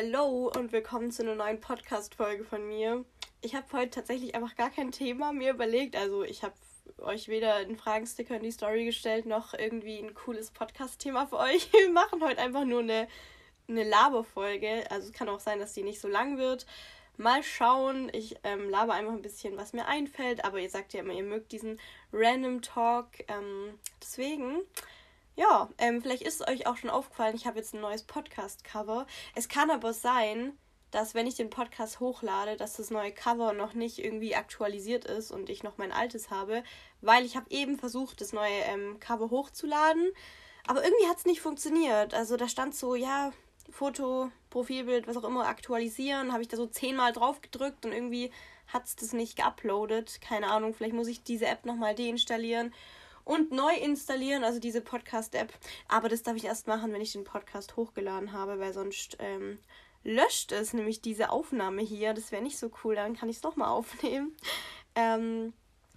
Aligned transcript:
Hallo 0.00 0.52
und 0.56 0.70
willkommen 0.70 1.10
zu 1.10 1.22
einer 1.22 1.34
neuen 1.34 1.60
Podcast-Folge 1.60 2.44
von 2.44 2.68
mir. 2.68 3.04
Ich 3.40 3.56
habe 3.56 3.66
heute 3.72 3.90
tatsächlich 3.90 4.36
einfach 4.36 4.54
gar 4.54 4.70
kein 4.70 4.92
Thema 4.92 5.32
mir 5.32 5.50
überlegt. 5.50 5.96
Also 5.96 6.22
ich 6.22 6.44
habe 6.44 6.54
euch 6.98 7.26
weder 7.26 7.56
einen 7.56 7.76
Fragensticker 7.76 8.36
in 8.36 8.44
die 8.44 8.52
Story 8.52 8.84
gestellt, 8.84 9.26
noch 9.26 9.54
irgendwie 9.54 9.98
ein 9.98 10.14
cooles 10.14 10.52
Podcast-Thema 10.52 11.26
für 11.26 11.38
euch. 11.38 11.72
Wir 11.72 11.90
machen 11.90 12.22
heute 12.22 12.40
einfach 12.40 12.64
nur 12.64 12.78
eine, 12.78 13.08
eine 13.66 13.82
Laberfolge. 13.82 14.88
Also 14.88 15.08
es 15.08 15.12
kann 15.12 15.28
auch 15.28 15.40
sein, 15.40 15.58
dass 15.58 15.72
die 15.72 15.82
nicht 15.82 16.00
so 16.00 16.06
lang 16.06 16.38
wird. 16.38 16.64
Mal 17.16 17.42
schauen. 17.42 18.08
Ich 18.12 18.36
ähm, 18.44 18.70
laber 18.70 18.92
einfach 18.92 19.14
ein 19.14 19.22
bisschen, 19.22 19.56
was 19.56 19.72
mir 19.72 19.88
einfällt. 19.88 20.44
Aber 20.44 20.60
ihr 20.60 20.70
sagt 20.70 20.92
ja 20.92 21.00
immer, 21.00 21.12
ihr 21.12 21.24
mögt 21.24 21.50
diesen 21.50 21.80
Random 22.12 22.62
Talk. 22.62 23.08
Ähm, 23.26 23.76
deswegen 24.00 24.60
ja, 25.38 25.68
ähm, 25.78 26.02
vielleicht 26.02 26.22
ist 26.22 26.40
es 26.40 26.48
euch 26.48 26.66
auch 26.66 26.76
schon 26.76 26.90
aufgefallen, 26.90 27.36
ich 27.36 27.46
habe 27.46 27.58
jetzt 27.58 27.72
ein 27.72 27.80
neues 27.80 28.02
Podcast-Cover. 28.02 29.06
Es 29.36 29.48
kann 29.48 29.70
aber 29.70 29.92
sein, 29.92 30.58
dass 30.90 31.14
wenn 31.14 31.28
ich 31.28 31.36
den 31.36 31.48
Podcast 31.48 32.00
hochlade, 32.00 32.56
dass 32.56 32.74
das 32.74 32.90
neue 32.90 33.12
Cover 33.12 33.52
noch 33.52 33.72
nicht 33.72 34.00
irgendwie 34.00 34.34
aktualisiert 34.34 35.04
ist 35.04 35.30
und 35.30 35.48
ich 35.48 35.62
noch 35.62 35.78
mein 35.78 35.92
altes 35.92 36.30
habe, 36.30 36.64
weil 37.02 37.24
ich 37.24 37.36
habe 37.36 37.46
eben 37.50 37.78
versucht, 37.78 38.20
das 38.20 38.32
neue 38.32 38.62
ähm, 38.66 38.98
Cover 38.98 39.30
hochzuladen, 39.30 40.10
aber 40.66 40.82
irgendwie 40.82 41.06
hat 41.06 41.18
es 41.18 41.24
nicht 41.24 41.40
funktioniert. 41.40 42.14
Also 42.14 42.36
da 42.36 42.48
stand 42.48 42.74
so, 42.74 42.96
ja, 42.96 43.32
Foto, 43.70 44.32
Profilbild, 44.50 45.06
was 45.06 45.16
auch 45.16 45.24
immer, 45.24 45.46
aktualisieren, 45.46 46.32
habe 46.32 46.42
ich 46.42 46.48
da 46.48 46.56
so 46.56 46.66
zehnmal 46.66 47.12
drauf 47.12 47.42
gedrückt 47.42 47.86
und 47.86 47.92
irgendwie 47.92 48.32
hat 48.66 48.86
es 48.86 48.96
das 48.96 49.12
nicht 49.12 49.36
geuploadet. 49.36 50.20
Keine 50.20 50.48
Ahnung, 50.48 50.74
vielleicht 50.74 50.94
muss 50.94 51.06
ich 51.06 51.22
diese 51.22 51.46
App 51.46 51.64
nochmal 51.64 51.94
deinstallieren 51.94 52.74
und 53.28 53.52
neu 53.52 53.74
installieren, 53.74 54.42
also 54.42 54.58
diese 54.58 54.80
Podcast-App. 54.80 55.52
Aber 55.86 56.08
das 56.08 56.22
darf 56.22 56.36
ich 56.36 56.46
erst 56.46 56.66
machen, 56.66 56.92
wenn 56.92 57.02
ich 57.02 57.12
den 57.12 57.24
Podcast 57.24 57.76
hochgeladen 57.76 58.32
habe, 58.32 58.58
weil 58.58 58.72
sonst 58.72 59.18
ähm, 59.20 59.58
löscht 60.02 60.50
es 60.52 60.72
nämlich 60.72 61.02
diese 61.02 61.28
Aufnahme 61.28 61.82
hier. 61.82 62.14
Das 62.14 62.32
wäre 62.32 62.42
nicht 62.42 62.58
so 62.58 62.70
cool, 62.82 62.94
dann 62.94 63.14
kann 63.14 63.28
ich 63.28 63.36
es 63.36 63.42
nochmal 63.42 63.68
aufnehmen. 63.68 64.34
Ähm, 64.94 65.52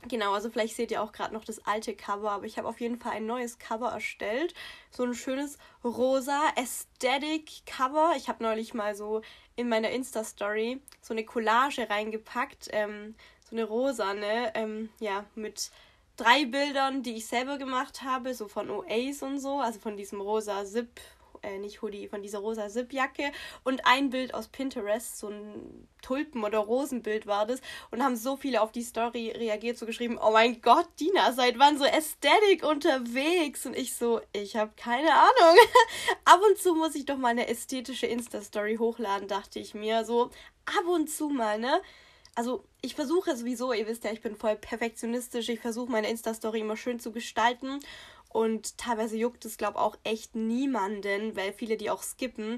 Genau, 0.07 0.33
also 0.33 0.49
vielleicht 0.49 0.75
seht 0.75 0.91
ihr 0.91 1.01
auch 1.01 1.11
gerade 1.11 1.33
noch 1.33 1.43
das 1.43 1.65
alte 1.65 1.95
Cover, 1.95 2.31
aber 2.31 2.45
ich 2.45 2.57
habe 2.57 2.67
auf 2.67 2.81
jeden 2.81 2.99
Fall 2.99 3.13
ein 3.13 3.25
neues 3.27 3.59
Cover 3.59 3.91
erstellt. 3.91 4.53
So 4.89 5.03
ein 5.03 5.13
schönes 5.13 5.59
rosa 5.83 6.39
Aesthetic 6.55 7.65
Cover. 7.67 8.13
Ich 8.17 8.27
habe 8.27 8.43
neulich 8.43 8.73
mal 8.73 8.95
so 8.95 9.21
in 9.55 9.69
meiner 9.69 9.91
Insta-Story 9.91 10.81
so 11.01 11.13
eine 11.13 11.23
Collage 11.23 11.87
reingepackt. 11.87 12.69
Ähm, 12.71 13.15
so 13.47 13.55
eine 13.55 13.63
rosa, 13.63 14.13
ne? 14.15 14.51
Ähm, 14.55 14.89
ja, 14.99 15.25
mit 15.35 15.71
drei 16.21 16.45
Bildern, 16.45 17.03
die 17.03 17.15
ich 17.15 17.25
selber 17.25 17.57
gemacht 17.57 18.03
habe, 18.03 18.33
so 18.33 18.47
von 18.47 18.69
Oace 18.69 19.23
und 19.23 19.39
so, 19.39 19.59
also 19.59 19.79
von 19.79 19.97
diesem 19.97 20.21
rosa 20.21 20.63
Zip, 20.65 21.01
äh, 21.41 21.57
nicht 21.57 21.81
Hoodie, 21.81 22.07
von 22.07 22.21
dieser 22.21 22.39
rosa 22.39 22.69
Zip-Jacke 22.69 23.31
und 23.63 23.85
ein 23.87 24.11
Bild 24.11 24.35
aus 24.35 24.47
Pinterest, 24.47 25.17
so 25.17 25.29
ein 25.29 25.87
Tulpen- 26.03 26.43
oder 26.43 26.59
Rosenbild 26.59 27.25
war 27.25 27.47
das 27.47 27.61
und 27.89 28.03
haben 28.03 28.15
so 28.15 28.37
viele 28.37 28.61
auf 28.61 28.71
die 28.71 28.83
Story 28.83 29.31
reagiert, 29.31 29.77
so 29.77 29.87
geschrieben, 29.87 30.19
oh 30.21 30.31
mein 30.31 30.61
Gott, 30.61 30.87
Dina, 30.99 31.31
seit 31.33 31.57
wann 31.57 31.79
so 31.79 31.85
Ästhetik 31.85 32.63
unterwegs? 32.63 33.65
Und 33.65 33.75
ich 33.75 33.95
so, 33.95 34.21
ich 34.33 34.55
habe 34.55 34.71
keine 34.75 35.13
Ahnung. 35.13 35.57
ab 36.25 36.41
und 36.47 36.59
zu 36.59 36.75
muss 36.75 36.93
ich 36.93 37.05
doch 37.05 37.17
mal 37.17 37.29
eine 37.29 37.47
ästhetische 37.47 38.05
Insta-Story 38.05 38.77
hochladen, 38.77 39.27
dachte 39.27 39.59
ich 39.59 39.73
mir, 39.73 40.05
so 40.05 40.29
ab 40.65 40.85
und 40.87 41.09
zu 41.09 41.29
mal, 41.29 41.57
ne? 41.57 41.81
Also 42.35 42.63
ich 42.81 42.95
versuche 42.95 43.35
sowieso, 43.35 43.73
ihr 43.73 43.87
wisst 43.87 44.03
ja, 44.03 44.11
ich 44.11 44.21
bin 44.21 44.35
voll 44.35 44.55
perfektionistisch, 44.55 45.49
ich 45.49 45.59
versuche 45.59 45.91
meine 45.91 46.09
Insta-Story 46.09 46.61
immer 46.61 46.77
schön 46.77 46.99
zu 46.99 47.11
gestalten 47.11 47.79
und 48.29 48.77
teilweise 48.77 49.17
juckt 49.17 49.45
es, 49.45 49.57
glaube 49.57 49.77
ich, 49.77 49.81
auch 49.81 49.97
echt 50.03 50.35
niemanden, 50.35 51.35
weil 51.35 51.53
viele 51.53 51.77
die 51.77 51.89
auch 51.89 52.03
skippen. 52.03 52.55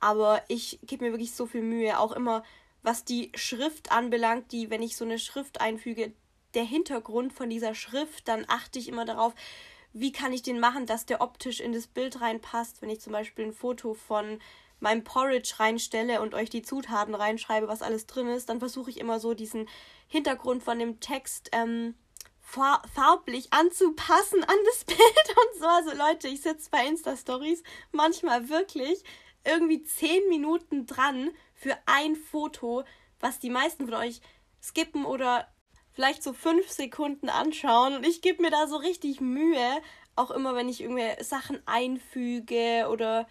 Aber 0.00 0.42
ich 0.48 0.78
gebe 0.82 1.04
mir 1.04 1.12
wirklich 1.12 1.34
so 1.34 1.46
viel 1.46 1.62
Mühe, 1.62 1.98
auch 1.98 2.12
immer 2.12 2.42
was 2.84 3.04
die 3.04 3.32
Schrift 3.34 3.90
anbelangt, 3.90 4.52
die, 4.52 4.68
wenn 4.68 4.82
ich 4.82 4.96
so 4.96 5.06
eine 5.06 5.18
Schrift 5.18 5.60
einfüge, 5.60 6.12
der 6.52 6.64
Hintergrund 6.64 7.32
von 7.32 7.48
dieser 7.48 7.74
Schrift, 7.74 8.28
dann 8.28 8.44
achte 8.46 8.78
ich 8.78 8.88
immer 8.88 9.06
darauf, 9.06 9.34
wie 9.94 10.12
kann 10.12 10.32
ich 10.32 10.42
den 10.42 10.60
machen, 10.60 10.86
dass 10.86 11.06
der 11.06 11.22
optisch 11.22 11.60
in 11.60 11.72
das 11.72 11.86
Bild 11.86 12.20
reinpasst. 12.20 12.82
Wenn 12.82 12.90
ich 12.90 13.00
zum 13.00 13.12
Beispiel 13.12 13.46
ein 13.46 13.52
Foto 13.52 13.94
von 13.94 14.38
meinem 14.80 15.04
Porridge 15.04 15.54
reinstelle 15.58 16.20
und 16.20 16.34
euch 16.34 16.50
die 16.50 16.62
Zutaten 16.62 17.14
reinschreibe, 17.14 17.68
was 17.68 17.82
alles 17.82 18.06
drin 18.06 18.28
ist, 18.28 18.48
dann 18.48 18.58
versuche 18.58 18.90
ich 18.90 19.00
immer 19.00 19.20
so 19.20 19.34
diesen 19.34 19.68
Hintergrund 20.08 20.62
von 20.62 20.78
dem 20.78 21.00
Text 21.00 21.50
ähm, 21.52 21.94
farblich 22.40 23.52
anzupassen 23.52 24.44
an 24.44 24.56
das 24.66 24.84
Bild 24.86 24.98
und 24.98 25.60
so. 25.60 25.66
Also 25.66 25.90
Leute, 25.96 26.28
ich 26.28 26.42
sitze 26.42 26.70
bei 26.70 26.86
Insta-Stories 26.86 27.62
manchmal 27.92 28.48
wirklich 28.48 29.02
irgendwie 29.44 29.82
zehn 29.82 30.28
Minuten 30.28 30.86
dran 30.86 31.30
für 31.54 31.76
ein 31.86 32.16
Foto, 32.16 32.84
was 33.20 33.38
die 33.38 33.50
meisten 33.50 33.86
von 33.86 33.94
euch 33.94 34.20
skippen 34.62 35.04
oder 35.04 35.48
vielleicht 35.92 36.22
so 36.22 36.32
fünf 36.32 36.68
Sekunden 36.70 37.28
anschauen. 37.28 37.94
Und 37.94 38.06
ich 38.06 38.22
gebe 38.22 38.42
mir 38.42 38.50
da 38.50 38.66
so 38.66 38.76
richtig 38.76 39.20
Mühe, 39.20 39.80
auch 40.16 40.30
immer 40.30 40.54
wenn 40.54 40.68
ich 40.68 40.80
irgendwie 40.80 41.22
Sachen 41.22 41.62
einfüge 41.66 42.88
oder 42.90 43.26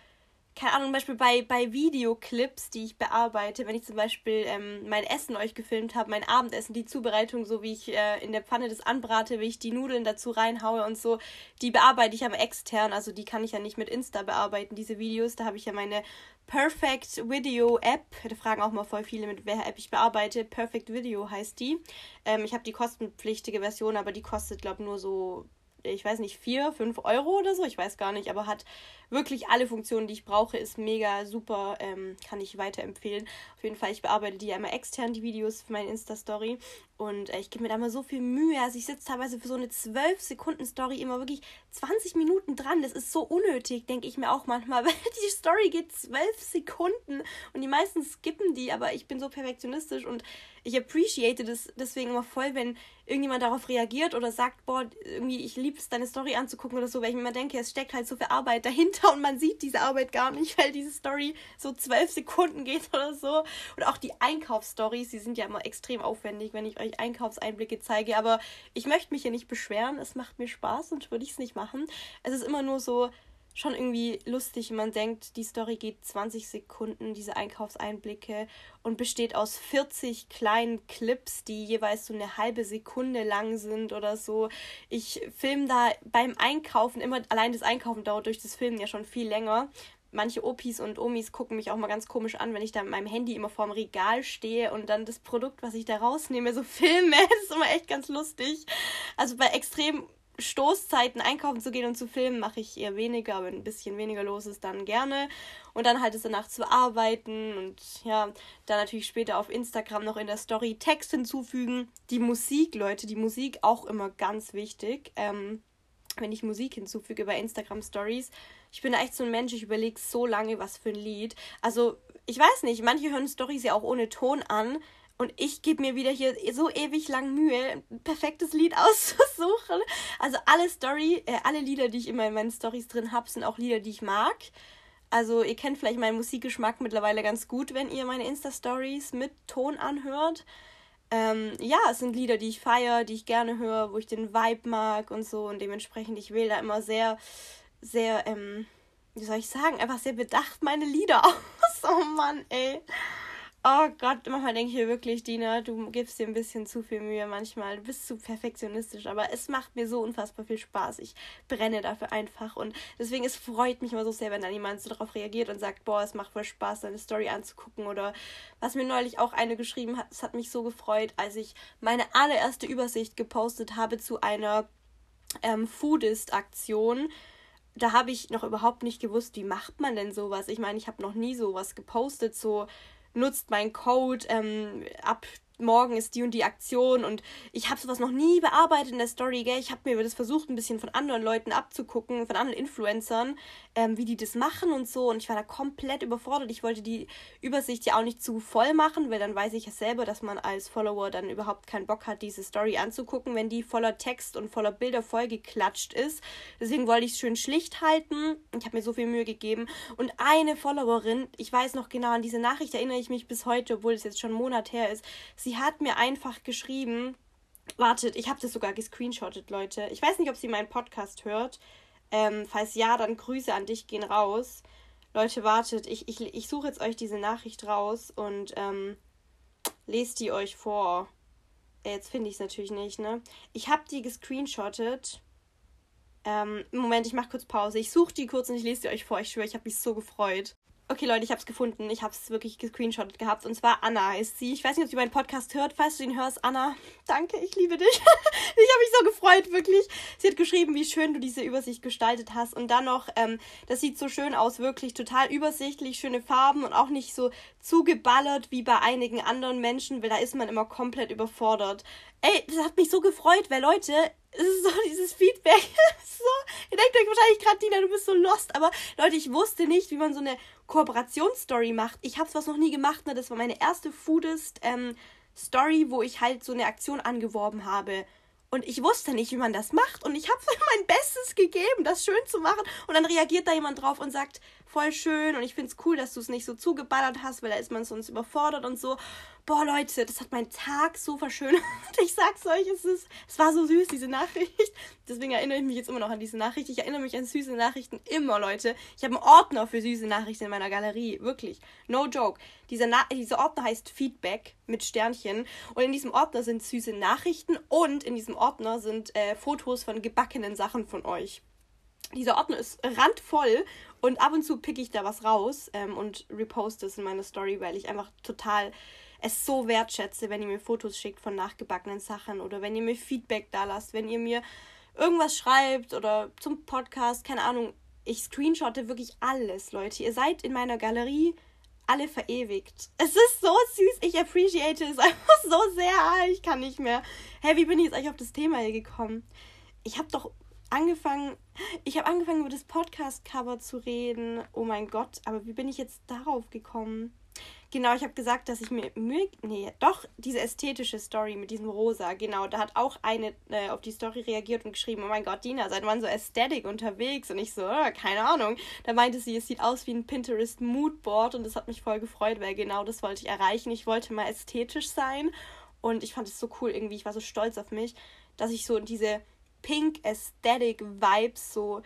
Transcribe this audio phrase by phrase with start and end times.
[0.55, 4.87] keine Ahnung, zum Beispiel bei, bei Videoclips, die ich bearbeite, wenn ich zum Beispiel ähm,
[4.87, 8.43] mein Essen euch gefilmt habe, mein Abendessen, die Zubereitung, so wie ich äh, in der
[8.43, 11.19] Pfanne das anbrate, wie ich die Nudeln dazu reinhaue und so,
[11.61, 14.99] die bearbeite ich aber extern, also die kann ich ja nicht mit Insta bearbeiten, diese
[14.99, 16.03] Videos, da habe ich ja meine
[16.45, 20.91] Perfect Video App, da fragen auch mal voll viele, mit welcher App ich bearbeite, Perfect
[20.91, 21.79] Video heißt die.
[22.25, 25.45] Ähm, ich habe die kostenpflichtige Version, aber die kostet, glaube ich, nur so
[25.83, 28.65] ich weiß nicht, vier, fünf Euro oder so, ich weiß gar nicht, aber hat
[29.09, 33.27] wirklich alle Funktionen, die ich brauche, ist mega super, ähm, kann ich weiterempfehlen.
[33.55, 36.57] Auf jeden Fall, ich bearbeite die einmal extern, die Videos für meine Insta-Story
[36.97, 38.59] und äh, ich gebe mir da mal so viel Mühe.
[38.61, 41.41] Also ich sitze teilweise für so eine 12 Sekunden Story immer wirklich
[41.71, 42.81] 20 Minuten dran.
[42.81, 47.23] Das ist so unnötig, denke ich mir auch manchmal, weil die Story geht 12 Sekunden
[47.53, 50.23] und die meisten skippen die, aber ich bin so perfektionistisch und
[50.63, 55.57] ich appreciate das deswegen immer voll, wenn irgendjemand darauf reagiert oder sagt, boah, irgendwie, ich
[55.57, 58.07] liebe es, deine Story anzugucken oder so, weil ich mir immer denke, es steckt halt
[58.07, 61.73] so viel Arbeit dahinter und man sieht diese Arbeit gar nicht, weil diese Story so
[61.73, 63.43] zwölf Sekunden geht oder so.
[63.75, 68.17] Und auch die Einkaufsstories, die sind ja immer extrem aufwendig, wenn ich euch Einkaufseinblicke zeige,
[68.17, 68.39] aber
[68.73, 71.55] ich möchte mich hier nicht beschweren, es macht mir Spaß und würde ich es nicht
[71.55, 71.85] machen.
[72.23, 73.09] Es ist immer nur so,
[73.53, 78.47] schon irgendwie lustig, wenn man denkt, die Story geht 20 Sekunden, diese Einkaufseinblicke
[78.81, 84.17] und besteht aus 40 kleinen Clips, die jeweils so eine halbe Sekunde lang sind oder
[84.17, 84.49] so.
[84.89, 89.05] Ich filme da beim Einkaufen immer, allein das Einkaufen dauert durch das Filmen ja schon
[89.05, 89.69] viel länger.
[90.11, 92.91] Manche Opis und Omis gucken mich auch mal ganz komisch an, wenn ich da mit
[92.91, 96.63] meinem Handy immer vorm Regal stehe und dann das Produkt, was ich da rausnehme, so
[96.63, 97.15] filme.
[97.29, 98.65] Das ist immer echt ganz lustig.
[99.17, 100.07] Also bei extrem
[100.39, 104.23] Stoßzeiten einkaufen zu gehen und zu filmen, mache ich eher weniger, aber ein bisschen weniger
[104.23, 105.29] los ist dann gerne.
[105.73, 108.31] Und dann halt es danach zu arbeiten und ja,
[108.65, 111.91] dann natürlich später auf Instagram noch in der Story Text hinzufügen.
[112.09, 115.11] Die Musik, Leute, die Musik auch immer ganz wichtig.
[115.15, 115.61] Ähm,
[116.17, 118.31] wenn ich Musik hinzufüge bei Instagram Stories.
[118.71, 121.35] Ich bin echt so ein Mensch, ich überlege so lange, was für ein Lied.
[121.61, 124.77] Also, ich weiß nicht, manche hören Stories ja auch ohne Ton an.
[125.17, 129.81] Und ich gebe mir wieder hier so ewig lang Mühe, ein perfektes Lied auszusuchen.
[130.19, 133.43] Also alle Story, äh, alle Lieder, die ich immer in meinen Stories drin habe, sind
[133.43, 134.35] auch Lieder, die ich mag.
[135.09, 139.77] Also ihr kennt vielleicht meinen Musikgeschmack mittlerweile ganz gut, wenn ihr meine Insta-Stories mit Ton
[139.77, 140.43] anhört.
[141.11, 144.33] Ähm, ja, es sind Lieder, die ich feiere, die ich gerne höre, wo ich den
[144.33, 145.47] Vibe mag und so.
[145.47, 147.19] Und dementsprechend, ich wähle da immer sehr,
[147.81, 148.65] sehr, ähm,
[149.13, 151.35] wie soll ich sagen, einfach sehr bedacht meine Lieder aus.
[151.83, 152.81] Oh Mann, ey.
[153.65, 156.99] Oh Gott, manchmal denke ich mir wirklich, Dina, du gibst dir ein bisschen zu viel
[156.99, 157.77] Mühe manchmal.
[157.77, 160.99] Du bist zu perfektionistisch, aber es macht mir so unfassbar viel Spaß.
[160.99, 161.15] Ich
[161.47, 164.89] brenne dafür einfach und deswegen, es freut mich immer so sehr, wenn dann jemand so
[164.89, 168.11] darauf reagiert und sagt, boah, es macht voll Spaß, deine Story anzugucken oder
[168.59, 172.03] was mir neulich auch eine geschrieben hat, es hat mich so gefreut, als ich meine
[172.13, 174.67] allererste Übersicht gepostet habe zu einer
[175.41, 177.07] ähm, Foodist-Aktion
[177.75, 180.47] da habe ich noch überhaupt nicht gewusst, wie macht man denn sowas.
[180.47, 182.67] Ich meine, ich habe noch nie sowas gepostet, so
[183.13, 185.25] nutzt meinen Code ähm, ab
[185.63, 189.07] morgen ist die und die Aktion und ich habe sowas noch nie bearbeitet in der
[189.07, 189.59] Story, gell?
[189.59, 193.37] Ich habe mir das versucht, ein bisschen von anderen Leuten abzugucken, von anderen Influencern,
[193.75, 196.51] ähm, wie die das machen und so und ich war da komplett überfordert.
[196.51, 197.07] Ich wollte die
[197.41, 200.37] Übersicht ja auch nicht zu voll machen, weil dann weiß ich ja selber, dass man
[200.37, 204.49] als Follower dann überhaupt keinen Bock hat, diese Story anzugucken, wenn die voller Text und
[204.49, 206.21] voller Bilder vollgeklatscht ist.
[206.59, 208.37] Deswegen wollte ich es schön schlicht halten.
[208.57, 209.67] Ich habe mir so viel Mühe gegeben
[209.97, 213.75] und eine Followerin, ich weiß noch genau an diese Nachricht erinnere ich mich bis heute,
[213.75, 215.03] obwohl es jetzt schon einen Monat her ist
[215.35, 217.15] Sie hat mir einfach geschrieben,
[217.77, 219.87] wartet, ich habe das sogar gescreenshottet, Leute.
[219.91, 221.59] Ich weiß nicht, ob sie meinen Podcast hört.
[222.11, 224.63] Ähm, falls ja, dann Grüße an dich gehen raus.
[225.13, 228.97] Leute, wartet, ich, ich, ich suche jetzt euch diese Nachricht raus und ähm,
[229.85, 231.07] lest die euch vor.
[231.83, 233.21] Äh, jetzt finde ich es natürlich nicht, ne?
[233.53, 235.21] Ich habe die gescreenshottet.
[236.25, 237.79] Ähm, Moment, ich mache kurz Pause.
[237.79, 239.19] Ich suche die kurz und ich lese die euch vor.
[239.19, 240.55] Ich schwöre, ich habe mich so gefreut.
[240.89, 241.89] Okay, Leute, ich habe es gefunden.
[241.89, 243.45] Ich habe es wirklich gescreenshottet gehabt.
[243.45, 244.51] Und zwar Anna heißt sie.
[244.51, 245.73] Ich weiß nicht, ob sie meinen Podcast hört.
[245.73, 246.75] Falls du ihn hörst, Anna,
[247.07, 247.87] danke, ich liebe dich.
[247.95, 249.87] ich habe mich so gefreut, wirklich.
[250.17, 252.53] Sie hat geschrieben, wie schön du diese Übersicht gestaltet hast.
[252.53, 256.73] Und dann noch, ähm, das sieht so schön aus, wirklich total übersichtlich, schöne Farben und
[256.73, 257.31] auch nicht so
[257.61, 261.85] zugeballert wie bei einigen anderen Menschen, weil da ist man immer komplett überfordert.
[262.21, 263.93] Ey, das hat mich so gefreut, weil Leute,
[264.31, 265.61] es ist so dieses Feedback.
[266.05, 266.23] so,
[266.71, 268.55] ihr denkt euch wahrscheinlich gerade, Dina, du bist so lost.
[268.55, 271.99] Aber Leute, ich wusste nicht, wie man so eine Kooperationsstory macht.
[272.01, 273.05] Ich habe was noch nie gemacht.
[273.05, 273.13] Ne?
[273.13, 274.95] Das war meine erste Foodist ähm,
[275.35, 278.05] Story, wo ich halt so eine Aktion angeworben habe.
[278.49, 280.03] Und ich wusste nicht, wie man das macht.
[280.05, 280.39] Und ich habe
[280.77, 282.61] mein Bestes gegeben, das schön zu machen.
[282.87, 284.41] Und dann reagiert da jemand drauf und sagt,
[284.73, 285.35] voll schön.
[285.35, 287.71] Und ich finde es cool, dass du es nicht so zugeballert hast, weil da ist
[287.71, 288.97] man sonst überfordert und so
[289.45, 291.61] boah Leute, das hat meinen Tag so verschönert.
[292.03, 294.73] Ich sag's euch, es, ist, es war so süß, diese Nachricht.
[295.07, 296.69] Deswegen erinnere ich mich jetzt immer noch an diese Nachricht.
[296.69, 298.75] Ich erinnere mich an süße Nachrichten immer, Leute.
[298.97, 301.19] Ich habe einen Ordner für süße Nachrichten in meiner Galerie.
[301.21, 301.59] Wirklich.
[301.87, 302.39] No joke.
[302.69, 305.45] Dieser, Na dieser Ordner heißt Feedback mit Sternchen.
[305.75, 310.01] Und in diesem Ordner sind süße Nachrichten und in diesem Ordner sind äh, Fotos von
[310.01, 311.41] gebackenen Sachen von euch.
[312.15, 313.65] Dieser Ordner ist randvoll
[314.01, 317.23] und ab und zu pick ich da was raus ähm, und reposte es in meine
[317.23, 318.71] Story, weil ich einfach total
[319.21, 322.95] es so wertschätze, wenn ihr mir Fotos schickt von nachgebackenen Sachen oder wenn ihr mir
[322.95, 324.41] Feedback da lasst, wenn ihr mir
[324.95, 327.73] irgendwas schreibt oder zum Podcast, keine Ahnung.
[328.05, 330.03] Ich screenshotte wirklich alles, Leute.
[330.03, 331.33] Ihr seid in meiner Galerie
[331.87, 332.89] alle verewigt.
[332.97, 333.99] Es ist so süß.
[334.01, 336.31] Ich appreciate es einfach so sehr.
[336.31, 337.01] Ich kann nicht mehr.
[337.41, 339.25] Hey, wie bin ich jetzt eigentlich auf das Thema hier gekommen?
[339.83, 340.31] Ich habe doch
[340.73, 341.37] angefangen,
[341.83, 344.43] ich habe angefangen über das Podcast-Cover zu reden.
[344.53, 347.13] Oh mein Gott, aber wie bin ich jetzt darauf gekommen?
[347.71, 349.29] Genau, ich habe gesagt, dass ich mir Mühe.
[349.41, 352.47] Nee, doch, diese ästhetische Story mit diesem Rosa, genau.
[352.47, 355.69] Da hat auch eine äh, auf die Story reagiert und geschrieben: Oh mein Gott, Dina,
[355.69, 357.31] seit wann so Ästhetik unterwegs?
[357.31, 358.57] Und ich so, oh, keine Ahnung.
[358.83, 361.99] Da meinte sie, es sieht aus wie ein Pinterest Moodboard und das hat mich voll
[361.99, 363.71] gefreut, weil genau das wollte ich erreichen.
[363.71, 365.31] Ich wollte mal ästhetisch sein
[365.81, 366.95] und ich fand es so cool irgendwie.
[366.95, 367.95] Ich war so stolz auf mich,
[368.37, 369.21] dass ich so diese
[369.63, 371.81] Pink Aesthetic Vibes so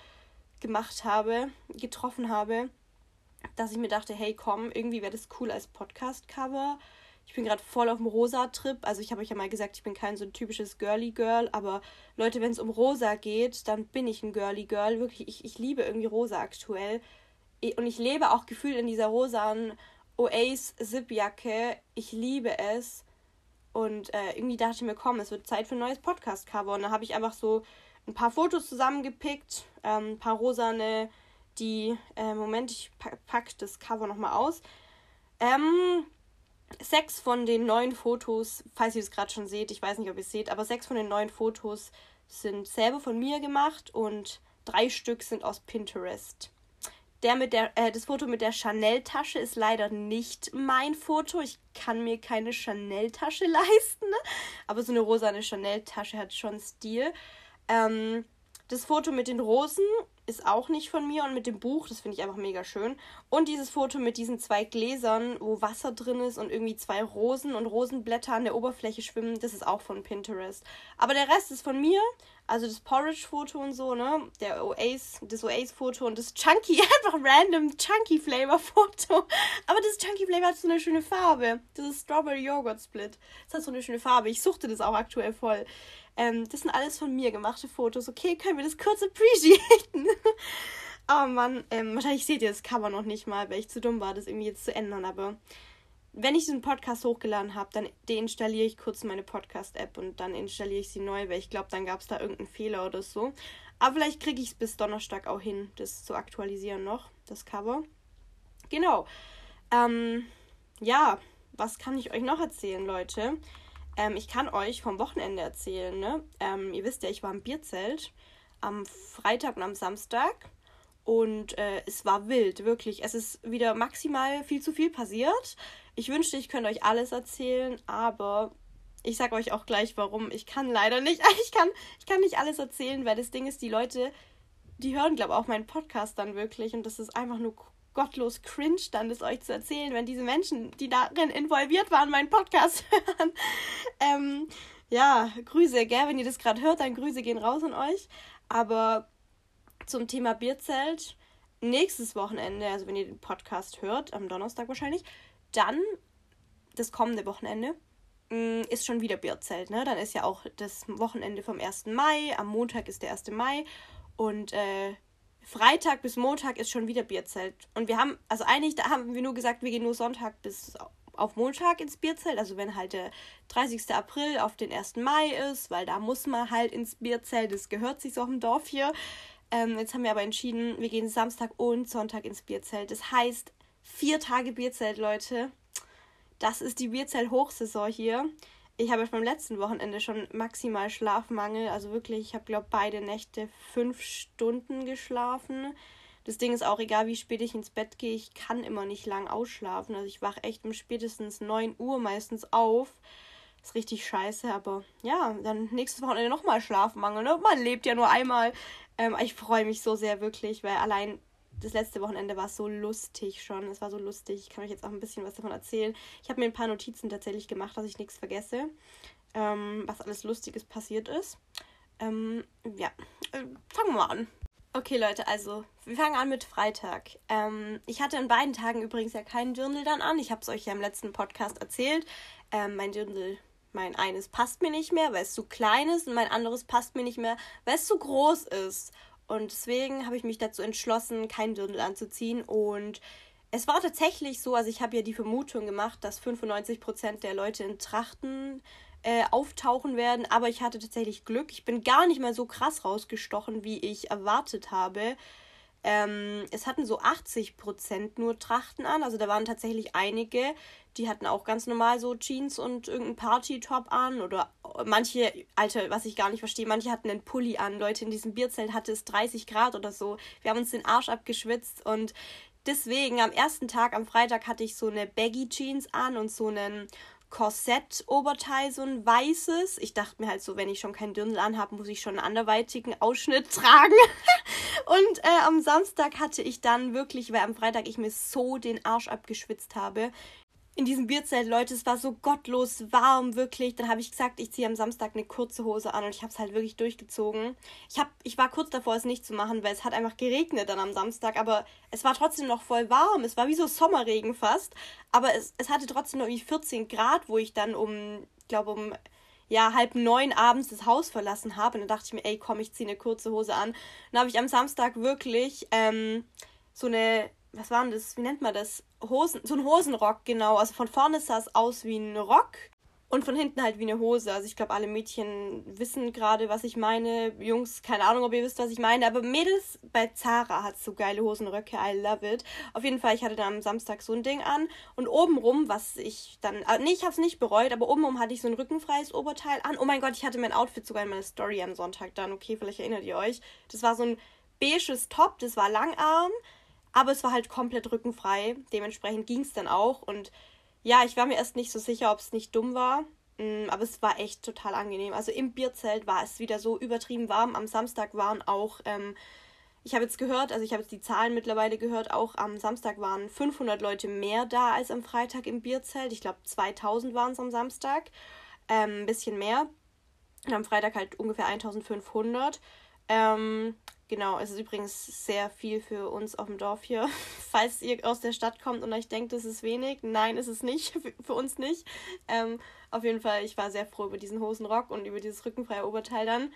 [0.60, 2.70] gemacht habe, getroffen habe
[3.56, 6.80] dass ich mir dachte, hey komm, irgendwie wäre das cool als Podcast-Cover.
[7.26, 8.78] Ich bin gerade voll auf dem Rosa-Trip.
[8.82, 11.82] Also ich habe euch ja mal gesagt, ich bin kein so ein typisches Girly-Girl, aber
[12.16, 15.00] Leute, wenn es um Rosa geht, dann bin ich ein Girly-Girl.
[15.00, 17.02] Wirklich, ich, ich liebe irgendwie Rosa aktuell.
[17.76, 19.74] Und ich lebe auch gefühlt in dieser rosanen
[20.16, 21.78] Oasis-Zip-Jacke.
[21.96, 23.04] Ich liebe es.
[23.78, 26.74] Und äh, irgendwie dachte ich mir, komm, es wird Zeit für ein neues Podcast-Cover.
[26.74, 27.62] Und da habe ich einfach so
[28.08, 31.12] ein paar Fotos zusammengepickt, ähm, ein paar rosane
[31.60, 32.90] die, äh, Moment, ich
[33.28, 34.64] packe das Cover nochmal aus.
[35.40, 36.08] Ähm,
[36.82, 40.18] sechs von den neun Fotos, falls ihr es gerade schon seht, ich weiß nicht, ob
[40.18, 41.92] ihr es seht, aber sechs von den neun Fotos
[42.28, 46.50] sind selber von mir gemacht und drei Stück sind aus Pinterest.
[47.24, 51.42] Der mit der, äh, das Foto mit der Chanel-Tasche ist leider nicht mein Foto.
[51.42, 54.10] Ich kann mir keine Chanel-Tasche leisten.
[54.10, 54.18] Ne?
[54.68, 57.12] Aber so eine rosane Chanel-Tasche hat schon Stil.
[57.68, 58.26] Ähm,
[58.68, 59.86] das Foto mit den Rosen
[60.28, 62.98] ist auch nicht von mir und mit dem Buch, das finde ich einfach mega schön.
[63.30, 67.56] Und dieses Foto mit diesen zwei Gläsern, wo Wasser drin ist und irgendwie zwei Rosen
[67.56, 70.66] und Rosenblätter an der Oberfläche schwimmen, das ist auch von Pinterest.
[70.98, 72.02] Aber der Rest ist von mir,
[72.46, 74.30] also das Porridge-Foto und so, ne?
[74.42, 79.16] Der Oasis, das Oasis-Foto und das Chunky, einfach random Chunky-Flavor-Foto.
[79.66, 81.62] Aber das Chunky-Flavor hat so eine schöne Farbe.
[81.74, 83.18] Das ist Strawberry Yogurt Split.
[83.46, 84.30] Das hat so eine schöne Farbe.
[84.30, 85.66] Ich suchte das auch aktuell voll.
[86.18, 88.10] Ähm, das sind alles von mir gemachte Fotos.
[88.10, 90.08] Okay, können wir das kurz appreciaten?
[91.12, 94.00] oh Mann, ähm, wahrscheinlich seht ihr das Cover noch nicht mal, weil ich zu dumm
[94.00, 95.06] war, das irgendwie jetzt zu ändern.
[95.06, 95.38] Aber
[96.14, 100.80] wenn ich diesen Podcast hochgeladen habe, dann deinstalliere ich kurz meine Podcast-App und dann installiere
[100.80, 103.34] ich sie neu, weil ich glaube, dann gab es da irgendeinen Fehler oder so.
[103.78, 107.84] Aber vielleicht kriege ich es bis Donnerstag auch hin, das zu aktualisieren noch, das Cover.
[108.70, 109.06] Genau.
[109.72, 110.26] Ähm,
[110.80, 111.20] ja,
[111.54, 113.38] was kann ich euch noch erzählen, Leute?
[113.98, 116.00] Ähm, ich kann euch vom Wochenende erzählen.
[116.00, 116.24] Ne?
[116.40, 118.14] Ähm, ihr wisst ja, ich war im Bierzelt
[118.62, 120.50] am Freitag und am Samstag.
[121.04, 123.04] Und äh, es war wild, wirklich.
[123.04, 125.56] Es ist wieder maximal viel zu viel passiert.
[125.96, 128.52] Ich wünschte, ich könnte euch alles erzählen, aber
[129.04, 130.32] ich sage euch auch gleich, warum.
[130.32, 131.22] Ich kann leider nicht.
[131.44, 134.12] Ich kann, ich kann nicht alles erzählen, weil das Ding ist, die Leute,
[134.80, 136.74] die hören, glaube ich, auch meinen Podcast dann wirklich.
[136.74, 137.56] Und das ist einfach nur
[137.98, 142.30] gottlos cringe dann, das euch zu erzählen, wenn diese Menschen, die darin involviert waren, meinen
[142.30, 143.32] Podcast hören.
[144.00, 144.48] ähm,
[144.90, 146.08] ja, Grüße, gell?
[146.08, 148.08] Wenn ihr das gerade hört, dann Grüße gehen raus an euch.
[148.50, 149.10] Aber
[149.88, 151.18] zum Thema Bierzelt,
[151.60, 155.04] nächstes Wochenende, also wenn ihr den Podcast hört, am Donnerstag wahrscheinlich,
[155.52, 155.80] dann
[156.76, 157.74] das kommende Wochenende
[158.30, 159.86] mm, ist schon wieder Bierzelt, ne?
[159.86, 161.88] Dann ist ja auch das Wochenende vom 1.
[161.88, 163.32] Mai, am Montag ist der 1.
[163.32, 163.66] Mai
[164.18, 164.94] und äh,
[165.48, 167.56] Freitag bis Montag ist schon wieder Bierzelt.
[167.74, 170.74] Und wir haben, also eigentlich, da haben wir nur gesagt, wir gehen nur Sonntag bis
[171.14, 172.38] auf Montag ins Bierzelt.
[172.38, 173.12] Also wenn halt der
[173.48, 173.96] 30.
[173.96, 174.98] April auf den 1.
[174.98, 177.54] Mai ist, weil da muss man halt ins Bierzelt.
[177.54, 178.92] Das gehört sich so auf dem Dorf hier.
[179.50, 182.92] Ähm, jetzt haben wir aber entschieden, wir gehen Samstag und Sonntag ins Bierzelt.
[182.92, 185.50] Das heißt, vier Tage Bierzelt, Leute.
[186.40, 188.30] Das ist die Bierzelt-Hochsaison hier
[188.78, 191.70] ich habe beim letzten Wochenende schon maximal Schlafmangel.
[191.70, 195.74] Also wirklich, ich habe, glaube beide Nächte fünf Stunden geschlafen.
[196.26, 199.06] Das Ding ist auch, egal wie spät ich ins Bett gehe, ich kann immer nicht
[199.06, 199.96] lang ausschlafen.
[199.96, 202.94] Also ich wache echt um spätestens 9 Uhr meistens auf.
[203.64, 207.24] Ist richtig scheiße, aber ja, dann nächstes Wochenende nochmal Schlafmangel.
[207.24, 207.40] Ne?
[207.42, 208.54] Man lebt ja nur einmal.
[209.00, 211.20] Ähm, ich freue mich so sehr wirklich, weil allein
[211.62, 213.66] das letzte Wochenende war so lustig schon.
[213.66, 214.42] Es war so lustig.
[214.42, 215.96] Ich kann euch jetzt auch ein bisschen was davon erzählen.
[216.22, 218.70] Ich habe mir ein paar Notizen tatsächlich gemacht, dass ich nichts vergesse,
[219.34, 221.38] ähm, was alles Lustiges passiert ist.
[222.00, 222.44] Ähm,
[222.78, 222.90] ja,
[223.32, 224.28] äh, fangen wir an.
[224.74, 227.10] Okay, Leute, also wir fangen an mit Freitag.
[227.30, 230.20] Ähm, ich hatte an beiden Tagen übrigens ja keinen Dirndl dann an.
[230.20, 232.06] Ich habe es euch ja im letzten Podcast erzählt.
[232.52, 233.40] Ähm, mein Dirndl,
[233.74, 236.94] mein eines passt mir nicht mehr, weil es zu klein ist und mein anderes passt
[236.94, 238.94] mir nicht mehr, weil es zu groß ist.
[239.28, 242.42] Und deswegen habe ich mich dazu entschlossen, keinen Dirndl anzuziehen.
[242.42, 243.02] Und
[243.52, 247.64] es war tatsächlich so, also ich habe ja die Vermutung gemacht, dass 95% der Leute
[247.64, 248.62] in Trachten
[249.04, 250.26] äh, auftauchen werden.
[250.30, 251.52] Aber ich hatte tatsächlich Glück.
[251.52, 255.18] Ich bin gar nicht mal so krass rausgestochen, wie ich erwartet habe.
[255.90, 259.04] Ähm, es hatten so 80% nur Trachten an.
[259.04, 260.42] Also da waren tatsächlich einige,
[260.98, 264.20] die hatten auch ganz normal so Jeans und irgendeinen Party-Top an.
[264.20, 264.52] Oder
[264.86, 267.80] manche, Alter, was ich gar nicht verstehe, manche hatten einen Pulli an.
[267.80, 270.18] Leute, in diesem Bierzelt hatte es 30 Grad oder so.
[270.42, 272.14] Wir haben uns den Arsch abgeschwitzt und
[272.66, 276.48] deswegen am ersten Tag, am Freitag, hatte ich so eine Baggy Jeans an und so
[276.48, 276.90] einen
[277.30, 279.78] Korsett-Oberteil, so ein weißes.
[279.80, 282.26] Ich dachte mir halt so, wenn ich schon keinen Dirndl anhabe, muss ich schon einen
[282.26, 283.94] anderweitigen Ausschnitt tragen.
[284.86, 288.84] und äh, am Samstag hatte ich dann wirklich, weil am Freitag ich mir so den
[288.86, 290.12] Arsch abgeschwitzt habe,
[290.78, 293.76] in diesem Bierzelt, Leute, es war so gottlos warm, wirklich.
[293.76, 296.32] Dann habe ich gesagt, ich ziehe am Samstag eine kurze Hose an und ich habe
[296.32, 297.58] es halt wirklich durchgezogen.
[297.90, 300.70] Ich, hab, ich war kurz davor, es nicht zu machen, weil es hat einfach geregnet
[300.70, 303.24] dann am Samstag, aber es war trotzdem noch voll warm.
[303.24, 304.76] Es war wie so Sommerregen fast,
[305.12, 308.72] aber es, es hatte trotzdem noch wie 14 Grad, wo ich dann um, ich glaube
[308.72, 308.94] um
[309.50, 311.78] ja, halb neun abends das Haus verlassen habe.
[311.80, 313.74] Und dann dachte ich mir, ey, komm, ich ziehe eine kurze Hose an.
[314.12, 316.24] Dann habe ich am Samstag wirklich ähm,
[316.74, 318.16] so eine was war denn das?
[318.18, 318.84] Wie nennt man das?
[319.02, 320.58] Hosen, so ein Hosenrock, genau.
[320.58, 322.58] Also von vorne sah es aus wie ein Rock
[323.10, 324.34] und von hinten halt wie eine Hose.
[324.34, 327.34] Also ich glaube, alle Mädchen wissen gerade, was ich meine.
[327.40, 329.08] Jungs, keine Ahnung, ob ihr wisst, was ich meine.
[329.08, 331.78] Aber Mädels bei Zara hat so geile Hosenröcke.
[331.78, 332.44] I love it.
[332.74, 334.68] Auf jeden Fall, ich hatte dann am Samstag so ein Ding an.
[334.96, 336.64] Und obenrum, was ich dann.
[336.66, 339.62] Also nee, ich habe es nicht bereut, aber obenrum hatte ich so ein rückenfreies Oberteil
[339.64, 339.78] an.
[339.80, 342.34] Oh mein Gott, ich hatte mein Outfit sogar in meiner Story am Sonntag dann.
[342.34, 343.40] Okay, vielleicht erinnert ihr euch.
[343.72, 344.18] Das war so ein
[344.60, 346.32] beiges Top, das war Langarm
[346.98, 348.56] aber es war halt komplett rückenfrei.
[348.74, 350.02] Dementsprechend ging es dann auch.
[350.02, 350.32] Und
[350.82, 353.02] ja, ich war mir erst nicht so sicher, ob es nicht dumm war.
[353.38, 355.14] Mm, aber es war echt total angenehm.
[355.14, 357.56] Also im Bierzelt war es wieder so übertrieben warm.
[357.56, 359.16] Am Samstag waren auch, ähm,
[359.84, 363.00] ich habe jetzt gehört, also ich habe jetzt die Zahlen mittlerweile gehört, auch am Samstag
[363.00, 366.12] waren 500 Leute mehr da als am Freitag im Bierzelt.
[366.12, 368.10] Ich glaube 2000 waren es am Samstag,
[368.70, 369.70] ähm, ein bisschen mehr.
[370.48, 372.60] Und am Freitag halt ungefähr 1500.
[373.08, 373.76] Ähm,
[374.08, 377.08] genau, es ist übrigens sehr viel für uns auf dem Dorf hier.
[377.52, 380.64] Falls ihr aus der Stadt kommt und euch denkt, es ist wenig, nein, ist es
[380.64, 381.88] nicht, für uns nicht.
[382.28, 382.60] Ähm,
[382.92, 386.26] auf jeden Fall, ich war sehr froh über diesen Hosenrock und über dieses rückenfreie Oberteil
[386.26, 386.52] dann.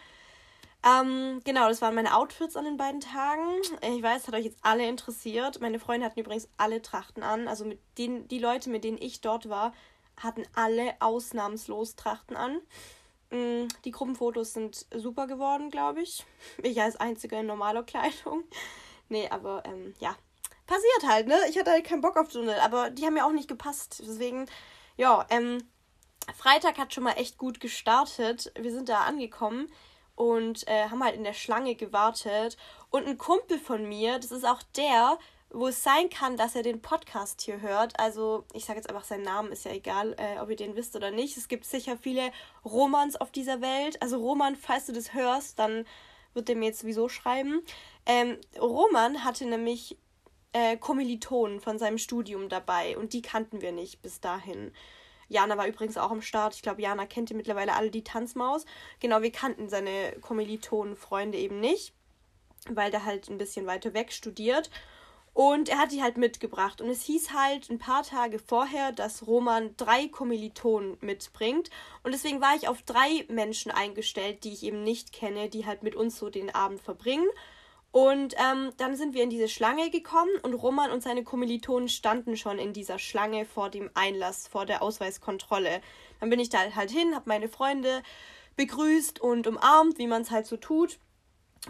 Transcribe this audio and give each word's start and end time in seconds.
Ähm, 0.84 1.42
genau, 1.44 1.68
das 1.68 1.82
waren 1.82 1.94
meine 1.94 2.16
Outfits 2.16 2.56
an 2.56 2.66
den 2.66 2.78
beiden 2.78 3.02
Tagen. 3.02 3.48
Ich 3.82 4.02
weiß, 4.02 4.28
hat 4.28 4.34
euch 4.34 4.46
jetzt 4.46 4.58
alle 4.64 4.88
interessiert. 4.88 5.62
Meine 5.62 5.80
Freunde 5.80 6.06
hatten 6.06 6.20
übrigens 6.20 6.50
alle 6.58 6.82
Trachten 6.82 7.22
an. 7.22 7.48
Also 7.48 7.66
mit 7.66 7.80
den, 8.00 8.28
die 8.28 8.40
Leute, 8.40 8.72
mit 8.72 8.84
denen 8.84 8.98
ich 9.00 9.22
dort 9.22 9.48
war, 9.48 9.74
hatten 10.18 10.44
alle 10.56 10.96
ausnahmslos 11.00 11.96
Trachten 11.96 12.36
an. 12.36 12.60
Mm, 13.32 13.68
die 13.86 13.92
Gruppenfotos 13.92 14.54
sind 14.54 14.86
super 14.94 15.26
geworden, 15.26 15.72
glaube 15.72 16.02
ich. 16.02 16.26
Ich 16.64 16.82
als 16.82 16.98
Einzige 16.98 17.38
in 17.40 17.48
normaler 17.48 17.84
Kleidung. 17.84 18.44
Nee, 19.10 19.28
aber 19.30 19.64
ähm, 19.66 19.94
ja, 20.00 20.16
passiert 20.68 21.12
halt, 21.12 21.28
ne? 21.28 21.38
Ich 21.50 21.58
hatte 21.58 21.72
halt 21.72 21.86
keinen 21.86 22.02
Bock 22.02 22.18
auf 22.18 22.30
Tunnel, 22.30 22.60
aber 22.60 22.90
die 22.90 23.06
haben 23.06 23.16
mir 23.16 23.26
auch 23.26 23.32
nicht 23.32 23.50
gepasst. 23.50 24.02
Deswegen, 24.06 24.48
ja, 24.96 25.26
ähm, 25.30 25.64
Freitag 26.36 26.78
hat 26.78 26.94
schon 26.94 27.04
mal 27.04 27.14
echt 27.14 27.38
gut 27.38 27.60
gestartet. 27.60 28.52
Wir 28.58 28.72
sind 28.72 28.88
da 28.88 29.02
angekommen 29.02 29.72
und 30.16 30.68
äh, 30.68 30.90
haben 30.90 31.04
halt 31.04 31.16
in 31.16 31.24
der 31.24 31.34
Schlange 31.34 31.76
gewartet. 31.76 32.58
Und 32.90 33.08
ein 33.08 33.18
Kumpel 33.18 33.60
von 33.60 33.88
mir, 33.88 34.20
das 34.20 34.32
ist 34.32 34.46
auch 34.46 34.62
der, 34.78 35.18
wo 35.54 35.68
es 35.68 35.84
sein 35.84 36.10
kann, 36.10 36.38
dass 36.38 36.56
er 36.56 36.64
den 36.64 36.82
Podcast 36.82 37.42
hier 37.42 37.62
hört. 37.62 38.00
Also, 38.00 38.46
ich 38.54 38.66
sage 38.66 38.80
jetzt 38.80 38.90
einfach 38.90 39.04
seinen 39.04 39.24
Namen, 39.24 39.52
ist 39.52 39.66
ja 39.66 39.72
egal, 39.72 40.16
äh, 40.18 40.40
ob 40.40 40.50
ihr 40.50 40.56
den 40.56 40.76
wisst 40.76 40.96
oder 40.96 41.12
nicht. 41.12 41.38
Es 41.38 41.48
gibt 41.48 41.66
sicher 41.66 41.98
viele 41.98 42.32
Romans 42.64 43.16
auf 43.16 43.32
dieser 43.32 43.62
Welt. 43.62 44.02
Also, 44.02 44.18
Roman, 44.18 44.56
falls 44.56 44.86
du 44.86 44.94
das 44.94 45.14
hörst, 45.14 45.60
dann 45.60 45.86
wird 46.34 46.48
der 46.48 46.56
mir 46.56 46.68
jetzt 46.68 46.80
sowieso 46.80 47.10
schreiben. 47.10 47.62
Ähm, 48.06 48.38
Roman 48.60 49.24
hatte 49.24 49.46
nämlich 49.46 49.98
äh, 50.54 50.78
Kommilitonen 50.78 51.60
von 51.60 51.78
seinem 51.78 51.98
Studium 51.98 52.50
dabei 52.50 52.98
und 52.98 53.14
die 53.14 53.22
kannten 53.22 53.62
wir 53.62 53.72
nicht 53.72 54.02
bis 54.02 54.20
dahin. 54.20 54.72
Jana 55.28 55.58
war 55.58 55.68
übrigens 55.68 55.98
auch 55.98 56.12
am 56.12 56.22
Start. 56.22 56.56
Ich 56.56 56.62
glaube, 56.62 56.82
Jana 56.82 57.06
kennt 57.06 57.34
mittlerweile 57.34 57.74
alle 57.74 57.90
die 57.90 58.04
Tanzmaus. 58.04 58.66
Genau, 59.00 59.22
wir 59.22 59.32
kannten 59.32 59.70
seine 59.70 60.14
Kommilitonen-Freunde 60.20 61.38
eben 61.38 61.62
nicht, 61.62 61.94
weil 62.70 62.92
der 62.92 63.06
halt 63.06 63.30
ein 63.30 63.38
bisschen 63.38 63.66
weiter 63.66 63.94
weg 63.94 64.12
studiert. 64.12 64.70
Und 65.34 65.70
er 65.70 65.78
hat 65.78 65.92
die 65.92 66.04
halt 66.04 66.18
mitgebracht. 66.18 66.82
Und 66.82 66.90
es 66.90 67.04
hieß 67.04 67.34
halt 67.34 67.70
ein 67.70 67.80
paar 67.80 68.04
Tage 68.04 68.38
vorher, 68.38 68.92
dass 68.92 69.26
Roman 69.28 69.76
drei 69.78 70.08
Kommilitonen 70.08 70.98
mitbringt. 71.00 71.70
Und 72.04 72.12
deswegen 72.12 72.42
war 72.42 72.56
ich 72.56 72.68
auf 72.68 72.82
drei 72.82 73.26
Menschen 73.30 73.72
eingestellt, 73.72 74.44
die 74.44 74.52
ich 74.54 74.64
eben 74.64 74.84
nicht 74.84 75.14
kenne, 75.14 75.50
die 75.50 75.66
halt 75.66 75.84
mit 75.84 75.96
uns 75.96 76.18
so 76.18 76.30
den 76.30 76.54
Abend 76.54 76.82
verbringen. 76.82 77.28
Und 77.92 78.36
ähm, 78.38 78.72
dann 78.78 78.96
sind 78.96 79.14
wir 79.14 79.24
in 79.24 79.30
diese 79.30 79.50
Schlange 79.50 79.90
gekommen 79.90 80.32
und 80.44 80.54
Roman 80.54 80.92
und 80.92 81.04
seine 81.04 81.24
Kommilitonen 81.24 81.90
standen 81.90 82.38
schon 82.38 82.58
in 82.58 82.72
dieser 82.72 83.00
Schlange 83.00 83.46
vor 83.46 83.70
dem 83.70 83.90
Einlass, 83.96 84.48
vor 84.48 84.66
der 84.66 84.82
Ausweiskontrolle. 84.82 85.82
Dann 86.22 86.30
bin 86.30 86.40
ich 86.40 86.50
da 86.50 86.60
halt 86.74 86.90
hin, 86.90 87.16
habe 87.16 87.28
meine 87.28 87.50
Freunde 87.50 88.02
begrüßt 88.56 89.20
und 89.20 89.46
umarmt, 89.46 89.98
wie 89.98 90.08
man 90.08 90.22
es 90.22 90.32
halt 90.32 90.46
so 90.46 90.56
tut. 90.56 91.00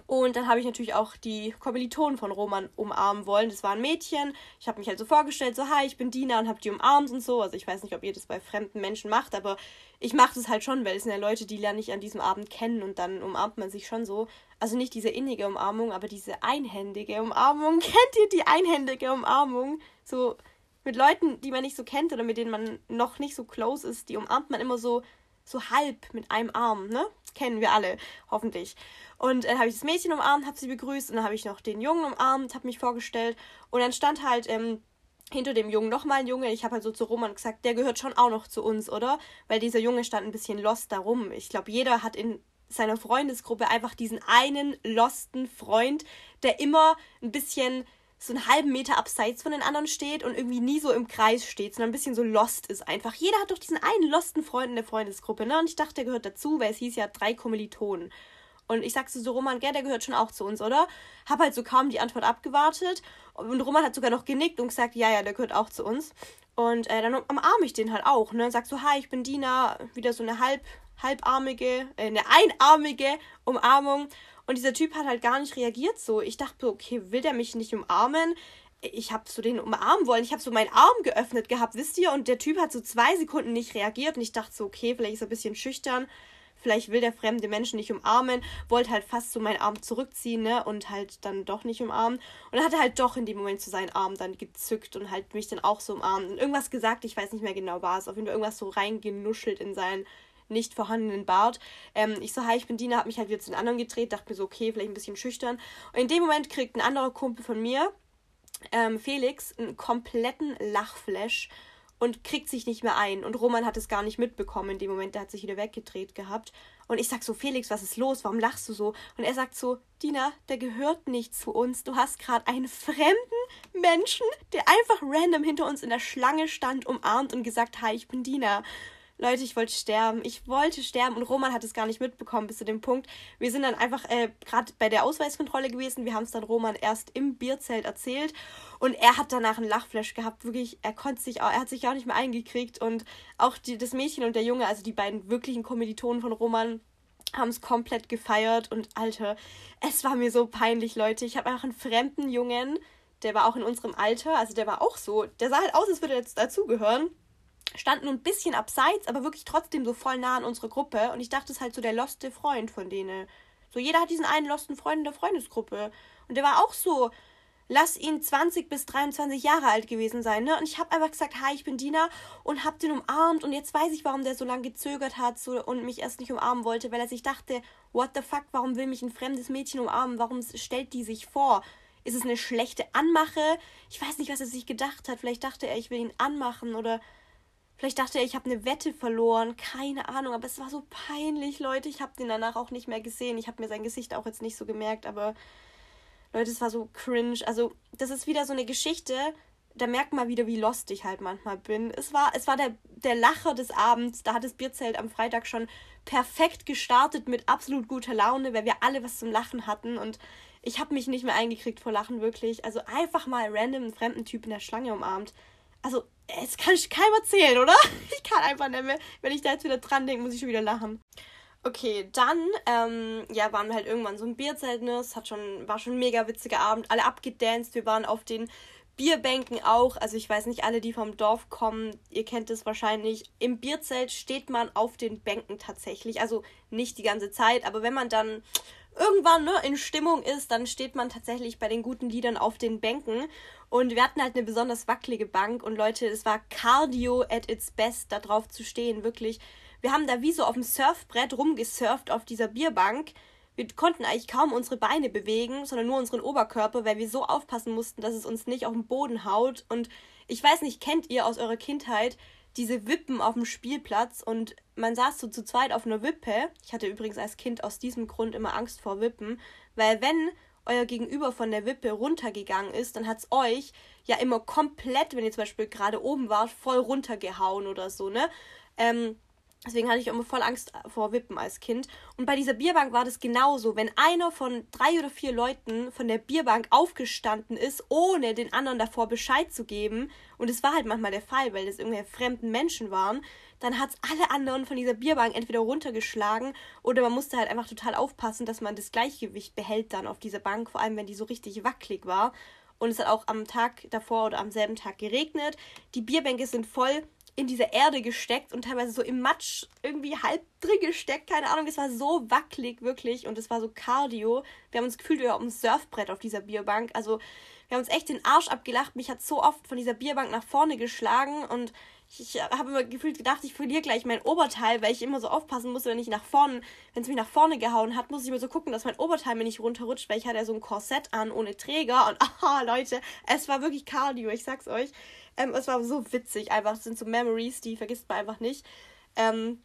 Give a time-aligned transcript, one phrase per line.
[0.07, 3.49] Und dann habe ich natürlich auch die Kommilitonen von Roman umarmen wollen.
[3.49, 4.33] Das war ein Mädchen.
[4.59, 7.11] Ich habe mich halt so vorgestellt, so, hi, ich bin Dina und habe die umarmt
[7.11, 7.41] und so.
[7.41, 9.57] Also ich weiß nicht, ob ihr das bei fremden Menschen macht, aber
[9.99, 12.21] ich mache das halt schon, weil es sind ja Leute, die lerne ich an diesem
[12.21, 14.27] Abend kennen und dann umarmt man sich schon so.
[14.59, 17.79] Also nicht diese innige Umarmung, aber diese einhändige Umarmung.
[17.81, 19.79] Kennt ihr die einhändige Umarmung?
[20.05, 20.37] So
[20.85, 23.87] mit Leuten, die man nicht so kennt oder mit denen man noch nicht so close
[23.87, 25.03] ist, die umarmt man immer so
[25.43, 27.05] so halb mit einem Arm, ne?
[27.33, 27.97] Kennen wir alle,
[28.29, 28.75] hoffentlich.
[29.17, 31.61] Und dann habe ich das Mädchen umarmt, habe sie begrüßt und dann habe ich noch
[31.61, 33.37] den Jungen umarmt, habe mich vorgestellt
[33.69, 34.81] und dann stand halt ähm,
[35.31, 36.51] hinter dem Jungen nochmal ein Junge.
[36.51, 39.19] Ich habe halt so zu Roman gesagt, der gehört schon auch noch zu uns, oder?
[39.47, 41.31] Weil dieser Junge stand ein bisschen lost darum.
[41.31, 46.03] Ich glaube, jeder hat in seiner Freundesgruppe einfach diesen einen losten Freund,
[46.43, 47.85] der immer ein bisschen
[48.23, 51.43] so einen halben Meter abseits von den anderen steht und irgendwie nie so im Kreis
[51.43, 53.15] steht, sondern ein bisschen so lost ist einfach.
[53.15, 55.57] Jeder hat doch diesen einen losten Freund in der Freundesgruppe, ne?
[55.57, 58.13] Und ich dachte, der gehört dazu, weil es hieß ja drei Kommilitonen.
[58.67, 60.87] Und ich sagte so, Roman, gell, der gehört schon auch zu uns, oder?
[61.27, 63.01] Hab halt so kaum die Antwort abgewartet.
[63.33, 66.11] Und Roman hat sogar noch genickt und gesagt, ja, ja, der gehört auch zu uns.
[66.53, 68.51] Und äh, dann umarme ich den halt auch, ne?
[68.51, 69.79] Sag so, hi, ich bin Dina.
[69.95, 70.61] Wieder so eine halb,
[71.01, 74.09] halbarmige, äh, eine einarmige Umarmung.
[74.51, 76.19] Und dieser Typ hat halt gar nicht reagiert so.
[76.19, 78.35] Ich dachte, okay, will der mich nicht umarmen?
[78.81, 80.25] Ich habe so den umarmen wollen.
[80.25, 82.11] Ich habe so meinen Arm geöffnet gehabt, wisst ihr?
[82.11, 84.17] Und der Typ hat so zwei Sekunden nicht reagiert.
[84.17, 86.05] Und ich dachte so, okay, vielleicht ist er ein bisschen schüchtern.
[86.57, 88.43] Vielleicht will der fremde Mensch nicht umarmen.
[88.67, 90.65] Wollte halt fast so meinen Arm zurückziehen, ne?
[90.65, 92.19] Und halt dann doch nicht umarmen.
[92.19, 95.11] Und dann hat er halt doch in dem Moment so seinen Arm dann gezückt und
[95.11, 96.29] halt mich dann auch so umarmt.
[96.29, 98.09] Und irgendwas gesagt, ich weiß nicht mehr genau, war es.
[98.09, 100.05] Auf jeden Fall irgendwas so reingenuschelt in seinen
[100.51, 101.59] nicht vorhandenen Bart.
[101.95, 104.13] Ähm, ich so, hi, ich bin Dina, hab mich halt wieder zu den anderen gedreht,
[104.13, 105.59] dachte mir so, okay, vielleicht ein bisschen schüchtern.
[105.93, 107.91] Und in dem Moment kriegt ein anderer Kumpel von mir,
[108.71, 111.49] ähm, Felix, einen kompletten Lachflash
[112.01, 113.23] und kriegt sich nicht mehr ein.
[113.23, 116.15] Und Roman hat es gar nicht mitbekommen in dem Moment, der hat sich wieder weggedreht
[116.15, 116.51] gehabt.
[116.87, 118.23] Und ich sag so, Felix, was ist los?
[118.23, 118.95] Warum lachst du so?
[119.17, 121.83] Und er sagt so, Dina, der gehört nicht zu uns.
[121.83, 123.15] Du hast gerade einen fremden
[123.73, 128.07] Menschen, der einfach random hinter uns in der Schlange stand, umarmt und gesagt, hi, ich
[128.07, 128.63] bin Dina.
[129.21, 130.21] Leute, ich wollte sterben.
[130.23, 133.07] Ich wollte sterben und Roman hat es gar nicht mitbekommen bis zu dem Punkt.
[133.37, 136.05] Wir sind dann einfach äh, gerade bei der Ausweiskontrolle gewesen.
[136.05, 138.33] Wir haben es dann Roman erst im Bierzelt erzählt
[138.79, 140.43] und er hat danach einen Lachflash gehabt.
[140.43, 143.05] Wirklich, er konnte sich auch, er hat sich auch nicht mehr eingekriegt und
[143.37, 146.81] auch die, das Mädchen und der Junge, also die beiden wirklichen Kommilitonen von Roman,
[147.33, 149.35] haben es komplett gefeiert und Alter,
[149.87, 151.25] es war mir so peinlich, Leute.
[151.25, 152.79] Ich habe einfach einen fremden Jungen,
[153.21, 155.87] der war auch in unserem Alter, also der war auch so, der sah halt aus,
[155.89, 157.11] als würde er jetzt dazugehören
[157.75, 161.11] stand nur ein bisschen abseits, aber wirklich trotzdem so voll nah an unsere Gruppe.
[161.11, 163.27] Und ich dachte, es ist halt so der loste Freund von denen.
[163.73, 165.91] So, jeder hat diesen einen losten Freund in der Freundesgruppe.
[166.27, 167.11] Und der war auch so,
[167.71, 170.57] lass ihn 20 bis 23 Jahre alt gewesen sein, ne?
[170.57, 172.09] Und ich habe einfach gesagt, hi, ich bin Dina
[172.43, 175.63] und hab den umarmt und jetzt weiß ich, warum der so lange gezögert hat so,
[175.63, 177.61] und mich erst nicht umarmen wollte, weil er sich dachte,
[177.93, 180.19] what the fuck, warum will mich ein fremdes Mädchen umarmen?
[180.19, 181.63] Warum stellt die sich vor?
[182.03, 183.57] Ist es eine schlechte Anmache?
[183.89, 185.19] Ich weiß nicht, was er sich gedacht hat.
[185.19, 186.99] Vielleicht dachte er, ich will ihn anmachen oder
[187.81, 189.57] vielleicht dachte er, ich habe eine Wette verloren.
[189.57, 191.89] Keine Ahnung, aber es war so peinlich, Leute.
[191.89, 193.39] Ich habe den danach auch nicht mehr gesehen.
[193.39, 195.33] Ich habe mir sein Gesicht auch jetzt nicht so gemerkt, aber
[196.31, 197.39] Leute, es war so cringe.
[197.47, 199.15] Also, das ist wieder so eine Geschichte,
[199.73, 201.89] da merkt man wieder, wie lost ich halt manchmal bin.
[201.89, 204.21] Es war, es war der, der Lacher des Abends.
[204.21, 205.67] Da hat das Bierzelt am Freitag schon
[206.05, 209.97] perfekt gestartet mit absolut guter Laune, weil wir alle was zum Lachen hatten.
[209.97, 210.19] Und
[210.61, 212.63] ich habe mich nicht mehr eingekriegt vor Lachen, wirklich.
[212.63, 215.33] Also einfach mal random einen fremden Typ in der Schlange umarmt.
[215.81, 216.03] Also,
[216.43, 217.75] es kann ich keinem erzählen, oder?
[218.15, 218.99] Ich kann einfach nicht mehr.
[219.21, 221.01] Wenn ich da jetzt wieder dran denke, muss ich schon wieder lachen.
[221.63, 224.97] Okay, dann ähm, ja, waren wir halt irgendwann so ein Bierzelt, ne?
[224.99, 226.89] Es hat schon, war schon ein mega witziger Abend.
[226.89, 227.75] Alle abgedanced.
[227.75, 228.49] Wir waren auf den
[228.95, 229.97] Bierbänken auch.
[229.97, 233.31] Also ich weiß nicht, alle, die vom Dorf kommen, ihr kennt es wahrscheinlich.
[233.39, 236.21] Im Bierzelt steht man auf den Bänken tatsächlich.
[236.21, 238.43] Also nicht die ganze Zeit, aber wenn man dann
[238.99, 242.79] irgendwann ne, in Stimmung ist, dann steht man tatsächlich bei den guten Liedern auf den
[242.79, 243.27] Bänken.
[243.71, 245.63] Und wir hatten halt eine besonders wackelige Bank.
[245.63, 249.03] Und Leute, es war Cardio at its best, da drauf zu stehen.
[249.03, 249.39] Wirklich
[249.81, 253.13] wir haben da wie so auf dem Surfbrett rumgesurft auf dieser Bierbank.
[253.55, 257.73] Wir konnten eigentlich kaum unsere Beine bewegen, sondern nur unseren Oberkörper, weil wir so aufpassen
[257.73, 259.65] mussten, dass es uns nicht auf den Boden haut.
[259.69, 259.89] Und
[260.27, 262.17] ich weiß nicht, kennt ihr aus eurer Kindheit
[262.57, 266.49] diese Wippen auf dem Spielplatz und man saß so zu zweit auf einer Wippe.
[266.65, 269.39] Ich hatte übrigens als Kind aus diesem Grund immer Angst vor Wippen,
[269.75, 270.31] weil wenn
[270.65, 273.71] euer Gegenüber von der Wippe runtergegangen ist, dann hat es euch
[274.05, 278.29] ja immer komplett, wenn ihr zum Beispiel gerade oben wart, voll runtergehauen oder so, ne?
[278.77, 279.17] Ähm,
[279.65, 281.87] Deswegen hatte ich immer voll Angst vor Wippen als Kind.
[282.17, 283.75] Und bei dieser Bierbank war das genauso.
[283.75, 288.79] Wenn einer von drei oder vier Leuten von der Bierbank aufgestanden ist, ohne den anderen
[288.79, 292.49] davor Bescheid zu geben, und es war halt manchmal der Fall, weil das irgendwelche fremden
[292.49, 293.23] Menschen waren,
[293.59, 297.67] dann hat es alle anderen von dieser Bierbank entweder runtergeschlagen oder man musste halt einfach
[297.67, 301.13] total aufpassen, dass man das Gleichgewicht behält dann auf dieser Bank, vor allem wenn die
[301.13, 302.33] so richtig wackelig war.
[302.79, 305.55] Und es hat auch am Tag davor oder am selben Tag geregnet.
[305.93, 307.03] Die Bierbänke sind voll
[307.35, 311.29] in diese Erde gesteckt und teilweise so im Matsch irgendwie halb drin gesteckt.
[311.29, 313.27] Keine Ahnung, es war so wackelig, wirklich.
[313.27, 314.43] Und es war so Cardio.
[314.71, 316.91] Wir haben uns gefühlt wie auf Surfbrett auf dieser Bierbank.
[316.93, 317.19] Also,
[317.67, 318.95] wir haben uns echt den Arsch abgelacht.
[318.95, 321.71] Mich hat so oft von dieser Bierbank nach vorne geschlagen und
[322.17, 325.71] ich habe immer gefühlt gedacht, ich verliere gleich mein Oberteil, weil ich immer so aufpassen
[325.71, 326.61] musste, wenn ich nach vorne,
[326.93, 329.35] wenn es mich nach vorne gehauen hat, muss ich immer so gucken, dass mein Oberteil
[329.35, 332.63] mir nicht runterrutscht, weil ich hatte ja so ein Korsett an ohne Träger und aha,
[332.63, 334.91] Leute, es war wirklich Cardio, ich sag's euch.
[335.37, 336.73] Ähm, es war so witzig, einfach.
[336.73, 338.65] Es sind so Memories, die vergisst man einfach nicht.
[339.15, 339.61] Ähm,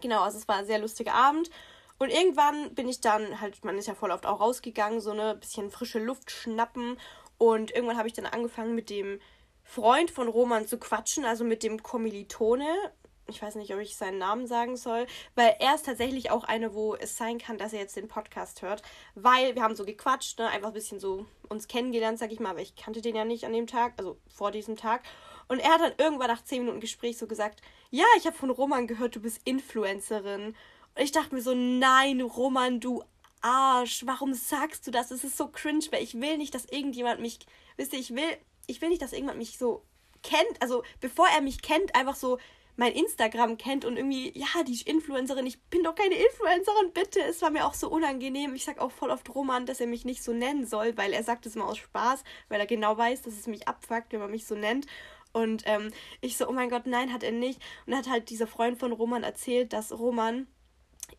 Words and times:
genau, 0.00 0.22
also 0.22 0.38
es 0.38 0.46
war 0.46 0.56
ein 0.56 0.66
sehr 0.66 0.78
lustiger 0.78 1.14
Abend. 1.14 1.50
Und 1.98 2.10
irgendwann 2.10 2.74
bin 2.74 2.88
ich 2.88 3.00
dann 3.00 3.40
halt, 3.40 3.64
man 3.64 3.76
ist 3.76 3.88
ja 3.88 3.94
voll 3.94 4.12
oft 4.12 4.24
auch 4.24 4.40
rausgegangen, 4.40 5.00
so 5.00 5.10
eine 5.10 5.34
bisschen 5.34 5.70
frische 5.72 5.98
Luft 5.98 6.30
schnappen. 6.30 6.96
Und 7.38 7.72
irgendwann 7.72 7.98
habe 7.98 8.06
ich 8.06 8.14
dann 8.14 8.26
angefangen 8.26 8.76
mit 8.76 8.88
dem 8.88 9.20
Freund 9.68 10.10
von 10.10 10.28
Roman 10.28 10.66
zu 10.66 10.78
quatschen, 10.78 11.26
also 11.26 11.44
mit 11.44 11.62
dem 11.62 11.82
Kommilitone 11.82 12.66
ich 13.30 13.42
weiß 13.42 13.56
nicht, 13.56 13.74
ob 13.74 13.80
ich 13.80 13.96
seinen 13.96 14.18
Namen 14.18 14.46
sagen 14.46 14.76
soll, 14.76 15.06
weil 15.34 15.54
er 15.60 15.74
ist 15.74 15.84
tatsächlich 15.84 16.30
auch 16.30 16.44
eine, 16.44 16.74
wo 16.74 16.94
es 16.94 17.16
sein 17.16 17.38
kann, 17.38 17.58
dass 17.58 17.72
er 17.72 17.80
jetzt 17.80 17.96
den 17.96 18.08
Podcast 18.08 18.62
hört, 18.62 18.82
weil 19.14 19.54
wir 19.54 19.62
haben 19.62 19.76
so 19.76 19.84
gequatscht, 19.84 20.38
ne, 20.38 20.48
einfach 20.48 20.68
ein 20.68 20.74
bisschen 20.74 20.98
so 20.98 21.26
uns 21.48 21.68
kennengelernt, 21.68 22.18
sag 22.18 22.32
ich 22.32 22.40
mal, 22.40 22.50
aber 22.50 22.62
ich 22.62 22.74
kannte 22.74 23.02
den 23.02 23.14
ja 23.14 23.24
nicht 23.24 23.44
an 23.44 23.52
dem 23.52 23.66
Tag, 23.66 23.92
also 23.98 24.18
vor 24.28 24.50
diesem 24.50 24.76
Tag. 24.76 25.02
Und 25.46 25.60
er 25.60 25.74
hat 25.74 25.80
dann 25.80 25.92
irgendwann 25.98 26.28
nach 26.28 26.42
10 26.42 26.60
Minuten 26.60 26.80
Gespräch 26.80 27.18
so 27.18 27.26
gesagt, 27.26 27.60
ja, 27.90 28.04
ich 28.16 28.26
habe 28.26 28.36
von 28.36 28.50
Roman 28.50 28.86
gehört, 28.86 29.16
du 29.16 29.20
bist 29.20 29.40
Influencerin. 29.44 30.48
Und 30.94 31.02
ich 31.02 31.12
dachte 31.12 31.34
mir 31.34 31.42
so, 31.42 31.54
nein, 31.54 32.20
Roman, 32.20 32.80
du 32.80 33.02
Arsch, 33.40 34.04
warum 34.04 34.34
sagst 34.34 34.86
du 34.86 34.90
das? 34.90 35.10
Es 35.10 35.24
ist 35.24 35.36
so 35.36 35.48
cringe, 35.48 35.84
weil 35.90 36.02
ich 36.02 36.20
will 36.20 36.38
nicht, 36.38 36.54
dass 36.54 36.64
irgendjemand 36.64 37.20
mich, 37.20 37.38
wisst 37.76 37.92
ihr, 37.92 37.98
ich 37.98 38.14
will, 38.14 38.36
ich 38.68 38.80
will 38.80 38.90
nicht, 38.90 39.02
dass 39.02 39.12
irgendjemand 39.12 39.38
mich 39.38 39.58
so 39.58 39.82
kennt, 40.22 40.60
also 40.60 40.84
bevor 41.00 41.26
er 41.28 41.40
mich 41.40 41.62
kennt, 41.62 41.94
einfach 41.96 42.14
so 42.14 42.38
mein 42.76 42.92
Instagram 42.92 43.58
kennt 43.58 43.84
und 43.84 43.96
irgendwie, 43.96 44.30
ja, 44.38 44.62
die 44.62 44.80
Influencerin, 44.82 45.46
ich 45.46 45.60
bin 45.64 45.82
doch 45.82 45.96
keine 45.96 46.14
Influencerin, 46.14 46.92
bitte. 46.94 47.20
Es 47.20 47.42
war 47.42 47.50
mir 47.50 47.66
auch 47.66 47.74
so 47.74 47.90
unangenehm. 47.90 48.54
Ich 48.54 48.64
sag 48.64 48.78
auch 48.78 48.92
voll 48.92 49.10
oft 49.10 49.34
Roman, 49.34 49.66
dass 49.66 49.80
er 49.80 49.88
mich 49.88 50.04
nicht 50.04 50.22
so 50.22 50.32
nennen 50.32 50.64
soll, 50.64 50.96
weil 50.96 51.12
er 51.12 51.24
sagt 51.24 51.44
es 51.44 51.56
immer 51.56 51.66
aus 51.66 51.78
Spaß, 51.78 52.22
weil 52.48 52.60
er 52.60 52.66
genau 52.66 52.96
weiß, 52.96 53.22
dass 53.22 53.34
es 53.34 53.48
mich 53.48 53.66
abfuckt, 53.66 54.12
wenn 54.12 54.20
man 54.20 54.30
mich 54.30 54.46
so 54.46 54.54
nennt. 54.54 54.86
Und 55.32 55.64
ähm, 55.66 55.90
ich 56.20 56.36
so, 56.36 56.48
oh 56.48 56.52
mein 56.52 56.70
Gott, 56.70 56.86
nein, 56.86 57.12
hat 57.12 57.24
er 57.24 57.32
nicht. 57.32 57.60
Und 57.86 57.96
hat 57.96 58.08
halt 58.08 58.30
dieser 58.30 58.46
Freund 58.46 58.78
von 58.78 58.92
Roman 58.92 59.24
erzählt, 59.24 59.72
dass 59.72 59.98
Roman 59.98 60.46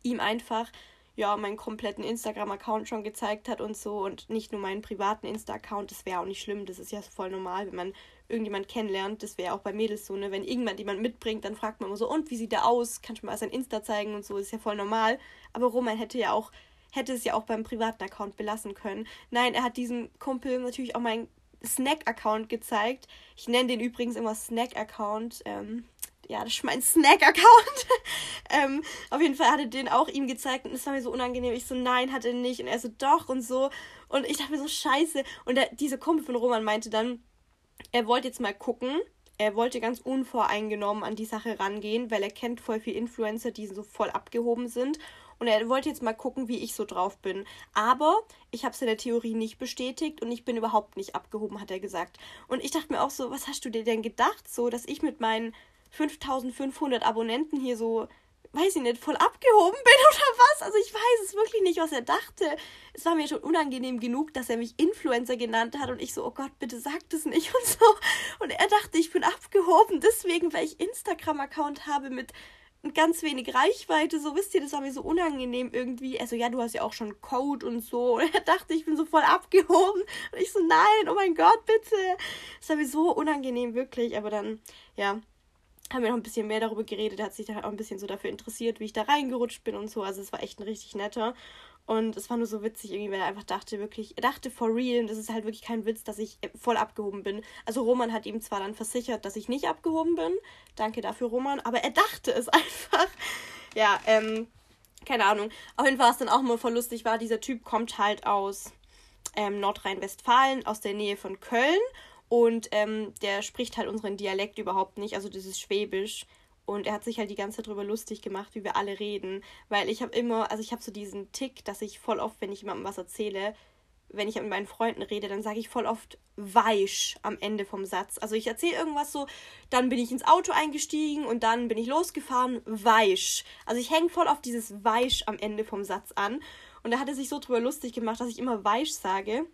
ihm 0.02 0.22
einfach 0.22 0.72
ja, 1.20 1.36
meinen 1.36 1.58
kompletten 1.58 2.04
Instagram-Account 2.04 2.88
schon 2.88 3.04
gezeigt 3.04 3.50
hat 3.50 3.60
und 3.60 3.76
so 3.76 4.06
und 4.06 4.30
nicht 4.30 4.54
nur 4.54 4.62
meinen 4.62 4.82
privaten 4.82 5.28
Insta-Account. 5.28 5.92
Das 5.92 6.06
wäre 6.06 6.22
auch 6.22 6.26
nicht 6.26 6.42
schlimm, 6.42 6.66
das 6.66 6.80
ist 6.80 6.94
ja 6.94 7.02
voll 7.02 7.30
normal, 7.30 7.68
wenn 7.68 7.76
man 7.76 7.94
irgendjemand 8.30 8.70
kennenlernt, 8.70 9.22
das 9.22 9.38
wäre 9.38 9.54
auch 9.54 9.60
bei 9.60 9.74
Mädels 9.74 10.06
so, 10.06 10.16
ne? 10.16 10.32
Wenn 10.32 10.44
irgendjemand 10.44 10.80
jemand 10.80 11.02
mitbringt, 11.02 11.44
dann 11.44 11.58
fragt 11.58 11.82
man 11.82 11.90
immer 11.90 11.98
so, 11.98 12.10
und 12.10 12.30
wie 12.30 12.38
sieht 12.38 12.54
der 12.54 12.66
aus? 12.66 13.02
Kannst 13.02 13.22
du 13.22 13.26
mal 13.26 13.38
sein 13.38 13.50
Insta 13.50 13.84
zeigen 13.84 14.16
und 14.16 14.24
so, 14.24 14.38
ist 14.38 14.52
ja 14.52 14.60
voll 14.60 14.78
normal. 14.78 15.20
Aber 15.52 15.66
Roman 15.66 15.98
hätte 15.98 16.18
ja 16.18 16.32
auch, 16.32 16.54
hätte 16.92 17.12
es 17.12 17.26
ja 17.26 17.34
auch 17.34 17.44
beim 17.44 17.64
privaten 17.64 18.04
Account 18.04 18.38
belassen 18.38 18.74
können. 18.74 19.06
Nein, 19.30 19.56
er 19.56 19.64
hat 19.64 19.76
diesem 19.76 20.10
Kumpel 20.20 20.60
natürlich 20.60 20.96
auch 20.96 21.02
meinen 21.02 21.28
Snack-Account 21.66 22.48
gezeigt. 22.48 23.10
Ich 23.36 23.50
nenne 23.50 23.68
den 23.68 23.82
übrigens 23.82 24.16
immer 24.16 24.36
Snack-Account. 24.36 25.42
Ähm, 25.44 25.84
ja, 26.30 26.44
das 26.44 26.54
ist 26.54 26.64
mein 26.64 26.82
Snack-Account. 26.82 27.88
ähm, 28.52 28.84
auf 29.10 29.20
jeden 29.20 29.34
Fall 29.34 29.50
hat 29.50 29.60
er 29.60 29.66
den 29.66 29.90
auch 29.90 30.08
ihm 30.08 30.28
gezeigt 30.28 30.66
und 30.66 30.74
es 30.74 30.86
war 30.86 30.94
mir 30.94 31.02
so 31.02 31.12
unangenehm. 31.12 31.54
Ich 31.54 31.66
so, 31.66 31.74
nein, 31.74 32.14
hat 32.14 32.24
er 32.24 32.34
nicht. 32.34 32.62
Und 32.62 32.68
er 32.68 32.78
so, 32.78 32.88
doch 32.88 33.30
und 33.30 33.42
so. 33.42 33.72
Und 34.10 34.28
ich 34.28 34.38
dachte 34.38 34.52
mir 34.52 34.60
so, 34.60 34.68
scheiße. 34.68 35.24
Und 35.46 35.56
der, 35.56 35.70
diese 35.74 35.98
Kumpel 35.98 36.24
von 36.24 36.36
Roman 36.36 36.64
meinte 36.64 36.92
dann, 36.92 37.24
er 37.92 38.06
wollte 38.06 38.28
jetzt 38.28 38.40
mal 38.40 38.54
gucken. 38.54 39.02
Er 39.40 39.56
wollte 39.56 39.80
ganz 39.80 40.02
unvoreingenommen 40.02 41.04
an 41.04 41.16
die 41.16 41.26
Sache 41.26 41.60
rangehen, 41.60 42.12
weil 42.12 42.22
er 42.22 42.30
kennt 42.30 42.62
voll 42.62 42.80
viele 42.80 42.98
Influencer, 42.98 43.50
die 43.50 43.66
so 43.66 43.82
voll 43.82 44.12
abgehoben 44.12 44.68
sind. 44.68 45.00
Und 45.40 45.48
er 45.48 45.68
wollte 45.68 45.90
jetzt 45.90 46.04
mal 46.04 46.14
gucken, 46.14 46.48
wie 46.48 46.60
ich 46.60 46.76
so 46.76 46.86
drauf 46.86 47.18
bin. 47.18 47.46
Aber 47.74 48.20
ich 48.52 48.66
habe 48.66 48.76
seine 48.76 48.98
Theorie 48.98 49.34
nicht 49.34 49.58
bestätigt 49.58 50.22
und 50.22 50.32
ich 50.32 50.46
bin 50.46 50.58
überhaupt 50.58 50.96
nicht 50.96 51.16
abgehoben, 51.16 51.60
hat 51.60 51.72
er 51.72 51.80
gesagt. 51.80 52.20
Und 52.48 52.64
ich 52.64 52.70
dachte 52.70 52.94
mir 52.94 53.02
auch 53.02 53.10
so, 53.10 53.32
was 53.32 53.48
hast 53.48 53.66
du 53.66 53.72
dir 53.72 53.84
denn 53.84 54.04
gedacht, 54.04 54.48
so, 54.48 54.70
dass 54.70 54.86
ich 54.86 55.02
mit 55.02 55.22
meinen 55.22 55.56
5500 55.92 57.04
Abonnenten 57.04 57.60
hier 57.60 57.78
so 57.78 58.08
weiß 58.52 58.76
ich 58.78 58.82
nicht, 58.82 58.98
voll 58.98 59.16
abgehoben 59.16 59.78
bin 59.84 59.94
oder 60.10 60.38
was. 60.38 60.62
Also 60.64 60.78
ich 60.80 60.94
weiß 60.94 61.26
es 61.26 61.36
wirklich 61.36 61.62
nicht, 61.62 61.80
was 61.80 61.92
er 61.92 62.02
dachte. 62.02 62.46
Es 62.94 63.06
war 63.06 63.16
mir 63.16 63.28
schon 63.28 63.40
unangenehm 63.40 64.00
genug, 64.00 64.34
dass 64.34 64.50
er 64.50 64.58
mich 64.58 64.74
Influencer 64.78 65.38
genannt 65.38 65.78
hat 65.80 65.90
und 65.90 66.02
ich 66.02 66.14
so, 66.14 66.26
oh 66.26 66.32
Gott, 66.32 66.58
bitte 66.60 66.80
sag 66.80 67.08
das 67.10 67.26
nicht 67.26 67.54
und 67.56 67.66
so. 67.66 67.86
Und 68.40 68.52
er 68.52 68.68
dachte, 68.68 68.98
ich 68.98 69.12
bin 69.12 69.24
abgehoben, 69.24 70.00
deswegen, 70.02 70.52
weil 70.54 70.66
ich 70.66 70.80
Instagram-Account 70.80 71.86
habe 71.88 72.10
mit 72.10 72.34
ganz 72.94 73.24
wenig 73.24 73.54
Reichweite, 73.54 74.22
so 74.22 74.36
wisst 74.36 74.56
ihr, 74.56 74.62
das 74.62 74.72
war 74.72 74.80
mir 74.80 74.94
so 74.94 75.02
unangenehm 75.02 75.70
irgendwie. 75.74 76.20
Also 76.20 76.38
ja, 76.38 76.48
du 76.48 76.62
hast 76.62 76.74
ja 76.74 76.82
auch 76.82 76.94
schon 76.94 77.20
Code 77.20 77.68
und 77.68 77.82
so. 77.82 78.16
Und 78.16 78.34
er 78.34 78.42
dachte, 78.42 78.74
ich 78.74 78.86
bin 78.86 78.96
so 78.96 79.06
voll 79.06 79.22
abgehoben. 79.22 80.02
Und 80.32 80.40
ich 80.40 80.52
so, 80.52 80.60
nein, 80.66 81.10
oh 81.10 81.14
mein 81.14 81.36
Gott, 81.36 81.66
bitte. 81.66 81.96
Das 82.60 82.70
war 82.70 82.78
mir 82.78 82.88
so 82.88 83.14
unangenehm, 83.14 83.76
wirklich. 83.76 84.18
Aber 84.18 84.30
dann, 84.30 84.62
ja, 84.96 85.20
haben 85.92 86.04
wir 86.04 86.10
noch 86.10 86.18
ein 86.18 86.24
bisschen 86.24 86.48
mehr 86.48 86.60
darüber 86.60 86.84
geredet. 86.84 87.20
Er 87.20 87.26
hat 87.26 87.34
sich 87.34 87.46
dann 87.46 87.64
auch 87.64 87.70
ein 87.70 87.78
bisschen 87.78 88.00
so 88.00 88.08
dafür 88.08 88.30
interessiert, 88.30 88.80
wie 88.80 88.86
ich 88.86 88.94
da 88.94 89.04
reingerutscht 89.04 89.64
bin 89.64 89.76
und 89.76 89.90
so. 89.90 90.04
Also 90.04 90.22
es 90.22 90.32
war 90.32 90.44
echt 90.44 90.60
ein 90.60 90.64
richtig 90.64 90.96
netter. 90.96 91.34
Und 91.86 92.16
es 92.18 92.30
war 92.30 92.38
nur 92.38 92.46
so 92.46 92.62
witzig 92.62 92.92
irgendwie, 92.92 93.12
weil 93.12 93.20
er 93.20 93.26
einfach 93.26 93.44
dachte, 93.44 93.80
wirklich, 93.80 94.16
er 94.16 94.22
dachte 94.22 94.52
for 94.52 94.68
real, 94.76 95.02
und 95.02 95.10
das 95.10 95.18
ist 95.18 95.32
halt 95.32 95.46
wirklich 95.46 95.64
kein 95.64 95.86
Witz, 95.86 96.04
dass 96.04 96.20
ich 96.20 96.38
voll 96.56 96.78
abgehoben 96.78 97.24
bin. 97.24 97.42
Also 97.66 97.82
Roman 97.82 98.14
hat 98.14 98.28
ihm 98.28 98.42
zwar 98.42 98.60
dann 98.60 98.76
versichert, 98.76 99.26
dass 99.26 99.36
ich 99.36 99.50
nicht 99.50 99.68
abgehoben 99.68 100.14
bin. 100.14 100.38
Danke 100.76 101.02
dafür, 101.02 101.30
Roman. 101.30 101.60
Aber 101.62 101.80
er 101.80 101.90
dachte 101.90 102.32
es 102.32 102.48
einfach. 102.50 103.08
Ja, 103.76 104.00
ähm, 104.06 104.48
keine 105.06 105.26
Ahnung. 105.26 105.50
Auf 105.78 105.86
jeden 105.86 105.98
Fall 105.98 106.06
war 106.06 106.12
es 106.12 106.20
dann 106.20 106.30
auch 106.30 106.44
mal 106.44 106.60
voll 106.60 106.74
lustig 106.74 107.06
war, 107.06 107.18
dieser 107.18 107.40
Typ 107.40 107.64
kommt 107.64 107.98
halt 107.98 108.28
aus 108.28 108.72
ähm, 109.36 109.60
Nordrhein-Westfalen, 109.60 110.68
aus 110.68 110.82
der 110.82 110.94
Nähe 110.94 111.18
von 111.18 111.40
Köln. 111.40 111.80
Und 112.30 112.70
ähm, 112.72 113.14
der 113.22 113.42
spricht 113.42 113.78
halt 113.78 113.88
unseren 113.88 114.16
Dialekt 114.16 114.60
überhaupt 114.60 114.98
nicht, 114.98 115.16
also 115.16 115.30
das 115.30 115.46
ist 115.46 115.60
Schwäbisch. 115.60 116.26
Und 116.66 116.86
er 116.86 116.94
hat 116.94 117.04
sich 117.04 117.18
halt 117.18 117.32
die 117.32 117.36
ganze 117.36 117.58
Zeit 117.58 117.68
darüber 117.68 117.84
lustig 117.84 118.22
gemacht, 118.22 118.54
wie 118.54 118.64
wir 118.64 118.76
alle 118.76 119.00
reden. 119.00 119.44
Weil 119.70 119.90
ich 119.90 120.04
habe 120.04 120.16
immer, 120.16 120.52
also 120.52 120.62
ich 120.62 120.72
habe 120.72 120.84
so 120.84 120.92
diesen 120.92 121.32
Tick, 121.32 121.66
dass 121.66 121.82
ich 121.82 122.00
voll 122.00 122.20
oft, 122.20 122.40
wenn 122.42 122.52
ich 122.52 122.62
jemandem 122.62 122.86
was 122.86 123.00
erzähle, 123.00 123.56
wenn 124.12 124.28
ich 124.28 124.36
mit 124.36 124.50
meinen 124.50 124.68
Freunden 124.68 125.02
rede, 125.02 125.28
dann 125.28 125.42
sage 125.42 125.60
ich 125.60 125.70
voll 125.70 125.86
oft 125.86 126.18
weich 126.36 127.16
am 127.22 127.38
Ende 127.40 127.66
vom 127.66 127.86
Satz. 127.86 128.18
Also 128.20 128.36
ich 128.36 128.48
erzähle 128.48 128.78
irgendwas 128.78 129.12
so, 129.12 129.28
dann 129.70 129.90
bin 129.90 130.00
ich 130.00 130.12
ins 130.12 130.26
Auto 130.26 130.52
eingestiegen 130.52 131.26
und 131.26 131.44
dann 131.44 131.68
bin 131.68 131.78
ich 131.78 131.88
losgefahren, 131.88 132.62
weich. 132.66 133.46
Also 133.66 133.80
ich 133.82 133.92
hänge 133.92 134.10
voll 134.10 134.28
auf 134.28 134.42
dieses 134.42 134.84
weich 134.84 135.28
am 135.28 135.38
Ende 135.38 135.64
vom 135.64 135.84
Satz 135.84 136.12
an. 136.14 136.42
Und 136.84 136.92
da 136.92 137.00
hat 137.00 137.10
er 137.10 137.16
sich 137.16 137.30
so 137.30 137.40
drüber 137.40 137.60
lustig 137.60 137.94
gemacht, 137.94 138.20
dass 138.20 138.30
ich 138.30 138.40
immer 138.40 138.64
weich 138.64 138.96
sage. 138.96 139.46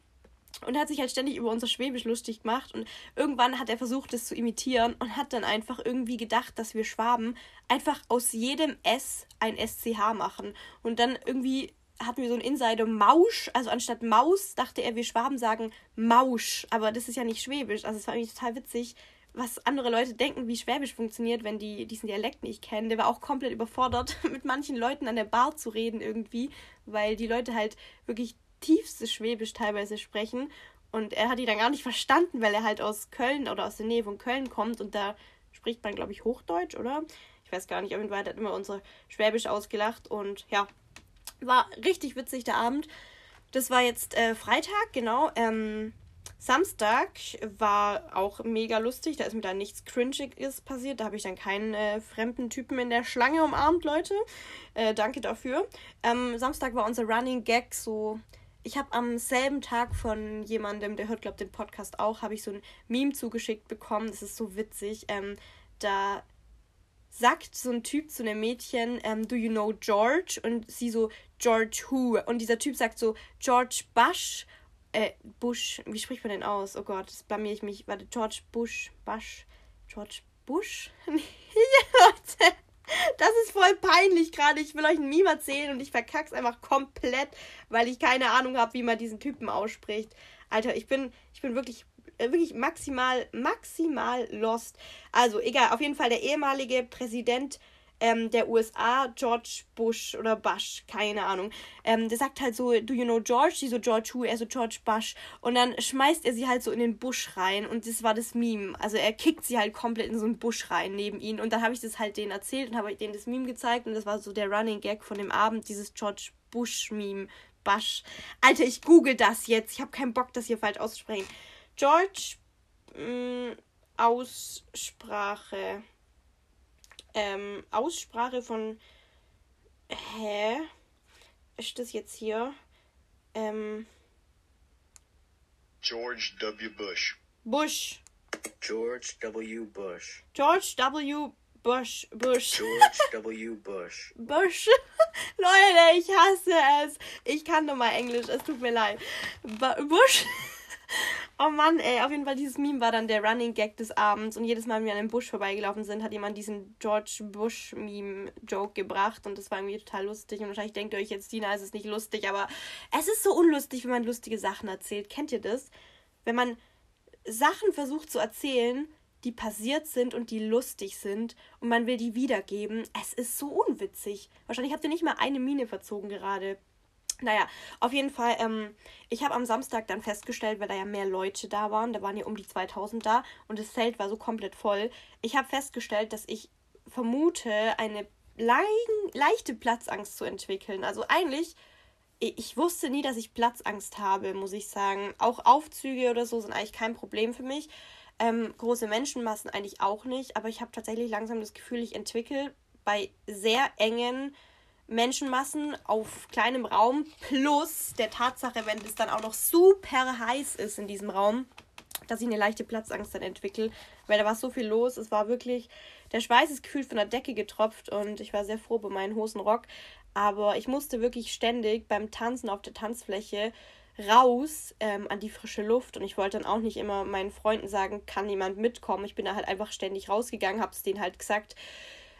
Und 0.65 0.77
hat 0.77 0.87
sich 0.87 0.99
halt 0.99 1.11
ständig 1.11 1.35
über 1.37 1.51
unser 1.51 1.67
Schwäbisch 1.67 2.03
lustig 2.03 2.41
gemacht. 2.41 2.73
Und 2.73 2.87
irgendwann 3.15 3.59
hat 3.59 3.69
er 3.69 3.77
versucht, 3.77 4.13
es 4.13 4.25
zu 4.25 4.35
imitieren 4.35 4.95
und 4.99 5.17
hat 5.17 5.33
dann 5.33 5.43
einfach 5.43 5.79
irgendwie 5.83 6.17
gedacht, 6.17 6.57
dass 6.57 6.73
wir 6.73 6.83
Schwaben 6.83 7.35
einfach 7.67 8.01
aus 8.07 8.31
jedem 8.31 8.75
S 8.83 9.25
ein 9.39 9.57
SCH 9.57 10.13
machen. 10.13 10.53
Und 10.83 10.99
dann 10.99 11.17
irgendwie 11.25 11.73
hatten 11.99 12.21
wir 12.21 12.29
so 12.29 12.35
ein 12.35 12.41
Insider 12.41 12.85
Mausch. 12.85 13.49
Also 13.53 13.69
anstatt 13.69 14.03
Maus 14.03 14.55
dachte 14.55 14.81
er, 14.81 14.95
wir 14.95 15.03
Schwaben 15.03 15.37
sagen 15.37 15.71
Mausch. 15.95 16.67
Aber 16.69 16.91
das 16.91 17.07
ist 17.07 17.15
ja 17.15 17.23
nicht 17.23 17.41
Schwäbisch. 17.41 17.85
Also 17.85 17.99
es 17.99 18.07
war 18.07 18.15
irgendwie 18.15 18.33
total 18.33 18.55
witzig, 18.55 18.95
was 19.35 19.65
andere 19.65 19.89
Leute 19.89 20.13
denken, 20.13 20.47
wie 20.47 20.55
Schwäbisch 20.55 20.93
funktioniert, 20.93 21.43
wenn 21.43 21.59
die 21.59 21.85
diesen 21.85 22.07
Dialekt 22.07 22.43
nicht 22.43 22.61
kennen. 22.61 22.89
Der 22.89 22.97
war 22.97 23.07
auch 23.07 23.21
komplett 23.21 23.51
überfordert, 23.51 24.17
mit 24.31 24.45
manchen 24.45 24.75
Leuten 24.75 25.07
an 25.07 25.15
der 25.15 25.25
Bar 25.25 25.55
zu 25.57 25.69
reden 25.69 26.01
irgendwie, 26.01 26.49
weil 26.85 27.15
die 27.15 27.27
Leute 27.27 27.53
halt 27.53 27.75
wirklich 28.05 28.35
tiefstes 28.61 29.11
Schwäbisch 29.11 29.53
teilweise 29.53 29.97
sprechen. 29.97 30.51
Und 30.91 31.13
er 31.13 31.29
hat 31.29 31.39
die 31.39 31.45
dann 31.45 31.57
gar 31.57 31.69
nicht 31.69 31.83
verstanden, 31.83 32.41
weil 32.41 32.53
er 32.53 32.63
halt 32.63 32.81
aus 32.81 33.11
Köln 33.11 33.49
oder 33.49 33.65
aus 33.65 33.77
der 33.77 33.85
Nähe 33.85 34.03
von 34.03 34.17
Köln 34.17 34.49
kommt 34.49 34.79
und 34.79 34.95
da 34.95 35.15
spricht 35.51 35.83
man, 35.83 35.95
glaube 35.95 36.11
ich, 36.11 36.23
Hochdeutsch, 36.23 36.75
oder? 36.75 37.03
Ich 37.43 37.51
weiß 37.51 37.67
gar 37.67 37.81
nicht, 37.81 37.93
auf 37.93 37.99
jeden 37.99 38.09
Fall 38.09 38.25
hat 38.25 38.37
immer 38.37 38.53
unser 38.53 38.81
Schwäbisch 39.07 39.47
ausgelacht 39.47 40.09
und 40.09 40.45
ja, 40.49 40.67
war 41.41 41.69
richtig 41.83 42.15
witzig 42.15 42.43
der 42.43 42.57
Abend. 42.57 42.87
Das 43.51 43.69
war 43.69 43.81
jetzt 43.81 44.15
äh, 44.17 44.35
Freitag, 44.35 44.93
genau. 44.93 45.31
Ähm, 45.35 45.93
Samstag 46.37 47.09
war 47.57 48.15
auch 48.15 48.43
mega 48.43 48.77
lustig. 48.77 49.17
Da 49.17 49.23
ist 49.23 49.33
mir 49.33 49.41
dann 49.41 49.57
nichts 49.57 49.85
Cringiges 49.85 50.61
passiert. 50.61 50.99
Da 50.99 51.05
habe 51.05 51.15
ich 51.15 51.23
dann 51.23 51.35
keinen 51.35 51.73
äh, 51.73 52.01
fremden 52.01 52.49
Typen 52.49 52.77
in 52.79 52.89
der 52.89 53.03
Schlange 53.03 53.43
umarmt, 53.43 53.83
Leute. 53.83 54.13
Äh, 54.73 54.93
danke 54.93 55.21
dafür. 55.21 55.67
Ähm, 56.03 56.37
Samstag 56.37 56.75
war 56.75 56.85
unser 56.85 57.03
Running 57.03 57.43
Gag 57.43 57.73
so 57.73 58.19
ich 58.65 58.77
habe 58.77 58.91
am 58.93 59.19
selben 59.19 59.61
Tag 59.61 59.95
von 59.95 60.43
jemandem, 60.43 60.95
der 60.95 61.07
hört, 61.07 61.21
glaube 61.21 61.35
ich, 61.35 61.45
den 61.45 61.51
Podcast 61.51 61.99
auch, 61.99 62.23
habe 62.23 62.33
ich 62.33 62.41
so 62.41 62.51
ein 62.51 62.63
Meme 62.87 63.13
zugeschickt 63.13 63.67
bekommen. 63.67 64.07
Das 64.07 64.23
ist 64.23 64.35
so 64.35 64.55
witzig. 64.55 65.05
Ähm, 65.07 65.35
da 65.77 66.23
sagt 67.11 67.53
so 67.55 67.69
ein 67.69 67.83
Typ 67.83 68.09
zu 68.09 68.23
einem 68.23 68.39
Mädchen, 68.39 68.99
ähm, 69.03 69.27
do 69.27 69.35
you 69.35 69.51
know 69.51 69.71
George? 69.79 70.41
Und 70.43 70.69
sie 70.69 70.89
so, 70.89 71.11
George 71.37 71.83
who? 71.89 72.17
Und 72.25 72.39
dieser 72.39 72.57
Typ 72.57 72.75
sagt 72.75 72.97
so, 72.97 73.15
George 73.39 73.83
Bush. 73.93 74.47
Äh, 74.93 75.11
Bush, 75.39 75.81
wie 75.85 75.99
spricht 75.99 76.23
man 76.23 76.31
denn 76.31 76.43
aus? 76.43 76.75
Oh 76.75 76.83
Gott, 76.83 77.07
das 77.07 77.21
blamier 77.21 77.53
ich 77.53 77.61
mich. 77.61 77.87
Warte, 77.87 78.07
George 78.07 78.41
Bush, 78.51 78.91
Bush, 79.05 79.45
George 79.87 80.21
Bush? 80.47 80.89
Nee, 81.07 81.21
Leute. 82.39 82.55
Das 83.17 83.29
ist 83.43 83.51
voll 83.51 83.75
peinlich 83.81 84.31
gerade. 84.31 84.59
Ich 84.59 84.75
will 84.75 84.85
euch 84.85 84.97
ein 84.97 85.09
Meme 85.09 85.29
erzählen 85.29 85.71
und 85.71 85.79
ich 85.79 85.91
verkack's 85.91 86.33
einfach 86.33 86.61
komplett, 86.61 87.29
weil 87.69 87.87
ich 87.87 87.99
keine 87.99 88.31
Ahnung 88.31 88.57
habe, 88.57 88.73
wie 88.73 88.83
man 88.83 88.97
diesen 88.97 89.19
Typen 89.19 89.49
ausspricht. 89.49 90.15
Alter, 90.49 90.75
ich 90.75 90.87
bin, 90.87 91.11
ich 91.33 91.41
bin 91.41 91.55
wirklich, 91.55 91.85
äh, 92.17 92.31
wirklich 92.31 92.53
maximal, 92.53 93.27
maximal 93.31 94.27
lost. 94.31 94.77
Also, 95.11 95.39
egal, 95.39 95.71
auf 95.71 95.81
jeden 95.81 95.95
Fall 95.95 96.09
der 96.09 96.21
ehemalige 96.21 96.83
Präsident 96.83 97.59
ähm, 97.99 98.29
der 98.29 98.49
USA, 98.49 99.07
George 99.15 99.63
Bush 99.75 100.15
oder 100.15 100.35
Bush, 100.35 100.83
keine 100.87 101.25
Ahnung. 101.25 101.51
Ähm, 101.83 102.09
der 102.09 102.17
sagt 102.17 102.41
halt 102.41 102.55
so, 102.55 102.79
do 102.81 102.93
you 102.93 103.03
know 103.03 103.21
George? 103.21 103.55
Sie 103.55 103.67
so, 103.67 103.79
George 103.79 104.11
who? 104.13 104.23
Er 104.23 104.37
so, 104.37 104.45
George 104.45 104.79
Bush. 104.83 105.15
Und 105.41 105.55
dann 105.55 105.79
schmeißt 105.79 106.25
er 106.25 106.33
sie 106.33 106.47
halt 106.47 106.63
so 106.63 106.71
in 106.71 106.79
den 106.79 106.97
Busch 106.97 107.35
rein 107.37 107.65
und 107.65 107.87
das 107.87 108.03
war 108.03 108.13
das 108.13 108.35
Meme. 108.35 108.73
Also 108.79 108.97
er 108.97 109.13
kickt 109.13 109.45
sie 109.45 109.57
halt 109.57 109.73
komplett 109.73 110.11
in 110.11 110.19
so 110.19 110.25
einen 110.25 110.39
Busch 110.39 110.69
rein 110.71 110.95
neben 110.95 111.19
ihn 111.19 111.39
und 111.39 111.53
dann 111.53 111.61
habe 111.61 111.73
ich 111.73 111.79
das 111.79 111.99
halt 111.99 112.17
denen 112.17 112.31
erzählt 112.31 112.69
und 112.69 112.77
habe 112.77 112.93
denen 112.95 113.13
das 113.13 113.27
Meme 113.27 113.47
gezeigt 113.47 113.87
und 113.87 113.93
das 113.93 114.05
war 114.05 114.19
so 114.19 114.33
der 114.33 114.49
Running 114.49 114.81
Gag 114.81 115.03
von 115.03 115.17
dem 115.17 115.31
Abend, 115.31 115.67
dieses 115.69 115.93
George 115.93 116.31
Bush 116.51 116.91
Meme. 116.91 117.27
Bush. 117.65 118.03
Alter, 118.39 118.63
ich 118.63 118.81
google 118.81 119.15
das 119.15 119.47
jetzt. 119.47 119.73
Ich 119.73 119.81
habe 119.81 119.91
keinen 119.91 120.13
Bock, 120.13 120.31
das 120.31 120.45
hier 120.45 120.57
falsch 120.57 120.77
auszusprechen. 120.77 121.27
George 121.75 122.35
mh, 122.95 123.51
mm, 123.51 123.57
Aussprache 123.97 125.81
ähm, 127.15 127.63
Aussprache 127.71 128.41
von. 128.41 128.79
Hä? 129.89 130.59
Ist 131.57 131.79
das 131.79 131.93
jetzt 131.93 132.15
hier? 132.15 132.53
Ähm. 133.33 133.87
George 135.81 136.33
W. 136.39 136.69
Bush. 136.69 137.17
Bush. 137.43 137.99
George 138.59 139.15
W. 139.21 139.65
Bush. 139.65 140.23
George 140.33 140.75
W. 140.77 141.31
Bush. 141.63 142.07
Bush. 142.11 142.57
George 142.57 142.99
W. 143.23 143.55
Bush. 143.55 144.13
Bush. 144.15 144.67
Leute, 145.37 145.97
ich 145.97 146.09
hasse 146.09 146.53
es. 146.85 146.97
Ich 147.23 147.45
kann 147.45 147.65
nur 147.65 147.75
mal 147.75 147.91
Englisch, 147.91 148.27
es 148.27 148.43
tut 148.43 148.59
mir 148.59 148.71
leid. 148.71 148.99
Bush. 149.43 150.25
Oh 151.37 151.49
Mann, 151.49 151.79
ey, 151.79 151.99
auf 151.99 152.11
jeden 152.11 152.23
Fall, 152.23 152.37
dieses 152.37 152.57
Meme 152.57 152.79
war 152.79 152.93
dann 152.93 153.09
der 153.09 153.21
Running 153.21 153.53
Gag 153.53 153.75
des 153.75 153.91
Abends 153.97 154.37
und 154.37 154.45
jedes 154.45 154.67
Mal, 154.67 154.77
wenn 154.77 154.85
wir 154.85 154.93
an 154.93 154.99
einem 154.99 155.09
Busch 155.09 155.29
vorbeigelaufen 155.29 155.83
sind, 155.83 156.01
hat 156.01 156.13
jemand 156.13 156.37
diesen 156.37 156.77
George 156.79 157.19
Bush-Meme-Joke 157.23 158.71
gebracht 158.73 159.27
und 159.27 159.37
das 159.37 159.51
war 159.51 159.57
irgendwie 159.57 159.79
total 159.79 160.05
lustig 160.05 160.39
und 160.39 160.47
wahrscheinlich 160.47 160.71
denkt 160.71 160.93
ihr 160.93 160.99
euch 161.01 161.09
jetzt, 161.09 161.33
Dina, 161.33 161.53
es 161.53 161.61
ist 161.61 161.73
nicht 161.73 161.85
lustig, 161.85 162.29
aber 162.29 162.47
es 162.97 163.09
ist 163.09 163.21
so 163.21 163.33
unlustig, 163.33 163.83
wenn 163.83 163.91
man 163.91 164.05
lustige 164.05 164.39
Sachen 164.39 164.69
erzählt. 164.69 165.09
Kennt 165.09 165.33
ihr 165.33 165.41
das? 165.41 165.71
Wenn 166.23 166.35
man 166.35 166.55
Sachen 167.27 167.73
versucht 167.73 168.09
zu 168.09 168.19
erzählen, 168.19 168.87
die 169.25 169.31
passiert 169.31 169.87
sind 169.87 170.13
und 170.13 170.29
die 170.29 170.39
lustig 170.39 170.97
sind 170.97 171.35
und 171.59 171.67
man 171.67 171.87
will 171.87 171.97
die 171.97 172.15
wiedergeben, 172.15 172.83
es 173.01 173.11
ist 173.13 173.37
so 173.37 173.47
unwitzig. 173.47 174.29
Wahrscheinlich 174.45 174.73
habt 174.73 174.83
ihr 174.83 174.89
nicht 174.89 175.03
mal 175.03 175.15
eine 175.17 175.39
Mine 175.39 175.67
verzogen 175.67 176.09
gerade. 176.09 176.57
Naja, 177.21 177.47
auf 177.79 177.93
jeden 177.93 178.09
Fall, 178.09 178.35
ähm, 178.39 178.75
ich 179.09 179.23
habe 179.23 179.33
am 179.33 179.45
Samstag 179.45 179.87
dann 179.87 180.01
festgestellt, 180.01 180.59
weil 180.59 180.67
da 180.67 180.75
ja 180.75 180.85
mehr 180.85 181.05
Leute 181.05 181.47
da 181.47 181.71
waren, 181.71 181.93
da 181.93 182.01
waren 182.01 182.17
ja 182.17 182.25
um 182.25 182.35
die 182.35 182.47
2000 182.47 183.05
da 183.05 183.23
und 183.47 183.57
das 183.57 183.73
Zelt 183.73 183.99
war 183.99 184.09
so 184.09 184.17
komplett 184.17 184.55
voll. 184.55 184.89
Ich 185.21 185.35
habe 185.35 185.47
festgestellt, 185.47 186.11
dass 186.11 186.25
ich 186.27 186.49
vermute, 186.87 187.51
eine 187.77 188.07
leichte 188.37 189.53
Platzangst 189.53 190.17
zu 190.17 190.25
entwickeln. 190.25 190.83
Also 190.83 191.05
eigentlich, 191.07 191.55
ich 192.19 192.57
wusste 192.57 192.89
nie, 192.89 193.01
dass 193.01 193.17
ich 193.17 193.33
Platzangst 193.33 193.97
habe, 193.97 194.33
muss 194.33 194.53
ich 194.53 194.67
sagen. 194.67 195.13
Auch 195.17 195.45
Aufzüge 195.45 196.09
oder 196.09 196.25
so 196.25 196.41
sind 196.41 196.51
eigentlich 196.51 196.73
kein 196.73 196.95
Problem 196.95 197.33
für 197.33 197.43
mich. 197.43 197.69
Ähm, 198.19 198.53
große 198.57 198.87
Menschenmassen 198.87 199.49
eigentlich 199.49 199.81
auch 199.81 200.05
nicht, 200.05 200.37
aber 200.37 200.47
ich 200.47 200.61
habe 200.61 200.71
tatsächlich 200.71 201.11
langsam 201.11 201.39
das 201.39 201.53
Gefühl, 201.53 201.79
ich 201.79 201.95
entwickle 201.95 202.53
bei 202.85 203.09
sehr 203.27 203.65
engen 203.77 204.35
Menschenmassen 204.87 205.75
auf 205.85 206.27
kleinem 206.29 206.65
Raum 206.65 207.05
plus 207.21 207.93
der 207.97 208.09
Tatsache, 208.09 208.65
wenn 208.65 208.77
es 208.79 208.95
dann 208.95 209.09
auch 209.09 209.21
noch 209.21 209.33
super 209.33 210.19
heiß 210.19 210.55
ist 210.55 210.77
in 210.77 210.87
diesem 210.87 211.09
Raum, 211.09 211.45
dass 212.07 212.21
ich 212.21 212.27
eine 212.27 212.37
leichte 212.37 212.63
Platzangst 212.63 213.15
dann 213.15 213.23
entwickle, 213.23 213.71
weil 214.07 214.19
da 214.19 214.25
war 214.25 214.35
so 214.35 214.49
viel 214.49 214.67
los. 214.67 214.97
Es 214.97 215.11
war 215.11 215.27
wirklich, 215.27 215.69
der 216.11 216.19
Schweiß 216.19 216.51
ist 216.51 216.63
gefühlt 216.63 216.87
von 216.87 216.97
der 216.97 217.07
Decke 217.07 217.33
getropft 217.33 217.89
und 217.89 218.19
ich 218.19 218.33
war 218.33 218.45
sehr 218.45 218.59
froh 218.59 218.77
bei 218.77 218.89
meinem 218.89 219.15
Hosenrock. 219.15 219.63
Aber 220.13 220.55
ich 220.55 220.67
musste 220.67 221.01
wirklich 221.01 221.33
ständig 221.33 221.87
beim 221.87 222.11
Tanzen 222.11 222.49
auf 222.49 222.61
der 222.61 222.73
Tanzfläche 222.73 223.51
raus 224.07 224.75
ähm, 224.79 225.07
an 225.09 225.19
die 225.19 225.29
frische 225.29 225.61
Luft 225.61 225.97
und 225.97 226.03
ich 226.03 226.17
wollte 226.17 226.37
dann 226.37 226.45
auch 226.45 226.59
nicht 226.59 226.77
immer 226.77 227.05
meinen 227.05 227.31
Freunden 227.31 227.67
sagen, 227.67 228.05
kann 228.05 228.29
jemand 228.29 228.57
mitkommen. 228.57 229.05
Ich 229.05 229.15
bin 229.15 229.25
da 229.25 229.35
halt 229.35 229.47
einfach 229.47 229.71
ständig 229.71 230.09
rausgegangen, 230.09 230.61
habe 230.61 230.73
es 230.73 230.83
denen 230.83 230.99
halt 230.99 231.17
gesagt. 231.17 231.55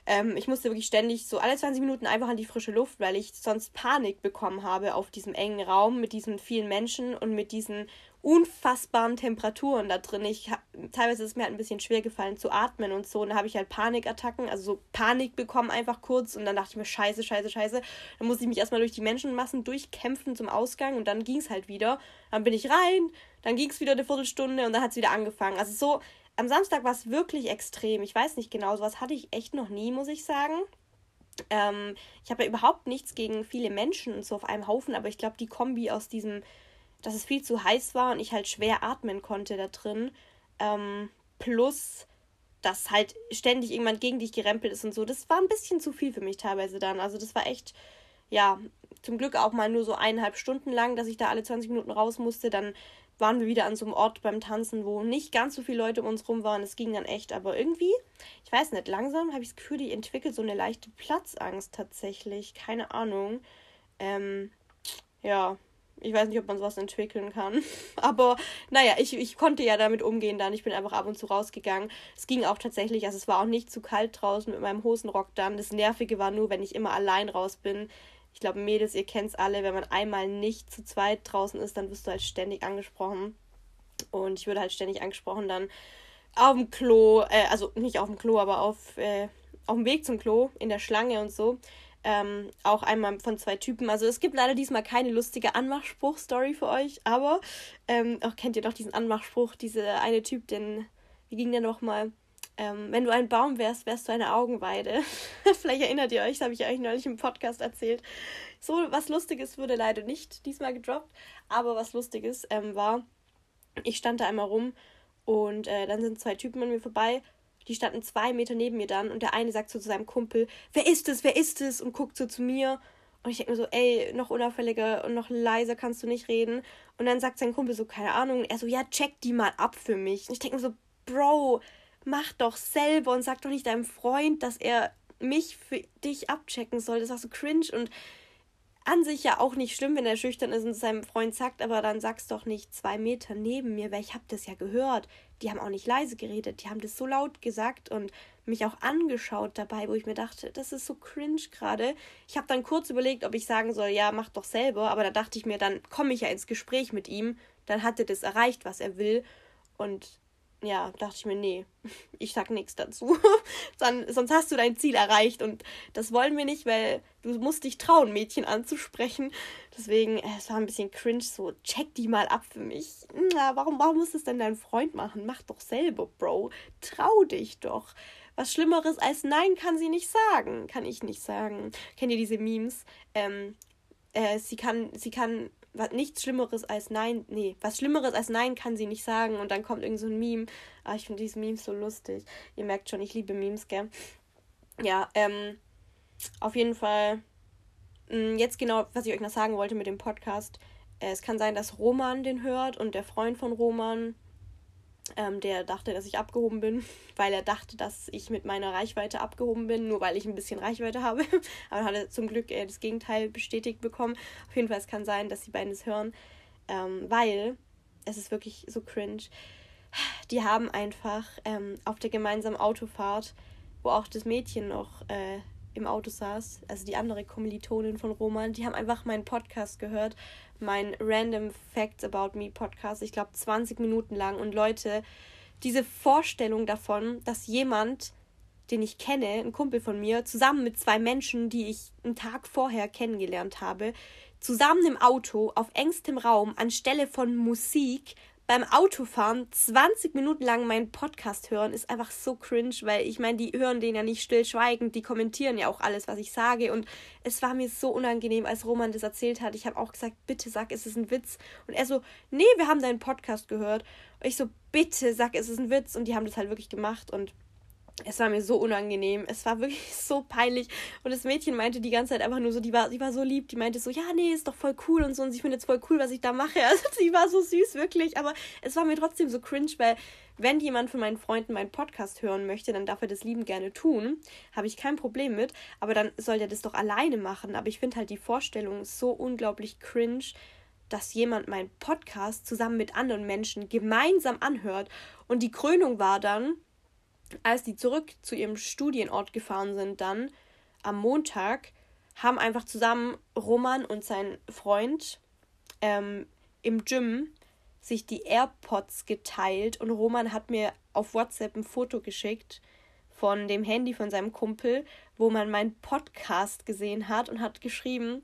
Ähm, 0.06 0.38
ich 0.38 0.48
musste 0.48 0.70
wirklich 0.70 0.86
ständig 0.86 1.28
so 1.28 1.40
alle 1.40 1.56
20 1.56 1.82
Minuten 1.82 2.06
einfach 2.06 2.28
an 2.28 2.38
die 2.38 2.46
frische 2.46 2.72
Luft, 2.72 3.00
weil 3.00 3.16
ich 3.16 3.34
sonst 3.34 3.74
Panik 3.74 4.22
bekommen 4.22 4.64
habe 4.64 4.96
auf 4.96 5.10
diesem 5.10 5.34
engen 5.34 5.62
Raum 5.62 6.00
mit 6.00 6.14
diesen 6.14 6.38
vielen 6.38 6.68
Menschen 6.68 7.16
und 7.16 7.34
mit 7.34 7.52
diesen 7.52 7.88
unfassbaren 8.22 9.18
Temperaturen 9.18 9.88
da 9.88 10.00
drin. 10.00 10.26
Ich 10.26 10.52
teilweise 10.92 11.24
ist 11.24 11.30
es 11.30 11.36
mir 11.36 11.44
halt 11.44 11.54
ein 11.54 11.58
bisschen 11.58 11.80
schwer 11.80 12.02
gefallen 12.02 12.38
zu 12.38 12.52
atmen 12.52 12.92
und 12.92 13.06
so. 13.06 13.22
Und 13.22 13.30
da 13.30 13.36
habe 13.36 13.46
ich 13.46 13.56
halt 13.56 13.70
Panikattacken, 13.70 14.50
also 14.50 14.64
so 14.64 14.80
Panik 14.94 15.36
bekommen 15.36 15.70
einfach 15.70 16.02
kurz. 16.02 16.36
Und 16.36 16.46
dann 16.46 16.56
dachte 16.56 16.72
ich 16.72 16.78
mir, 16.78 16.86
scheiße, 16.86 17.22
scheiße, 17.22 17.52
scheiße. 17.52 17.82
Dann 18.18 18.28
musste 18.28 18.44
ich 18.44 18.48
mich 18.48 18.58
erstmal 18.58 18.82
durch 18.82 18.94
die 18.94 19.02
Menschenmassen 19.02 19.64
durchkämpfen 19.64 20.36
zum 20.36 20.50
Ausgang 20.50 20.98
und 20.98 21.08
dann 21.08 21.24
ging 21.24 21.38
es 21.38 21.52
halt 21.52 21.68
wieder. 21.68 22.00
Dann 22.32 22.44
bin 22.44 22.54
ich 22.54 22.68
rein, 22.68 23.12
dann 23.44 23.56
ging 23.56 23.70
es 23.70 23.80
wieder 23.80 23.92
eine 23.92 24.04
Viertelstunde 24.04 24.66
und 24.66 24.74
dann 24.74 24.82
hat 24.82 24.90
es 24.92 24.98
wieder 24.98 25.12
angefangen. 25.12 25.60
Also 25.60 25.74
so, 25.74 26.02
am 26.36 26.48
Samstag 26.48 26.84
war 26.84 26.92
es 26.92 27.10
wirklich 27.10 27.50
extrem. 27.50 28.02
Ich 28.02 28.14
weiß 28.14 28.38
nicht 28.38 28.52
genau, 28.52 28.76
sowas 28.76 29.00
hatte 29.00 29.14
ich 29.14 29.30
echt 29.32 29.54
noch 29.54 29.70
nie, 29.70 29.92
muss 29.92 30.08
ich 30.08 30.26
sagen. 30.26 30.56
Ähm, 31.50 31.96
ich 32.24 32.32
habe 32.32 32.44
ja 32.44 32.50
überhaupt 32.50 32.88
nichts 32.88 33.16
gegen 33.16 33.44
viele 33.44 33.70
Menschen 33.70 34.14
und 34.14 34.26
so 34.26 34.36
auf 34.36 34.46
einem 34.46 34.68
Haufen, 34.68 34.96
aber 34.96 35.08
ich 35.08 35.18
glaube, 35.18 35.38
die 35.38 35.48
Kombi 35.48 35.92
aus 35.92 36.08
diesem 36.08 36.44
dass 37.06 37.14
es 37.14 37.26
viel 37.26 37.44
zu 37.44 37.64
heiß 37.64 37.94
war 37.94 38.12
und 38.12 38.20
ich 38.20 38.32
halt 38.32 38.48
schwer 38.48 38.84
atmen 38.84 39.22
konnte 39.22 39.58
da 39.58 39.68
drin. 39.68 40.12
Ähm, 40.60 41.10
plus, 41.38 42.08
dass 42.62 42.90
halt 42.90 43.16
ständig 43.32 43.72
irgendwann 43.72 44.00
gegen 44.00 44.18
dich 44.18 44.32
gerempelt 44.32 44.74
ist 44.74 44.86
und 44.86 44.94
so. 44.94 45.06
Das 45.06 45.30
war 45.30 45.38
ein 45.38 45.48
bisschen 45.48 45.80
zu 45.80 45.92
viel 45.92 46.14
für 46.14 46.22
mich 46.22 46.38
teilweise 46.38 46.80
dann. 46.80 47.00
Also 47.00 47.18
das 47.20 47.36
war 47.36 47.46
echt, 47.46 47.76
ja, 48.30 48.60
zum 49.04 49.20
Glück 49.20 49.36
auch 49.36 49.52
mal 49.52 49.70
nur 49.70 49.84
so 49.84 49.94
eineinhalb 49.94 50.36
Stunden 50.36 50.72
lang, 50.72 50.96
dass 50.96 51.08
ich 51.08 51.18
da 51.18 51.28
alle 51.28 51.44
20 51.44 51.70
Minuten 51.70 51.92
raus 51.92 52.18
musste. 52.18 52.50
Dann 52.50 52.74
waren 53.18 53.40
wir 53.40 53.48
wieder 53.48 53.66
an 53.66 53.76
so 53.76 53.86
einem 53.86 53.94
Ort 53.94 54.22
beim 54.22 54.40
Tanzen, 54.40 54.86
wo 54.86 55.04
nicht 55.04 55.32
ganz 55.32 55.56
so 55.56 55.62
viele 55.62 55.78
Leute 55.78 56.02
um 56.02 56.08
uns 56.08 56.28
rum 56.28 56.44
waren. 56.44 56.64
Es 56.64 56.76
ging 56.76 56.94
dann 56.94 57.06
echt, 57.06 57.34
aber 57.34 57.58
irgendwie, 57.58 57.94
ich 58.44 58.52
weiß 58.52 58.72
nicht, 58.72 58.88
langsam 58.88 59.32
habe 59.32 59.44
ich 59.44 59.50
das 59.50 59.56
Gefühl, 59.56 59.78
die 59.78 59.92
entwickelt 59.92 60.36
so 60.36 60.42
eine 60.42 60.54
leichte 60.54 60.90
Platzangst 60.92 61.74
tatsächlich. 61.74 62.54
Keine 62.54 62.92
Ahnung. 62.92 63.42
Ähm, 64.00 64.52
ja, 65.22 65.58
ich 66.02 66.14
weiß 66.14 66.28
nicht, 66.30 66.40
ob 66.40 66.48
man 66.48 66.58
sowas 66.58 66.78
entwickeln 66.78 67.32
kann. 67.32 67.64
Aber 67.96 68.36
naja, 68.70 68.96
ich, 68.98 69.18
ich 69.18 69.38
konnte 69.38 69.64
ja 69.64 69.78
damit 69.78 70.02
umgehen 70.02 70.38
dann. 70.38 70.54
Ich 70.54 70.64
bin 70.64 70.74
einfach 70.74 70.94
ab 70.94 71.06
und 71.06 71.18
zu 71.18 71.26
rausgegangen. 71.28 71.90
Es 72.16 72.28
ging 72.28 72.44
auch 72.44 72.58
tatsächlich, 72.58 73.06
also 73.06 73.18
es 73.18 73.28
war 73.28 73.42
auch 73.42 73.46
nicht 73.46 73.72
zu 73.72 73.82
kalt 73.82 74.22
draußen 74.22 74.52
mit 74.52 74.62
meinem 74.62 74.84
Hosenrock 74.84 75.34
dann. 75.36 75.58
Das 75.58 75.72
Nervige 75.72 76.20
war 76.20 76.32
nur, 76.32 76.50
wenn 76.50 76.62
ich 76.62 76.76
immer 76.76 76.92
allein 76.92 77.30
raus 77.30 77.56
bin. 77.56 77.90
Ich 78.36 78.42
glaube, 78.42 78.60
Mädels, 78.60 78.96
ihr 78.96 79.06
kennt 79.06 79.30
es 79.30 79.36
alle, 79.36 79.64
wenn 79.64 79.74
man 79.74 79.86
einmal 79.86 80.28
nicht 80.28 80.70
zu 80.70 80.84
zweit 80.84 81.22
draußen 81.24 81.58
ist, 81.62 81.78
dann 81.78 81.90
wirst 81.90 82.06
du 82.06 82.12
halt 82.12 82.22
ständig 82.22 82.64
angesprochen. 82.64 83.34
Und 84.12 84.38
ich 84.38 84.46
würde 84.46 84.60
halt 84.60 84.74
ständig 84.74 85.02
angesprochen 85.02 85.48
dann 85.48 85.70
auf 86.36 86.58
dem 86.58 86.70
Klo, 86.70 87.22
äh, 87.22 87.46
also 87.50 87.72
nicht 87.76 87.98
auf 87.98 88.08
dem 88.08 88.18
Klo, 88.18 88.38
aber 88.38 88.60
auf, 88.60 88.98
äh, 88.98 89.30
auf 89.68 89.78
dem 89.78 89.86
Weg 89.86 90.04
zum 90.04 90.20
Klo, 90.20 90.50
in 90.60 90.68
der 90.68 90.80
Schlange 90.80 91.22
und 91.22 91.32
so. 91.32 91.60
Ähm, 92.04 92.52
auch 92.64 92.84
einmal 92.84 93.18
von 93.22 93.38
zwei 93.38 93.56
Typen. 93.56 93.90
Also 93.90 94.06
es 94.06 94.20
gibt 94.20 94.36
leider 94.36 94.54
diesmal 94.54 94.84
keine 94.84 95.12
lustige 95.12 95.56
Anmachspruch-Story 95.56 96.56
für 96.56 96.68
euch, 96.68 97.00
aber 97.06 97.40
ähm, 97.88 98.20
auch 98.22 98.36
kennt 98.36 98.58
ihr 98.58 98.62
doch 98.62 98.74
diesen 98.74 98.94
Anmachspruch, 98.94 99.56
diese 99.56 99.88
eine 100.02 100.22
Typ, 100.24 100.46
den, 100.50 100.86
wie 101.30 101.38
ging 101.38 101.54
der 101.54 101.62
nochmal? 101.62 102.12
Ähm, 102.58 102.92
wenn 102.92 103.04
du 103.04 103.12
ein 103.12 103.28
Baum 103.28 103.58
wärst, 103.58 103.86
wärst 103.86 104.08
du 104.08 104.14
eine 104.14 104.34
Augenweide. 104.34 105.02
Vielleicht 105.62 105.82
erinnert 105.82 106.12
ihr 106.12 106.22
euch, 106.22 106.38
das 106.38 106.42
habe 106.42 106.54
ich 106.54 106.66
euch 106.66 106.80
neulich 106.80 107.06
im 107.06 107.18
Podcast 107.18 107.62
erzählt. 107.62 108.02
So 108.60 108.74
was 108.90 109.10
Lustiges 109.10 109.58
wurde 109.58 109.76
leider 109.76 110.04
nicht 110.04 110.46
diesmal 110.46 110.74
gedroppt, 110.74 111.10
aber 111.50 111.76
was 111.76 111.94
Lustiges 111.94 112.48
ähm, 112.50 112.76
war, 112.76 113.06
ich 113.84 113.98
stand 113.98 114.22
da 114.22 114.28
einmal 114.28 114.48
rum 114.48 114.74
und 115.26 115.68
äh, 115.68 115.86
dann 115.86 116.02
sind 116.02 116.20
zwei 116.20 116.36
Typen 116.36 116.64
an 116.64 116.70
mir 116.70 116.80
vorbei 116.80 117.22
die 117.68 117.76
standen 117.76 118.02
zwei 118.04 118.34
Meter 118.34 118.56
neben 118.56 118.78
mir 118.78 118.88
dann 118.88 119.12
und 119.12 119.22
der 119.22 119.34
eine 119.34 119.52
sagt 119.52 119.70
so 119.70 119.80
zu 119.80 119.88
seinem 119.88 120.06
Kumpel, 120.06 120.48
wer 120.74 120.88
ist 120.88 121.10
es, 121.10 121.24
wer 121.24 121.36
ist 121.36 121.62
es? 121.62 121.82
Und 121.82 121.94
guckt 121.94 122.18
so 122.18 122.26
zu 122.26 122.42
mir. 122.42 122.80
Und 123.24 123.32
ich 123.32 123.38
denke 123.38 123.54
mir 123.54 123.58
so, 123.58 123.66
ey, 123.72 124.14
noch 124.14 124.30
unauffälliger 124.30 125.04
und 125.04 125.16
noch 125.16 125.30
leiser 125.30 125.76
kannst 125.76 126.04
du 126.04 126.08
nicht 126.08 126.28
reden. 126.28 126.62
Und 127.00 127.08
dann 127.08 127.20
sagt 127.20 127.40
sein 127.40 127.56
Kumpel 127.56 127.74
so, 127.74 127.86
keine 127.86 128.14
Ahnung. 128.14 128.40
Und 128.40 128.52
er 128.52 128.60
so, 128.60 128.68
ja, 128.68 128.84
check 128.84 129.20
die 129.22 129.34
mal 129.34 129.52
ab 129.58 129.76
für 129.76 129.96
mich. 129.96 130.30
Und 130.30 130.34
ich 130.34 130.40
denke 130.40 130.58
mir 130.58 130.62
so, 130.62 130.74
Bro, 131.08 131.62
mach 132.06 132.34
doch 132.34 132.56
selber 132.56 133.12
und 133.12 133.24
sag 133.24 133.42
doch 133.42 133.50
nicht 133.50 133.68
deinem 133.68 133.86
Freund, 133.86 134.44
dass 134.44 134.58
er 134.58 134.92
mich 135.20 135.58
für 135.58 135.82
dich 136.04 136.30
abchecken 136.30 136.80
soll. 136.80 137.00
Das 137.00 137.10
ist 137.10 137.16
auch 137.16 137.20
so 137.20 137.30
cringe 137.30 137.68
und 137.74 137.90
an 138.88 139.04
sich 139.04 139.24
ja 139.24 139.40
auch 139.40 139.56
nicht 139.56 139.76
schlimm, 139.76 139.96
wenn 139.96 140.06
er 140.06 140.16
schüchtern 140.16 140.52
ist 140.52 140.64
und 140.64 140.76
seinem 140.76 141.04
Freund 141.04 141.34
sagt, 141.34 141.64
aber 141.64 141.82
dann 141.82 142.00
sag's 142.00 142.28
doch 142.28 142.46
nicht 142.46 142.74
zwei 142.74 143.00
Meter 143.00 143.34
neben 143.34 143.74
mir, 143.74 143.92
weil 143.92 144.02
ich 144.02 144.14
hab 144.14 144.28
das 144.28 144.46
ja 144.46 144.54
gehört. 144.54 145.08
Die 145.42 145.50
haben 145.50 145.60
auch 145.60 145.70
nicht 145.70 145.88
leise 145.88 146.16
geredet, 146.16 146.64
die 146.64 146.70
haben 146.70 146.80
das 146.80 146.96
so 146.96 147.08
laut 147.08 147.42
gesagt 147.42 147.90
und 147.90 148.12
mich 148.46 148.64
auch 148.64 148.80
angeschaut 148.82 149.58
dabei, 149.58 149.88
wo 149.90 149.96
ich 149.96 150.06
mir 150.06 150.14
dachte, 150.14 150.52
das 150.52 150.72
ist 150.72 150.86
so 150.86 150.94
cringe 150.94 151.42
gerade. 151.50 151.96
Ich 152.28 152.38
habe 152.38 152.46
dann 152.46 152.62
kurz 152.62 152.92
überlegt, 152.92 153.24
ob 153.24 153.34
ich 153.34 153.48
sagen 153.48 153.74
soll, 153.74 153.88
ja, 153.88 154.12
mach 154.12 154.30
doch 154.30 154.44
selber, 154.44 154.92
aber 154.92 155.04
da 155.04 155.10
dachte 155.10 155.40
ich 155.40 155.48
mir, 155.48 155.58
dann 155.58 155.82
komme 155.90 156.14
ich 156.14 156.22
ja 156.22 156.28
ins 156.28 156.46
Gespräch 156.46 156.94
mit 156.94 157.08
ihm, 157.08 157.40
dann 157.66 157.82
hat 157.82 158.00
er 158.00 158.06
das 158.06 158.22
erreicht, 158.22 158.66
was 158.66 158.82
er 158.82 158.98
will 158.98 159.24
und 159.78 160.20
ja, 160.66 160.92
dachte 161.00 161.16
ich 161.18 161.26
mir, 161.26 161.36
nee, 161.36 161.66
ich 162.20 162.34
sag 162.34 162.50
nichts 162.50 162.76
dazu. 162.76 163.18
Dann, 163.80 164.12
sonst 164.12 164.32
hast 164.32 164.52
du 164.52 164.56
dein 164.56 164.78
Ziel 164.78 164.96
erreicht 164.96 165.42
und 165.42 165.64
das 165.94 166.12
wollen 166.12 166.38
wir 166.38 166.46
nicht, 166.46 166.66
weil 166.66 167.02
du 167.22 167.38
musst 167.40 167.64
dich 167.64 167.78
trauen, 167.78 168.14
Mädchen 168.14 168.46
anzusprechen. 168.46 169.32
Deswegen, 169.78 170.18
äh, 170.18 170.38
es 170.38 170.50
war 170.50 170.58
ein 170.58 170.66
bisschen 170.66 170.92
cringe, 170.92 171.24
so 171.24 171.54
check 171.64 171.94
die 171.96 172.08
mal 172.08 172.28
ab 172.28 172.44
für 172.50 172.60
mich. 172.60 173.06
Na, 173.34 173.56
warum, 173.56 173.80
warum 173.80 173.98
muss 173.98 174.14
es 174.14 174.24
denn 174.24 174.40
dein 174.40 174.56
Freund 174.56 174.96
machen? 174.96 175.26
Mach 175.26 175.42
doch 175.42 175.60
selber, 175.60 176.08
Bro. 176.18 176.52
Trau 176.82 177.24
dich 177.24 177.60
doch. 177.60 177.94
Was 178.36 178.52
Schlimmeres 178.52 178.98
als 178.98 179.24
Nein 179.24 179.56
kann 179.56 179.78
sie 179.78 179.90
nicht 179.90 180.10
sagen. 180.10 180.68
Kann 180.68 180.86
ich 180.86 181.04
nicht 181.04 181.22
sagen. 181.22 181.72
Kennt 181.96 182.12
ihr 182.12 182.18
diese 182.18 182.38
Memes? 182.38 182.84
Ähm, 183.14 183.56
äh, 184.16 184.40
sie 184.40 184.56
kann, 184.56 184.90
sie 184.96 185.12
kann 185.12 185.50
nichts 185.92 186.24
Schlimmeres 186.24 186.64
als 186.64 186.90
Nein, 186.90 187.26
nee, 187.28 187.56
was 187.62 187.78
Schlimmeres 187.78 188.14
als 188.14 188.30
Nein 188.30 188.56
kann 188.56 188.78
sie 188.78 188.86
nicht 188.86 189.04
sagen 189.04 189.36
und 189.38 189.52
dann 189.52 189.64
kommt 189.64 189.84
irgend 189.84 190.00
so 190.00 190.08
ein 190.08 190.20
Meme. 190.20 190.46
Ah, 190.84 190.96
ich 190.96 191.06
finde 191.06 191.24
diese 191.24 191.40
Memes 191.40 191.66
so 191.66 191.74
lustig. 191.74 192.26
Ihr 192.56 192.66
merkt 192.66 192.90
schon, 192.90 193.02
ich 193.02 193.14
liebe 193.14 193.34
Memes, 193.34 193.68
gell? 193.68 193.90
Ja, 194.82 195.10
ähm, 195.14 195.58
auf 196.40 196.56
jeden 196.56 196.76
Fall, 196.76 197.22
mh, 198.10 198.18
mm, 198.18 198.38
jetzt 198.38 198.58
genau, 198.58 198.88
was 198.94 199.06
ich 199.06 199.14
euch 199.14 199.22
noch 199.22 199.30
sagen 199.30 199.56
wollte 199.56 199.76
mit 199.76 199.88
dem 199.88 199.98
Podcast. 199.98 200.60
Äh, 201.00 201.12
es 201.12 201.22
kann 201.22 201.38
sein, 201.38 201.56
dass 201.56 201.80
Roman 201.80 202.24
den 202.24 202.44
hört 202.44 202.78
und 202.78 202.96
der 202.96 203.04
Freund 203.04 203.38
von 203.38 203.52
Roman 203.54 204.16
ähm, 205.18 205.40
der 205.40 205.64
dachte, 205.64 205.94
dass 205.94 206.06
ich 206.06 206.18
abgehoben 206.18 206.60
bin, 206.60 206.84
weil 207.16 207.34
er 207.34 207.42
dachte, 207.42 207.78
dass 207.78 208.08
ich 208.12 208.30
mit 208.30 208.46
meiner 208.46 208.74
Reichweite 208.74 209.22
abgehoben 209.22 209.68
bin, 209.68 209.88
nur 209.88 210.02
weil 210.02 210.18
ich 210.18 210.26
ein 210.26 210.36
bisschen 210.36 210.60
Reichweite 210.60 211.02
habe. 211.02 211.22
Aber 211.70 211.80
dann 211.80 211.86
hat 211.86 211.96
er 211.96 212.10
zum 212.10 212.28
Glück 212.28 212.52
äh, 212.52 212.66
das 212.66 212.80
Gegenteil 212.80 213.30
bestätigt 213.30 213.82
bekommen. 213.82 214.18
Auf 214.48 214.56
jeden 214.56 214.68
Fall, 214.68 214.78
es 214.78 214.88
kann 214.88 215.06
sein, 215.06 215.30
dass 215.30 215.42
die 215.42 215.52
beiden 215.52 215.72
es 215.72 215.86
hören, 215.86 216.14
ähm, 216.68 217.06
weil 217.10 217.58
es 218.06 218.18
ist 218.18 218.32
wirklich 218.32 218.66
so 218.68 218.82
cringe. 218.82 219.24
Die 220.32 220.44
haben 220.44 220.70
einfach 220.70 221.26
ähm, 221.46 221.76
auf 221.86 222.00
der 222.00 222.10
gemeinsamen 222.10 222.58
Autofahrt, 222.58 223.34
wo 223.84 223.90
auch 223.90 224.08
das 224.08 224.26
Mädchen 224.26 224.68
noch 224.68 225.08
äh, 225.08 225.40
im 225.76 225.86
Auto 225.86 226.10
saß, 226.10 226.62
also 226.68 226.86
die 226.86 226.96
andere 226.96 227.24
Kommilitonin 227.24 227.98
von 227.98 228.12
Roman, 228.12 228.54
die 228.54 228.66
haben 228.66 228.74
einfach 228.74 229.06
meinen 229.06 229.26
Podcast 229.26 229.78
gehört, 229.78 230.16
mein 230.60 230.96
Random 231.00 231.52
Facts 231.74 232.04
About 232.04 232.38
Me 232.38 232.50
Podcast, 232.50 233.02
ich 233.02 233.12
glaube 233.12 233.32
20 233.34 233.80
Minuten 233.80 234.16
lang. 234.16 234.40
Und 234.40 234.54
Leute, 234.54 235.04
diese 235.64 235.84
Vorstellung 235.84 236.66
davon, 236.66 237.24
dass 237.24 237.48
jemand, 237.48 238.14
den 238.72 238.82
ich 238.82 238.98
kenne, 238.98 239.28
ein 239.28 239.52
Kumpel 239.52 239.80
von 239.80 240.00
mir, 240.00 240.26
zusammen 240.26 240.64
mit 240.64 240.80
zwei 240.80 241.00
Menschen, 241.00 241.50
die 241.50 241.70
ich 241.70 241.92
einen 242.04 242.16
Tag 242.16 242.48
vorher 242.48 242.88
kennengelernt 242.88 243.62
habe, 243.62 243.94
zusammen 244.40 244.86
im 244.86 244.98
Auto 244.98 245.52
auf 245.56 245.68
engstem 245.74 246.18
Raum 246.18 246.54
anstelle 246.58 247.08
von 247.08 247.36
Musik 247.36 248.16
beim 248.48 248.64
Autofahren 248.64 249.48
20 249.52 250.14
Minuten 250.14 250.44
lang 250.44 250.68
meinen 250.68 250.92
Podcast 250.92 251.50
hören, 251.50 251.74
ist 251.74 251.90
einfach 251.90 252.12
so 252.12 252.36
cringe, 252.36 252.76
weil 252.84 253.08
ich 253.08 253.18
meine, 253.18 253.38
die 253.38 253.58
hören 253.58 253.80
den 253.80 253.96
ja 253.96 254.04
nicht 254.04 254.22
stillschweigend, 254.22 254.94
die 254.94 255.02
kommentieren 255.02 255.58
ja 255.58 255.68
auch 255.68 255.82
alles, 255.82 256.08
was 256.08 256.20
ich 256.20 256.32
sage. 256.32 256.72
Und 256.72 256.86
es 257.24 257.42
war 257.42 257.56
mir 257.56 257.70
so 257.70 257.90
unangenehm, 257.90 258.46
als 258.46 258.66
Roman 258.66 258.92
das 258.92 259.02
erzählt 259.02 259.42
hat. 259.42 259.56
Ich 259.56 259.66
habe 259.66 259.78
auch 259.78 259.92
gesagt, 259.92 260.14
bitte 260.28 260.52
sag, 260.52 260.72
es 260.72 260.86
ist 260.86 260.96
ein 260.96 261.10
Witz. 261.10 261.40
Und 261.68 261.74
er 261.74 261.88
so, 261.88 262.02
nee, 262.30 262.44
wir 262.58 262.68
haben 262.68 262.82
deinen 262.82 263.00
Podcast 263.00 263.48
gehört. 263.48 263.84
Und 264.20 264.28
ich 264.28 264.36
so, 264.36 264.50
bitte 264.72 265.16
sag, 265.16 265.34
es 265.36 265.50
ist 265.50 265.60
ein 265.60 265.72
Witz. 265.72 265.96
Und 265.96 266.08
die 266.08 266.16
haben 266.16 266.26
das 266.26 266.38
halt 266.38 266.50
wirklich 266.50 266.70
gemacht. 266.70 267.12
Und 267.12 267.34
es 268.04 268.20
war 268.20 268.30
mir 268.30 268.42
so 268.42 268.58
unangenehm. 268.58 269.24
Es 269.28 269.46
war 269.46 269.60
wirklich 269.60 269.96
so 269.96 270.26
peinlich. 270.28 270.68
Und 271.04 271.12
das 271.12 271.24
Mädchen 271.24 271.56
meinte 271.56 271.80
die 271.80 271.92
ganze 271.92 272.14
Zeit 272.14 272.22
einfach 272.22 272.40
nur 272.40 272.52
so, 272.52 272.60
die 272.60 272.74
war, 272.74 272.90
die 272.90 273.00
war 273.00 273.14
so 273.14 273.24
lieb, 273.24 273.48
die 273.48 273.56
meinte 273.56 273.80
so, 273.80 273.90
ja, 273.90 274.04
nee, 274.14 274.32
ist 274.32 274.48
doch 274.48 274.56
voll 274.56 274.76
cool 274.88 275.04
und 275.04 275.16
so. 275.16 275.24
Und 275.24 275.32
sie 275.32 275.40
findet 275.40 275.62
es 275.62 275.66
voll 275.66 275.80
cool, 275.90 275.98
was 275.98 276.12
ich 276.12 276.22
da 276.22 276.34
mache. 276.34 276.60
Also 276.66 276.84
sie 276.98 277.14
war 277.14 277.30
so 277.30 277.42
süß, 277.42 277.76
wirklich. 277.76 278.18
Aber 278.18 278.34
es 278.62 278.76
war 278.76 278.84
mir 278.84 278.96
trotzdem 278.96 279.30
so 279.30 279.40
cringe, 279.40 279.72
weil 279.78 279.96
wenn 280.38 280.60
jemand 280.60 280.90
von 280.90 281.00
meinen 281.00 281.18
Freunden 281.18 281.54
meinen 281.54 281.72
Podcast 281.72 282.22
hören 282.22 282.46
möchte, 282.46 282.74
dann 282.74 282.86
darf 282.86 283.02
er 283.02 283.08
das 283.08 283.24
lieben 283.24 283.46
gerne 283.46 283.72
tun. 283.72 284.18
Habe 284.54 284.68
ich 284.68 284.76
kein 284.76 284.98
Problem 284.98 285.36
mit. 285.36 285.54
Aber 285.80 285.94
dann 285.94 286.12
soll 286.18 286.42
er 286.42 286.50
das 286.50 286.62
doch 286.62 286.74
alleine 286.74 287.18
machen. 287.18 287.56
Aber 287.56 287.68
ich 287.68 287.80
finde 287.80 287.96
halt 287.96 288.10
die 288.10 288.18
Vorstellung 288.18 288.84
so 288.84 289.12
unglaublich 289.12 289.80
cringe, 289.80 290.26
dass 290.90 291.14
jemand 291.14 291.48
meinen 291.48 291.70
Podcast 291.80 292.46
zusammen 292.46 292.76
mit 292.76 292.96
anderen 292.96 293.26
Menschen 293.26 293.70
gemeinsam 293.70 294.38
anhört. 294.42 294.90
Und 295.28 295.42
die 295.44 295.52
Krönung 295.52 295.98
war 295.98 296.20
dann, 296.20 296.56
als 297.44 297.64
die 297.64 297.76
zurück 297.76 298.14
zu 298.22 298.36
ihrem 298.36 298.58
Studienort 298.58 299.34
gefahren 299.34 299.76
sind, 299.76 300.02
dann 300.02 300.32
am 300.84 300.98
Montag, 300.98 301.72
haben 302.16 302.40
einfach 302.40 302.64
zusammen 302.64 303.18
Roman 303.36 303.84
und 303.86 304.04
sein 304.04 304.38
Freund 304.50 305.20
ähm, 305.82 306.28
im 306.62 306.86
Gym 306.86 307.28
sich 307.82 308.06
die 308.06 308.24
AirPods 308.24 309.06
geteilt 309.06 309.80
und 309.82 309.92
Roman 309.92 310.32
hat 310.34 310.50
mir 310.50 310.74
auf 310.94 311.14
WhatsApp 311.14 311.56
ein 311.56 311.64
Foto 311.64 312.00
geschickt 312.00 312.62
von 313.12 313.48
dem 313.48 313.64
Handy 313.64 313.94
von 313.94 314.10
seinem 314.10 314.32
Kumpel, 314.32 314.86
wo 315.18 315.30
man 315.30 315.52
meinen 315.52 315.76
Podcast 315.82 316.66
gesehen 316.66 317.08
hat 317.08 317.30
und 317.30 317.42
hat 317.42 317.62
geschrieben, 317.62 318.24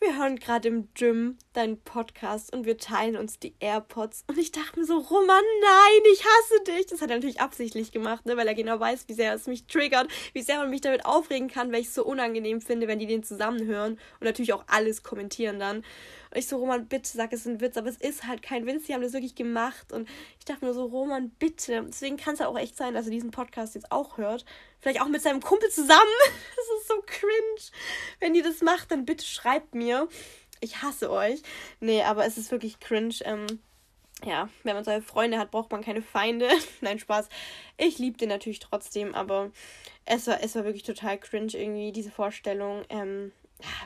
wir 0.00 0.18
hören 0.18 0.38
gerade 0.38 0.68
im 0.68 0.88
Gym 0.94 1.36
deinen 1.52 1.78
Podcast 1.82 2.54
und 2.54 2.64
wir 2.64 2.78
teilen 2.78 3.16
uns 3.16 3.38
die 3.38 3.54
AirPods. 3.60 4.24
Und 4.28 4.38
ich 4.38 4.50
dachte 4.50 4.80
mir 4.80 4.86
so, 4.86 4.96
Roman, 4.96 5.44
nein, 5.60 6.12
ich 6.12 6.24
hasse 6.24 6.64
dich. 6.64 6.86
Das 6.86 7.02
hat 7.02 7.10
er 7.10 7.16
natürlich 7.16 7.40
absichtlich 7.40 7.92
gemacht, 7.92 8.24
ne, 8.24 8.36
weil 8.36 8.48
er 8.48 8.54
genau 8.54 8.80
weiß, 8.80 9.08
wie 9.08 9.14
sehr 9.14 9.34
es 9.34 9.46
mich 9.46 9.66
triggert, 9.66 10.08
wie 10.32 10.40
sehr 10.40 10.58
man 10.58 10.70
mich 10.70 10.80
damit 10.80 11.04
aufregen 11.04 11.48
kann, 11.48 11.70
weil 11.70 11.82
ich 11.82 11.88
es 11.88 11.94
so 11.94 12.04
unangenehm 12.04 12.62
finde, 12.62 12.88
wenn 12.88 12.98
die 12.98 13.06
den 13.06 13.22
zusammenhören 13.22 13.92
und 13.92 14.24
natürlich 14.24 14.54
auch 14.54 14.64
alles 14.68 15.02
kommentieren 15.02 15.60
dann. 15.60 15.84
Und 16.30 16.38
ich 16.38 16.46
so, 16.46 16.58
Roman, 16.58 16.86
bitte 16.86 17.08
sag, 17.08 17.32
es 17.32 17.40
ist 17.40 17.46
ein 17.46 17.60
Witz, 17.60 17.76
aber 17.76 17.88
es 17.88 17.96
ist 17.96 18.26
halt 18.26 18.42
kein 18.42 18.66
Witz, 18.66 18.86
sie 18.86 18.94
haben 18.94 19.02
das 19.02 19.12
wirklich 19.12 19.34
gemacht. 19.34 19.92
Und 19.92 20.08
ich 20.38 20.44
dachte 20.44 20.64
mir 20.64 20.72
so, 20.72 20.84
Roman, 20.84 21.30
bitte. 21.38 21.84
Deswegen 21.88 22.16
kann 22.16 22.34
es 22.34 22.40
ja 22.40 22.46
auch 22.46 22.58
echt 22.58 22.76
sein, 22.76 22.94
dass 22.94 23.06
er 23.06 23.10
diesen 23.10 23.32
Podcast 23.32 23.74
jetzt 23.74 23.90
auch 23.90 24.16
hört. 24.16 24.44
Vielleicht 24.80 25.00
auch 25.00 25.08
mit 25.08 25.22
seinem 25.22 25.40
Kumpel 25.40 25.68
zusammen. 25.70 26.00
Das 26.56 26.82
ist 26.82 26.88
so 26.88 27.02
cringe. 27.06 27.70
Wenn 28.20 28.34
ihr 28.34 28.42
das 28.42 28.60
macht, 28.60 28.90
dann 28.90 29.04
bitte 29.04 29.24
schreibt 29.24 29.74
mir. 29.74 30.08
Ich 30.60 30.82
hasse 30.82 31.10
euch. 31.10 31.42
Nee, 31.80 32.02
aber 32.02 32.26
es 32.26 32.38
ist 32.38 32.50
wirklich 32.50 32.80
cringe. 32.80 33.14
Ähm, 33.24 33.46
ja, 34.24 34.48
wenn 34.62 34.74
man 34.74 34.84
solche 34.84 35.02
Freunde 35.02 35.38
hat, 35.38 35.50
braucht 35.50 35.72
man 35.72 35.82
keine 35.82 36.02
Feinde. 36.02 36.48
Nein, 36.80 36.98
Spaß. 36.98 37.28
Ich 37.78 37.98
liebe 37.98 38.18
den 38.18 38.28
natürlich 38.28 38.58
trotzdem, 38.58 39.14
aber 39.14 39.50
es 40.04 40.26
war, 40.26 40.42
es 40.42 40.54
war 40.54 40.64
wirklich 40.64 40.82
total 40.82 41.18
cringe 41.18 41.52
irgendwie, 41.54 41.92
diese 41.92 42.10
Vorstellung. 42.10 42.84
Ähm, 42.88 43.32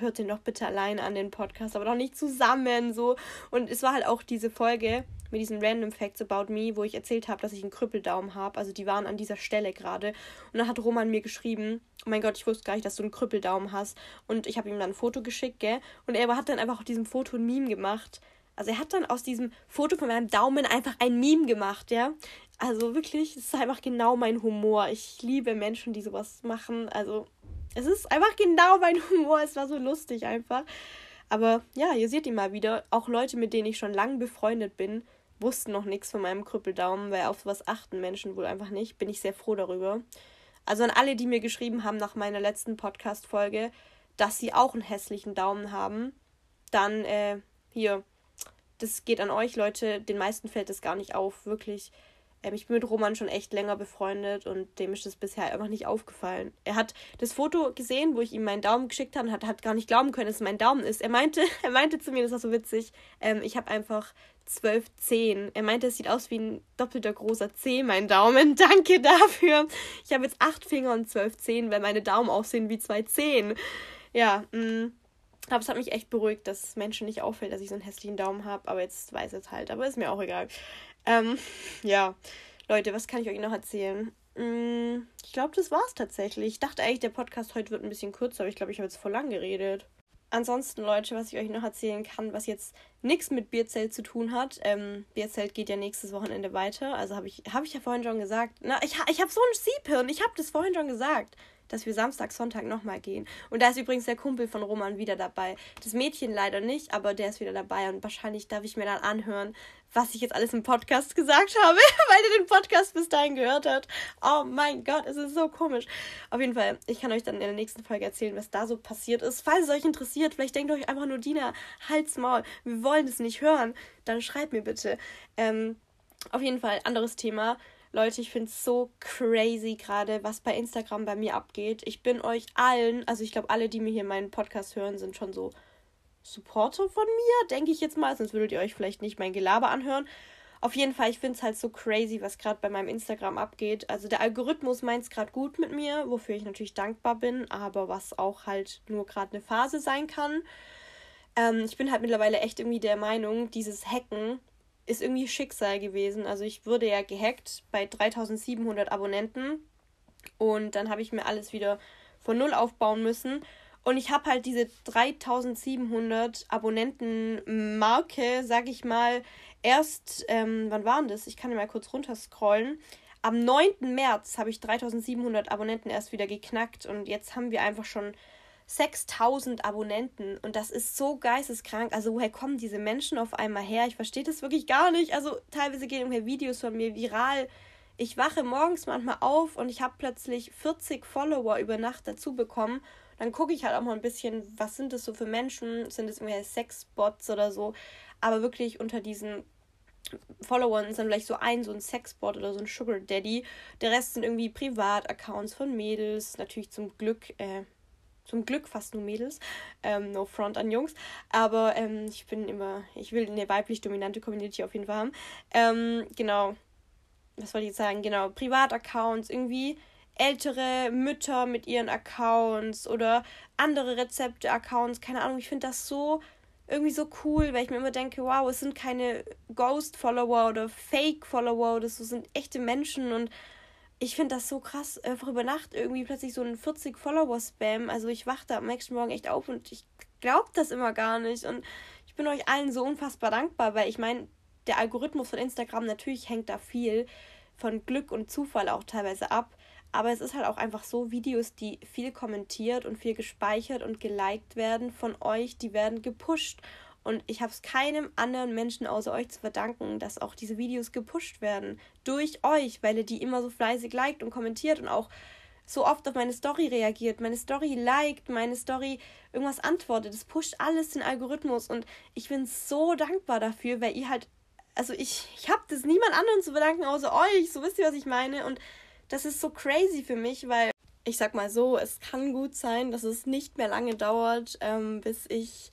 hört 0.01 0.19
den 0.19 0.29
doch 0.29 0.39
bitte 0.39 0.67
alleine 0.67 1.03
an 1.03 1.15
den 1.15 1.31
Podcast, 1.31 1.77
aber 1.77 1.85
doch 1.85 1.95
nicht 1.95 2.17
zusammen 2.17 2.93
so. 2.93 3.17
Und 3.51 3.71
es 3.71 3.83
war 3.83 3.93
halt 3.93 4.07
auch 4.07 4.23
diese 4.23 4.51
Folge 4.51 5.05
mit 5.31 5.41
diesen 5.41 5.65
Random 5.65 5.91
Facts 5.91 6.23
about 6.23 6.53
me, 6.53 6.77
wo 6.77 6.85
ich 6.85 6.95
erzählt 6.95 7.29
habe, 7.29 7.43
dass 7.43 7.53
ich 7.53 7.63
einen 7.63 7.71
Krüppeldaumen 7.71 8.35
habe. 8.35 8.59
Also 8.59 8.73
die 8.73 8.87
waren 8.87 9.07
an 9.07 9.17
dieser 9.17 9.37
Stelle 9.37 9.73
gerade. 9.73 10.09
Und 10.53 10.59
dann 10.59 10.69
hat 10.69 10.79
Roman 10.79 11.11
mir 11.11 11.23
geschrieben, 11.23 11.81
oh 12.07 12.11
mein 12.11 12.23
Gott, 12.23 12.39
ich 12.39 12.47
wusste 12.47 12.65
gar 12.65 12.75
nicht, 12.75 12.85
dass 12.85 12.97
du 12.97 13.03
einen 13.03 13.11
Krüppeldaumen 13.11 13.73
hast. 13.73 13.99
Und 14.29 14.47
ich 14.47 14.59
habe 14.59 14.69
ihm 14.69 14.79
dann 14.79 14.91
ein 14.91 14.95
Foto 14.95 15.23
geschickt, 15.23 15.61
gell? 15.61 15.81
Und 16.07 16.15
er 16.15 16.29
hat 16.37 16.49
dann 16.49 16.59
einfach 16.59 16.79
auf 16.79 16.85
diesem 16.85 17.05
Foto 17.05 17.37
ein 17.37 17.47
Meme 17.47 17.69
gemacht. 17.69 18.21
Also 18.57 18.71
er 18.71 18.79
hat 18.79 18.93
dann 18.93 19.05
aus 19.05 19.25
diesem 19.25 19.53
Foto 19.67 19.97
von 19.97 20.09
meinem 20.09 20.29
Daumen 20.29 20.65
einfach 20.67 20.95
ein 21.01 21.19
Meme 21.19 21.47
gemacht, 21.47 21.91
ja. 21.91 22.13
Also 22.59 22.95
wirklich, 22.95 23.37
es 23.37 23.47
ist 23.47 23.55
einfach 23.55 23.81
genau 23.81 24.17
mein 24.17 24.41
Humor. 24.43 24.89
Ich 24.89 25.21
liebe 25.23 25.55
Menschen, 25.55 25.93
die 25.93 26.03
sowas 26.03 26.45
machen. 26.45 26.89
Also 26.89 27.27
es 27.75 27.87
ist 27.87 28.11
einfach 28.11 28.35
genau 28.37 28.79
mein 28.79 28.97
Humor. 29.11 29.41
Es 29.43 29.57
war 29.57 29.69
so 29.69 29.77
lustig 29.77 30.27
einfach. 30.27 30.65
Aber 31.29 31.63
ja, 31.75 31.93
ihr 31.95 32.09
seht 32.09 32.27
ihn 32.27 32.35
mal 32.35 32.53
wieder. 32.53 32.85
Auch 32.91 33.09
Leute, 33.09 33.37
mit 33.37 33.53
denen 33.53 33.67
ich 33.67 33.79
schon 33.79 33.93
lange 33.93 34.19
befreundet 34.19 34.77
bin, 34.77 35.07
wussten 35.41 35.73
noch 35.73 35.85
nichts 35.85 36.11
von 36.11 36.21
meinem 36.21 36.45
Krüppeldaumen, 36.45 37.11
weil 37.11 37.27
auf 37.27 37.41
sowas 37.41 37.67
achten 37.67 38.01
Menschen 38.01 38.37
wohl 38.37 38.47
einfach 38.47 38.71
nicht. 38.71 38.99
Bin 38.99 39.09
ich 39.09 39.21
sehr 39.21 39.35
froh 39.35 39.55
darüber. 39.55 40.01
Also 40.67 40.85
an 40.85 40.91
alle, 40.91 41.17
die 41.17 41.27
mir 41.27 41.41
geschrieben 41.41 41.85
haben 41.85 41.97
nach 41.97 42.15
meiner 42.15 42.41
letzten 42.41 42.77
Podcast-Folge, 42.77 43.71
dass 44.17 44.39
sie 44.39 44.55
auch 44.55 44.75
einen 44.75 44.83
hässlichen 44.83 45.35
Daumen 45.35 45.73
haben, 45.73 46.13
dann 46.71 47.05
äh, 47.05 47.41
hier, 47.69 48.03
das 48.79 49.05
geht 49.05 49.21
an 49.21 49.31
euch, 49.31 49.57
Leute. 49.57 50.01
Den 50.01 50.19
meisten 50.19 50.49
fällt 50.49 50.71
das 50.71 50.81
gar 50.81 50.97
nicht 50.97 51.15
auf, 51.15 51.45
wirklich. 51.47 51.93
Ähm, 52.45 52.55
ich 52.55 52.67
bin 52.67 52.75
mit 52.75 52.89
Roman 52.89 53.17
schon 53.17 53.29
echt 53.29 53.53
länger 53.53 53.77
befreundet 53.77 54.47
und 54.47 54.79
dem 54.79 54.93
ist 54.93 55.07
das 55.07 55.17
bisher 55.17 55.53
einfach 55.53 55.69
nicht 55.69 55.87
aufgefallen. 55.87 56.53
Er 56.65 56.77
hat 56.77 56.95
das 57.19 57.33
Foto 57.33 57.73
gesehen, 57.73 58.15
wo 58.15 58.21
ich 58.21 58.33
ihm 58.33 58.45
meinen 58.45 58.63
Daumen 58.63 58.89
geschickt 58.89 59.17
habe 59.17 59.29
und 59.29 59.33
hat, 59.33 59.45
hat 59.45 59.63
gar 59.63 59.75
nicht 59.75 59.89
glauben 59.89 60.13
können, 60.13 60.27
dass 60.27 60.37
es 60.37 60.43
mein 60.43 60.59
Daumen 60.59 60.85
ist. 60.85 61.01
Er 61.01 61.09
meinte, 61.09 61.43
er 61.63 61.71
meinte 61.71 61.99
zu 61.99 62.13
mir, 62.13 62.23
das 62.23 62.33
war 62.33 62.39
so 62.39 62.53
witzig, 62.53 62.93
ähm, 63.21 63.41
ich 63.43 63.57
habe 63.57 63.71
einfach 63.71 64.13
zwölf 64.45 64.85
Zehen. 64.97 65.51
Er 65.55 65.63
meinte, 65.63 65.87
es 65.87 65.97
sieht 65.97 66.09
aus 66.09 66.31
wie 66.31 66.39
ein 66.39 66.61
doppelter 66.77 67.15
großer 67.15 67.55
Zeh, 67.55 67.83
mein 67.83 68.09
Daumen. 68.09 68.55
Danke 68.57 69.01
dafür. 69.01 69.67
Ich 70.05 70.13
habe 70.13 70.25
jetzt 70.25 70.37
acht 70.39 70.67
Finger 70.67 70.93
und 70.93 71.09
zwölf 71.09 71.37
Zehen, 71.39 71.71
weil 71.71 71.81
meine 71.81 72.03
Daumen 72.03 72.29
aussehen 72.29 72.69
wie 72.69 72.79
zwei 72.79 73.03
Zehen. 73.03 73.55
Ja, 74.13 74.45
mh. 74.53 74.61
Mm. 74.61 74.93
Aber 75.51 75.61
es 75.61 75.69
hat 75.69 75.77
mich 75.77 75.93
echt 75.93 76.09
beruhigt, 76.09 76.47
dass 76.47 76.75
Menschen 76.75 77.07
nicht 77.07 77.21
auffällt, 77.21 77.53
dass 77.53 77.61
ich 77.61 77.69
so 77.69 77.75
einen 77.75 77.85
hässlichen 77.85 78.17
Daumen 78.17 78.45
habe. 78.47 78.67
Aber 78.67 78.81
jetzt 78.81 79.13
weiß 79.13 79.35
es 79.35 79.51
halt. 79.51 79.71
Aber 79.71 79.87
ist 79.87 79.99
mir 79.99 80.11
auch 80.11 80.23
egal. 80.23 80.49
Ähm, 81.07 81.39
ja, 81.83 82.15
Leute, 82.69 82.93
was 82.93 83.07
kann 83.07 83.23
ich 83.23 83.29
euch 83.29 83.41
noch 83.41 83.53
erzählen? 83.53 84.13
Hm, 84.37 85.07
ich 85.25 85.33
glaube, 85.33 85.55
das 85.55 85.71
war's 85.71 85.95
tatsächlich. 85.95 86.47
Ich 86.47 86.61
dachte 86.61 86.83
eigentlich, 86.83 87.01
der 87.01 87.11
Podcast 87.11 87.55
heute 87.55 87.71
wird 87.71 87.83
ein 87.83 87.89
bisschen 87.89 88.13
kürzer, 88.13 88.43
aber 88.43 88.49
ich 88.49 88.57
glaube, 88.57 88.73
ich 88.73 88.79
habe 88.79 88.87
jetzt 88.87 88.97
voll 88.97 89.13
lang 89.13 89.31
geredet. 89.31 89.87
Ansonsten, 90.31 90.83
Leute, 90.83 91.15
was 91.15 91.33
ich 91.33 91.39
euch 91.39 91.49
noch 91.49 91.63
erzählen 91.63 92.03
kann, 92.03 92.33
was 92.33 92.47
jetzt 92.47 92.75
nichts 93.03 93.31
mit 93.31 93.51
Bierzelt 93.51 93.95
zu 93.95 94.03
tun 94.03 94.33
hat. 94.33 94.59
Ähm, 94.63 95.05
Bierzelt 95.15 95.55
geht 95.55 95.69
ja 95.69 95.77
nächstes 95.77 96.13
Wochenende 96.13 96.53
weiter. 96.53 96.95
Also 96.97 97.15
habe 97.15 97.29
ich, 97.29 97.45
hab 97.53 97.63
ich 97.65 97.73
ja 97.73 97.79
vorhin 97.79 98.03
schon 98.03 98.19
gesagt. 98.19 98.57
Na, 98.61 98.83
ich, 98.83 98.97
ich 99.09 99.21
habe 99.21 99.31
so 99.31 99.41
ein 99.41 99.55
Siebhirn. 99.55 100.09
Ich 100.09 100.23
habe 100.23 100.33
das 100.37 100.51
vorhin 100.51 100.75
schon 100.75 100.89
gesagt 100.89 101.37
dass 101.69 101.87
wir 101.87 101.95
Samstag, 101.95 102.33
Sonntag 102.33 102.65
nochmal 102.65 103.01
gehen. 103.01 103.27
Und 103.51 103.63
da 103.63 103.69
ist 103.69 103.79
übrigens 103.79 104.05
der 104.05 104.17
Kumpel 104.17 104.49
von 104.49 104.63
Roman 104.63 104.99
wieder 104.99 105.17
dabei. 105.17 105.57
Das 105.83 105.93
Mädchen 105.93 106.33
leider 106.33 106.61
nicht, 106.61 106.93
aber 106.93 107.15
der 107.15 107.31
ist 107.31 107.41
wieder 107.41 107.53
dabei 107.53 107.89
und 107.89 108.03
wahrscheinlich 108.03 108.49
darf 108.49 108.65
ich 108.65 108.77
mir 108.77 108.85
dann 108.85 108.99
anhören, 108.99 109.55
was 109.93 110.15
ich 110.15 110.21
jetzt 110.21 110.35
alles 110.35 110.53
im 110.53 110.63
Podcast 110.63 111.15
gesagt 111.15 111.57
habe, 111.63 111.79
weil 112.09 112.19
er 112.19 112.39
den 112.39 112.47
Podcast 112.47 112.95
bis 112.95 113.09
dahin 113.09 113.37
gehört 113.37 113.67
hat. 113.67 113.89
Oh 114.23 114.45
mein 114.45 114.85
Gott, 114.85 115.07
es 115.07 115.17
ist 115.17 115.35
so 115.35 115.49
komisch. 115.49 115.87
Auf 116.31 116.41
jeden 116.41 116.55
Fall, 116.55 116.79
ich 116.87 117.01
kann 117.01 117.13
euch 117.13 117.23
dann 117.23 117.37
in 117.37 117.41
der 117.41 117.53
nächsten 117.53 117.85
Folge 117.85 118.05
erzählen, 118.05 118.37
was 118.37 118.51
da 118.51 118.67
so 118.67 118.77
passiert 118.77 119.23
ist. 119.23 119.41
Falls 119.41 119.65
es 119.65 119.71
euch 119.71 119.85
interessiert, 119.85 120.35
vielleicht 120.35 120.55
denkt 120.55 120.73
euch 120.73 120.89
einfach 120.89 121.07
nur, 121.07 121.19
Dina, 121.19 121.53
halt's 121.89 122.17
Maul, 122.17 122.43
wir 122.65 122.83
wollen 122.83 123.07
es 123.07 123.21
nicht 123.21 123.41
hören, 123.41 123.75
dann 124.05 124.21
schreibt 124.21 124.53
mir 124.53 124.63
bitte. 124.63 124.99
Ähm, 125.37 125.77
auf 126.31 126.43
jeden 126.43 126.59
Fall, 126.59 126.81
anderes 126.85 127.17
Thema. 127.17 127.59
Leute, 127.95 128.23
ich 128.23 128.31
finde 128.31 128.49
es 128.49 128.65
so 128.65 128.91
crazy 128.99 129.77
gerade, 129.77 130.25
was 130.25 130.41
bei 130.41 130.57
Instagram 130.57 131.05
bei 131.05 131.15
mir 131.15 131.37
abgeht. 131.37 131.83
Ich 131.85 132.03
bin 132.03 132.21
euch 132.23 132.47
allen, 132.55 133.07
also 133.07 133.23
ich 133.23 133.31
glaube, 133.31 133.51
alle, 133.51 133.69
die 133.69 133.79
mir 133.79 133.93
hier 133.93 134.03
meinen 134.03 134.33
Podcast 134.33 134.75
hören, 134.75 134.99
sind 134.99 135.15
schon 135.17 135.33
so 135.33 135.53
Supporter 136.21 136.89
von 136.89 137.05
mir, 137.05 137.49
denke 137.51 137.71
ich 137.71 137.81
jetzt 137.81 137.97
mal. 137.97 138.17
Sonst 138.17 138.33
würdet 138.33 138.51
ihr 138.51 138.59
euch 138.59 138.75
vielleicht 138.75 139.01
nicht 139.01 139.21
mein 139.21 139.33
Gelaber 139.33 139.69
anhören. 139.69 140.09
Auf 140.61 140.75
jeden 140.75 140.93
Fall, 140.93 141.11
ich 141.11 141.21
finde 141.21 141.37
es 141.37 141.45
halt 141.45 141.57
so 141.57 141.69
crazy, 141.69 142.21
was 142.21 142.37
gerade 142.37 142.59
bei 142.61 142.69
meinem 142.69 142.89
Instagram 142.89 143.39
abgeht. 143.39 143.89
Also 143.89 144.09
der 144.09 144.21
Algorithmus 144.21 144.83
meint 144.83 145.05
es 145.05 145.11
gerade 145.11 145.31
gut 145.31 145.61
mit 145.61 145.71
mir, 145.71 146.07
wofür 146.09 146.35
ich 146.35 146.45
natürlich 146.45 146.75
dankbar 146.75 147.15
bin, 147.15 147.49
aber 147.49 147.87
was 147.87 148.19
auch 148.19 148.47
halt 148.47 148.83
nur 148.89 149.07
gerade 149.07 149.35
eine 149.35 149.41
Phase 149.41 149.79
sein 149.79 150.09
kann. 150.09 150.43
Ähm, 151.37 151.61
ich 151.65 151.77
bin 151.77 151.93
halt 151.93 152.03
mittlerweile 152.03 152.41
echt 152.41 152.59
irgendwie 152.59 152.81
der 152.81 152.97
Meinung, 152.97 153.53
dieses 153.53 153.87
Hacken 153.87 154.41
ist 154.87 155.03
irgendwie 155.03 155.29
Schicksal 155.29 155.81
gewesen. 155.81 156.27
Also 156.27 156.45
ich 156.45 156.67
wurde 156.67 156.89
ja 156.89 157.03
gehackt 157.03 157.63
bei 157.71 157.87
3700 157.87 158.93
Abonnenten 158.93 159.61
und 160.39 160.75
dann 160.75 160.91
habe 160.91 161.03
ich 161.03 161.13
mir 161.13 161.27
alles 161.27 161.53
wieder 161.53 161.79
von 162.21 162.39
null 162.39 162.55
aufbauen 162.55 163.03
müssen. 163.03 163.45
Und 163.85 163.99
ich 163.99 164.11
habe 164.11 164.31
halt 164.31 164.47
diese 164.47 164.67
3700 164.85 166.47
Abonnenten-Marke, 166.49 168.43
sag 168.43 168.67
ich 168.69 168.83
mal, 168.85 169.23
erst, 169.63 170.25
ähm, 170.29 170.67
wann 170.71 170.87
waren 170.87 171.07
das? 171.09 171.27
Ich 171.27 171.37
kann 171.37 171.51
ja 171.51 171.57
mal 171.57 171.69
kurz 171.69 171.93
runterscrollen. 171.93 172.79
Am 173.21 173.39
9. 173.41 173.95
März 173.95 174.39
habe 174.39 174.49
ich 174.51 174.61
3700 174.61 175.53
Abonnenten 175.53 175.91
erst 175.91 176.13
wieder 176.13 176.27
geknackt 176.27 176.87
und 176.87 177.09
jetzt 177.09 177.37
haben 177.37 177.51
wir 177.51 177.61
einfach 177.63 177.85
schon 177.85 178.15
6000 178.67 179.65
Abonnenten 179.65 180.39
und 180.39 180.57
das 180.57 180.71
ist 180.71 180.97
so 180.97 181.17
geisteskrank. 181.17 181.93
Also 181.93 182.15
woher 182.15 182.31
kommen 182.31 182.57
diese 182.57 182.79
Menschen 182.79 183.19
auf 183.19 183.35
einmal 183.35 183.63
her? 183.63 183.87
Ich 183.87 183.97
verstehe 183.97 184.25
das 184.25 184.43
wirklich 184.43 184.67
gar 184.67 184.91
nicht. 184.91 185.13
Also 185.13 185.37
teilweise 185.51 185.87
gehen 185.87 186.01
irgendwelche 186.01 186.27
Videos 186.27 186.61
von 186.61 186.77
mir 186.77 186.95
viral. 186.95 187.49
Ich 187.97 188.17
wache 188.17 188.43
morgens 188.43 188.87
manchmal 188.87 189.19
auf 189.21 189.57
und 189.57 189.69
ich 189.69 189.83
habe 189.83 189.95
plötzlich 189.99 190.51
40 190.53 191.05
Follower 191.05 191.59
über 191.59 191.79
Nacht 191.79 192.09
dazu 192.09 192.35
bekommen. 192.35 192.81
Dann 193.19 193.33
gucke 193.33 193.53
ich 193.53 193.65
halt 193.65 193.77
auch 193.77 193.83
mal 193.83 193.95
ein 193.95 194.03
bisschen, 194.03 194.43
was 194.59 194.77
sind 194.77 194.93
das 194.93 195.05
so 195.05 195.15
für 195.15 195.27
Menschen? 195.27 195.89
Sind 195.91 196.09
das 196.09 196.19
irgendwelche 196.19 196.45
Sexbots 196.45 197.31
oder 197.31 197.53
so? 197.53 197.75
Aber 198.21 198.43
wirklich 198.43 198.81
unter 198.81 199.01
diesen 199.01 199.45
Followern 200.41 200.87
ist 200.87 200.99
dann 200.99 201.07
vielleicht 201.07 201.27
so 201.27 201.35
ein, 201.35 201.65
so 201.65 201.73
ein 201.73 201.81
Sexbot 201.81 202.37
oder 202.37 202.53
so 202.53 202.61
ein 202.61 202.67
Sugar 202.67 202.99
Daddy. 203.01 203.45
Der 203.81 203.91
Rest 203.91 204.15
sind 204.15 204.23
irgendwie 204.23 204.49
Privataccounts 204.49 205.55
von 205.55 205.77
Mädels. 205.77 206.37
Natürlich 206.39 206.71
zum 206.71 206.97
Glück, 206.99 207.31
äh, 207.39 207.63
zum 208.25 208.45
Glück 208.45 208.69
fast 208.69 208.95
nur 208.95 209.03
Mädels. 209.03 209.41
Ähm, 209.83 210.13
no 210.13 210.25
front 210.25 210.59
an 210.59 210.71
Jungs. 210.71 210.95
Aber 211.31 211.77
ähm, 211.77 212.07
ich 212.07 212.27
bin 212.27 212.49
immer, 212.49 212.83
ich 212.95 213.13
will 213.13 213.27
eine 213.27 213.49
weiblich 213.49 213.81
dominante 213.81 214.21
Community 214.21 214.65
auf 214.65 214.75
jeden 214.75 214.87
Fall 214.87 214.97
haben. 214.97 215.13
Ähm, 215.53 216.07
genau. 216.17 216.57
Was 217.37 217.53
wollte 217.53 217.65
ich 217.65 217.71
jetzt 217.71 217.79
sagen? 217.79 218.03
Genau, 218.03 218.29
Privataccounts, 218.29 219.29
irgendwie 219.29 219.77
ältere 220.15 220.91
Mütter 220.93 221.47
mit 221.47 221.67
ihren 221.67 221.89
Accounts 221.89 222.87
oder 222.87 223.25
andere 223.57 223.97
Rezepte-Accounts. 223.97 225.01
Keine 225.01 225.23
Ahnung, 225.23 225.39
ich 225.39 225.49
finde 225.49 225.67
das 225.67 225.89
so 225.89 226.21
irgendwie 226.67 226.93
so 226.93 227.09
cool, 227.25 227.53
weil 227.53 227.65
ich 227.65 227.71
mir 227.71 227.77
immer 227.77 227.91
denke, 227.91 228.23
wow, 228.23 228.49
es 228.49 228.61
sind 228.61 228.75
keine 228.75 229.25
Ghost-Follower 229.55 230.49
oder 230.49 230.69
Fake-Follower 230.69 231.77
oder 231.77 231.89
so, 231.89 232.05
sind 232.05 232.29
echte 232.33 232.59
Menschen 232.59 233.13
und 233.13 233.31
ich 234.05 234.17
finde 234.17 234.35
das 234.35 234.49
so 234.49 234.61
krass, 234.61 234.99
einfach 234.99 235.29
über 235.29 235.45
Nacht 235.45 235.73
irgendwie 235.73 236.05
plötzlich 236.05 236.35
so 236.35 236.43
ein 236.43 236.59
40-Follower-Spam. 236.59 237.89
Also 237.89 238.09
ich 238.09 238.27
wache 238.27 238.47
da 238.47 238.59
am 238.59 238.67
nächsten 238.67 238.95
Morgen 238.95 239.11
echt 239.11 239.29
auf 239.29 239.49
und 239.49 239.73
ich 239.73 239.87
glaube 240.21 240.51
das 240.53 240.71
immer 240.71 240.93
gar 240.93 241.19
nicht. 241.19 241.45
Und 241.45 241.65
ich 242.07 242.15
bin 242.15 242.27
euch 242.27 242.47
allen 242.49 242.71
so 242.71 242.85
unfassbar 242.85 243.31
dankbar, 243.31 243.75
weil 243.75 243.89
ich 243.89 243.99
meine, 243.99 244.29
der 244.67 244.79
Algorithmus 244.79 245.31
von 245.31 245.39
Instagram 245.39 245.87
natürlich 245.87 246.29
hängt 246.29 246.51
da 246.51 246.59
viel 246.59 247.07
von 247.57 247.85
Glück 247.87 248.13
und 248.13 248.31
Zufall 248.31 248.69
auch 248.69 248.85
teilweise 248.85 249.31
ab. 249.31 249.57
Aber 249.91 250.11
es 250.11 250.21
ist 250.21 250.35
halt 250.35 250.47
auch 250.47 250.57
einfach 250.59 250.85
so, 250.85 251.11
Videos, 251.11 251.55
die 251.55 251.79
viel 251.91 252.13
kommentiert 252.13 252.85
und 252.85 252.99
viel 252.99 253.15
gespeichert 253.15 253.83
und 253.83 254.01
geliked 254.01 254.57
werden 254.57 254.91
von 254.91 255.17
euch, 255.21 255.57
die 255.57 255.73
werden 255.73 256.03
gepusht. 256.03 256.61
Und 257.05 257.23
ich 257.27 257.43
habe 257.43 257.53
es 257.53 257.61
keinem 257.61 258.11
anderen 258.17 258.55
Menschen 258.55 258.87
außer 258.87 259.13
euch 259.13 259.29
zu 259.29 259.41
verdanken, 259.41 259.99
dass 259.99 260.19
auch 260.19 260.35
diese 260.35 260.57
Videos 260.57 260.91
gepusht 260.91 261.43
werden. 261.43 261.79
Durch 262.03 262.43
euch, 262.43 262.83
weil 262.83 262.97
ihr 262.97 263.05
die 263.05 263.23
immer 263.23 263.43
so 263.43 263.51
fleißig 263.51 263.93
liked 263.93 264.23
und 264.23 264.31
kommentiert 264.31 264.81
und 264.81 264.89
auch 264.89 265.11
so 265.67 265.87
oft 265.87 266.09
auf 266.09 266.15
meine 266.15 266.33
Story 266.33 266.69
reagiert, 266.69 267.21
meine 267.21 267.37
Story 267.37 267.75
liked, 267.75 268.29
meine 268.29 268.57
Story 268.57 268.99
irgendwas 269.33 269.61
antwortet. 269.61 270.15
Das 270.15 270.25
pusht 270.25 270.55
alles 270.59 270.91
den 270.91 271.03
Algorithmus 271.03 271.69
und 271.69 271.87
ich 272.15 272.29
bin 272.29 272.47
so 272.47 272.95
dankbar 272.95 273.39
dafür, 273.39 273.81
weil 273.81 273.97
ihr 273.97 274.09
halt, 274.09 274.29
also 274.75 274.93
ich, 274.95 275.29
ich 275.39 275.51
habe 275.51 275.63
das 275.69 275.85
niemand 275.85 276.13
anderen 276.13 276.43
zu 276.43 276.53
verdanken 276.53 276.85
außer 276.85 277.13
euch. 277.13 277.53
So 277.53 277.63
wisst 277.63 277.79
ihr, 277.79 277.87
was 277.87 277.95
ich 277.95 278.07
meine. 278.07 278.47
Und 278.47 278.59
das 279.09 279.27
ist 279.27 279.41
so 279.41 279.51
crazy 279.51 280.03
für 280.03 280.17
mich, 280.17 280.49
weil 280.49 280.71
ich 281.05 281.19
sag 281.19 281.35
mal 281.35 281.51
so, 281.51 281.77
es 281.77 282.01
kann 282.01 282.33
gut 282.33 282.55
sein, 282.55 282.91
dass 282.91 283.03
es 283.05 283.27
nicht 283.27 283.59
mehr 283.59 283.69
lange 283.69 283.95
dauert, 283.95 284.57
ähm, 284.61 285.03
bis 285.03 285.27
ich 285.29 285.71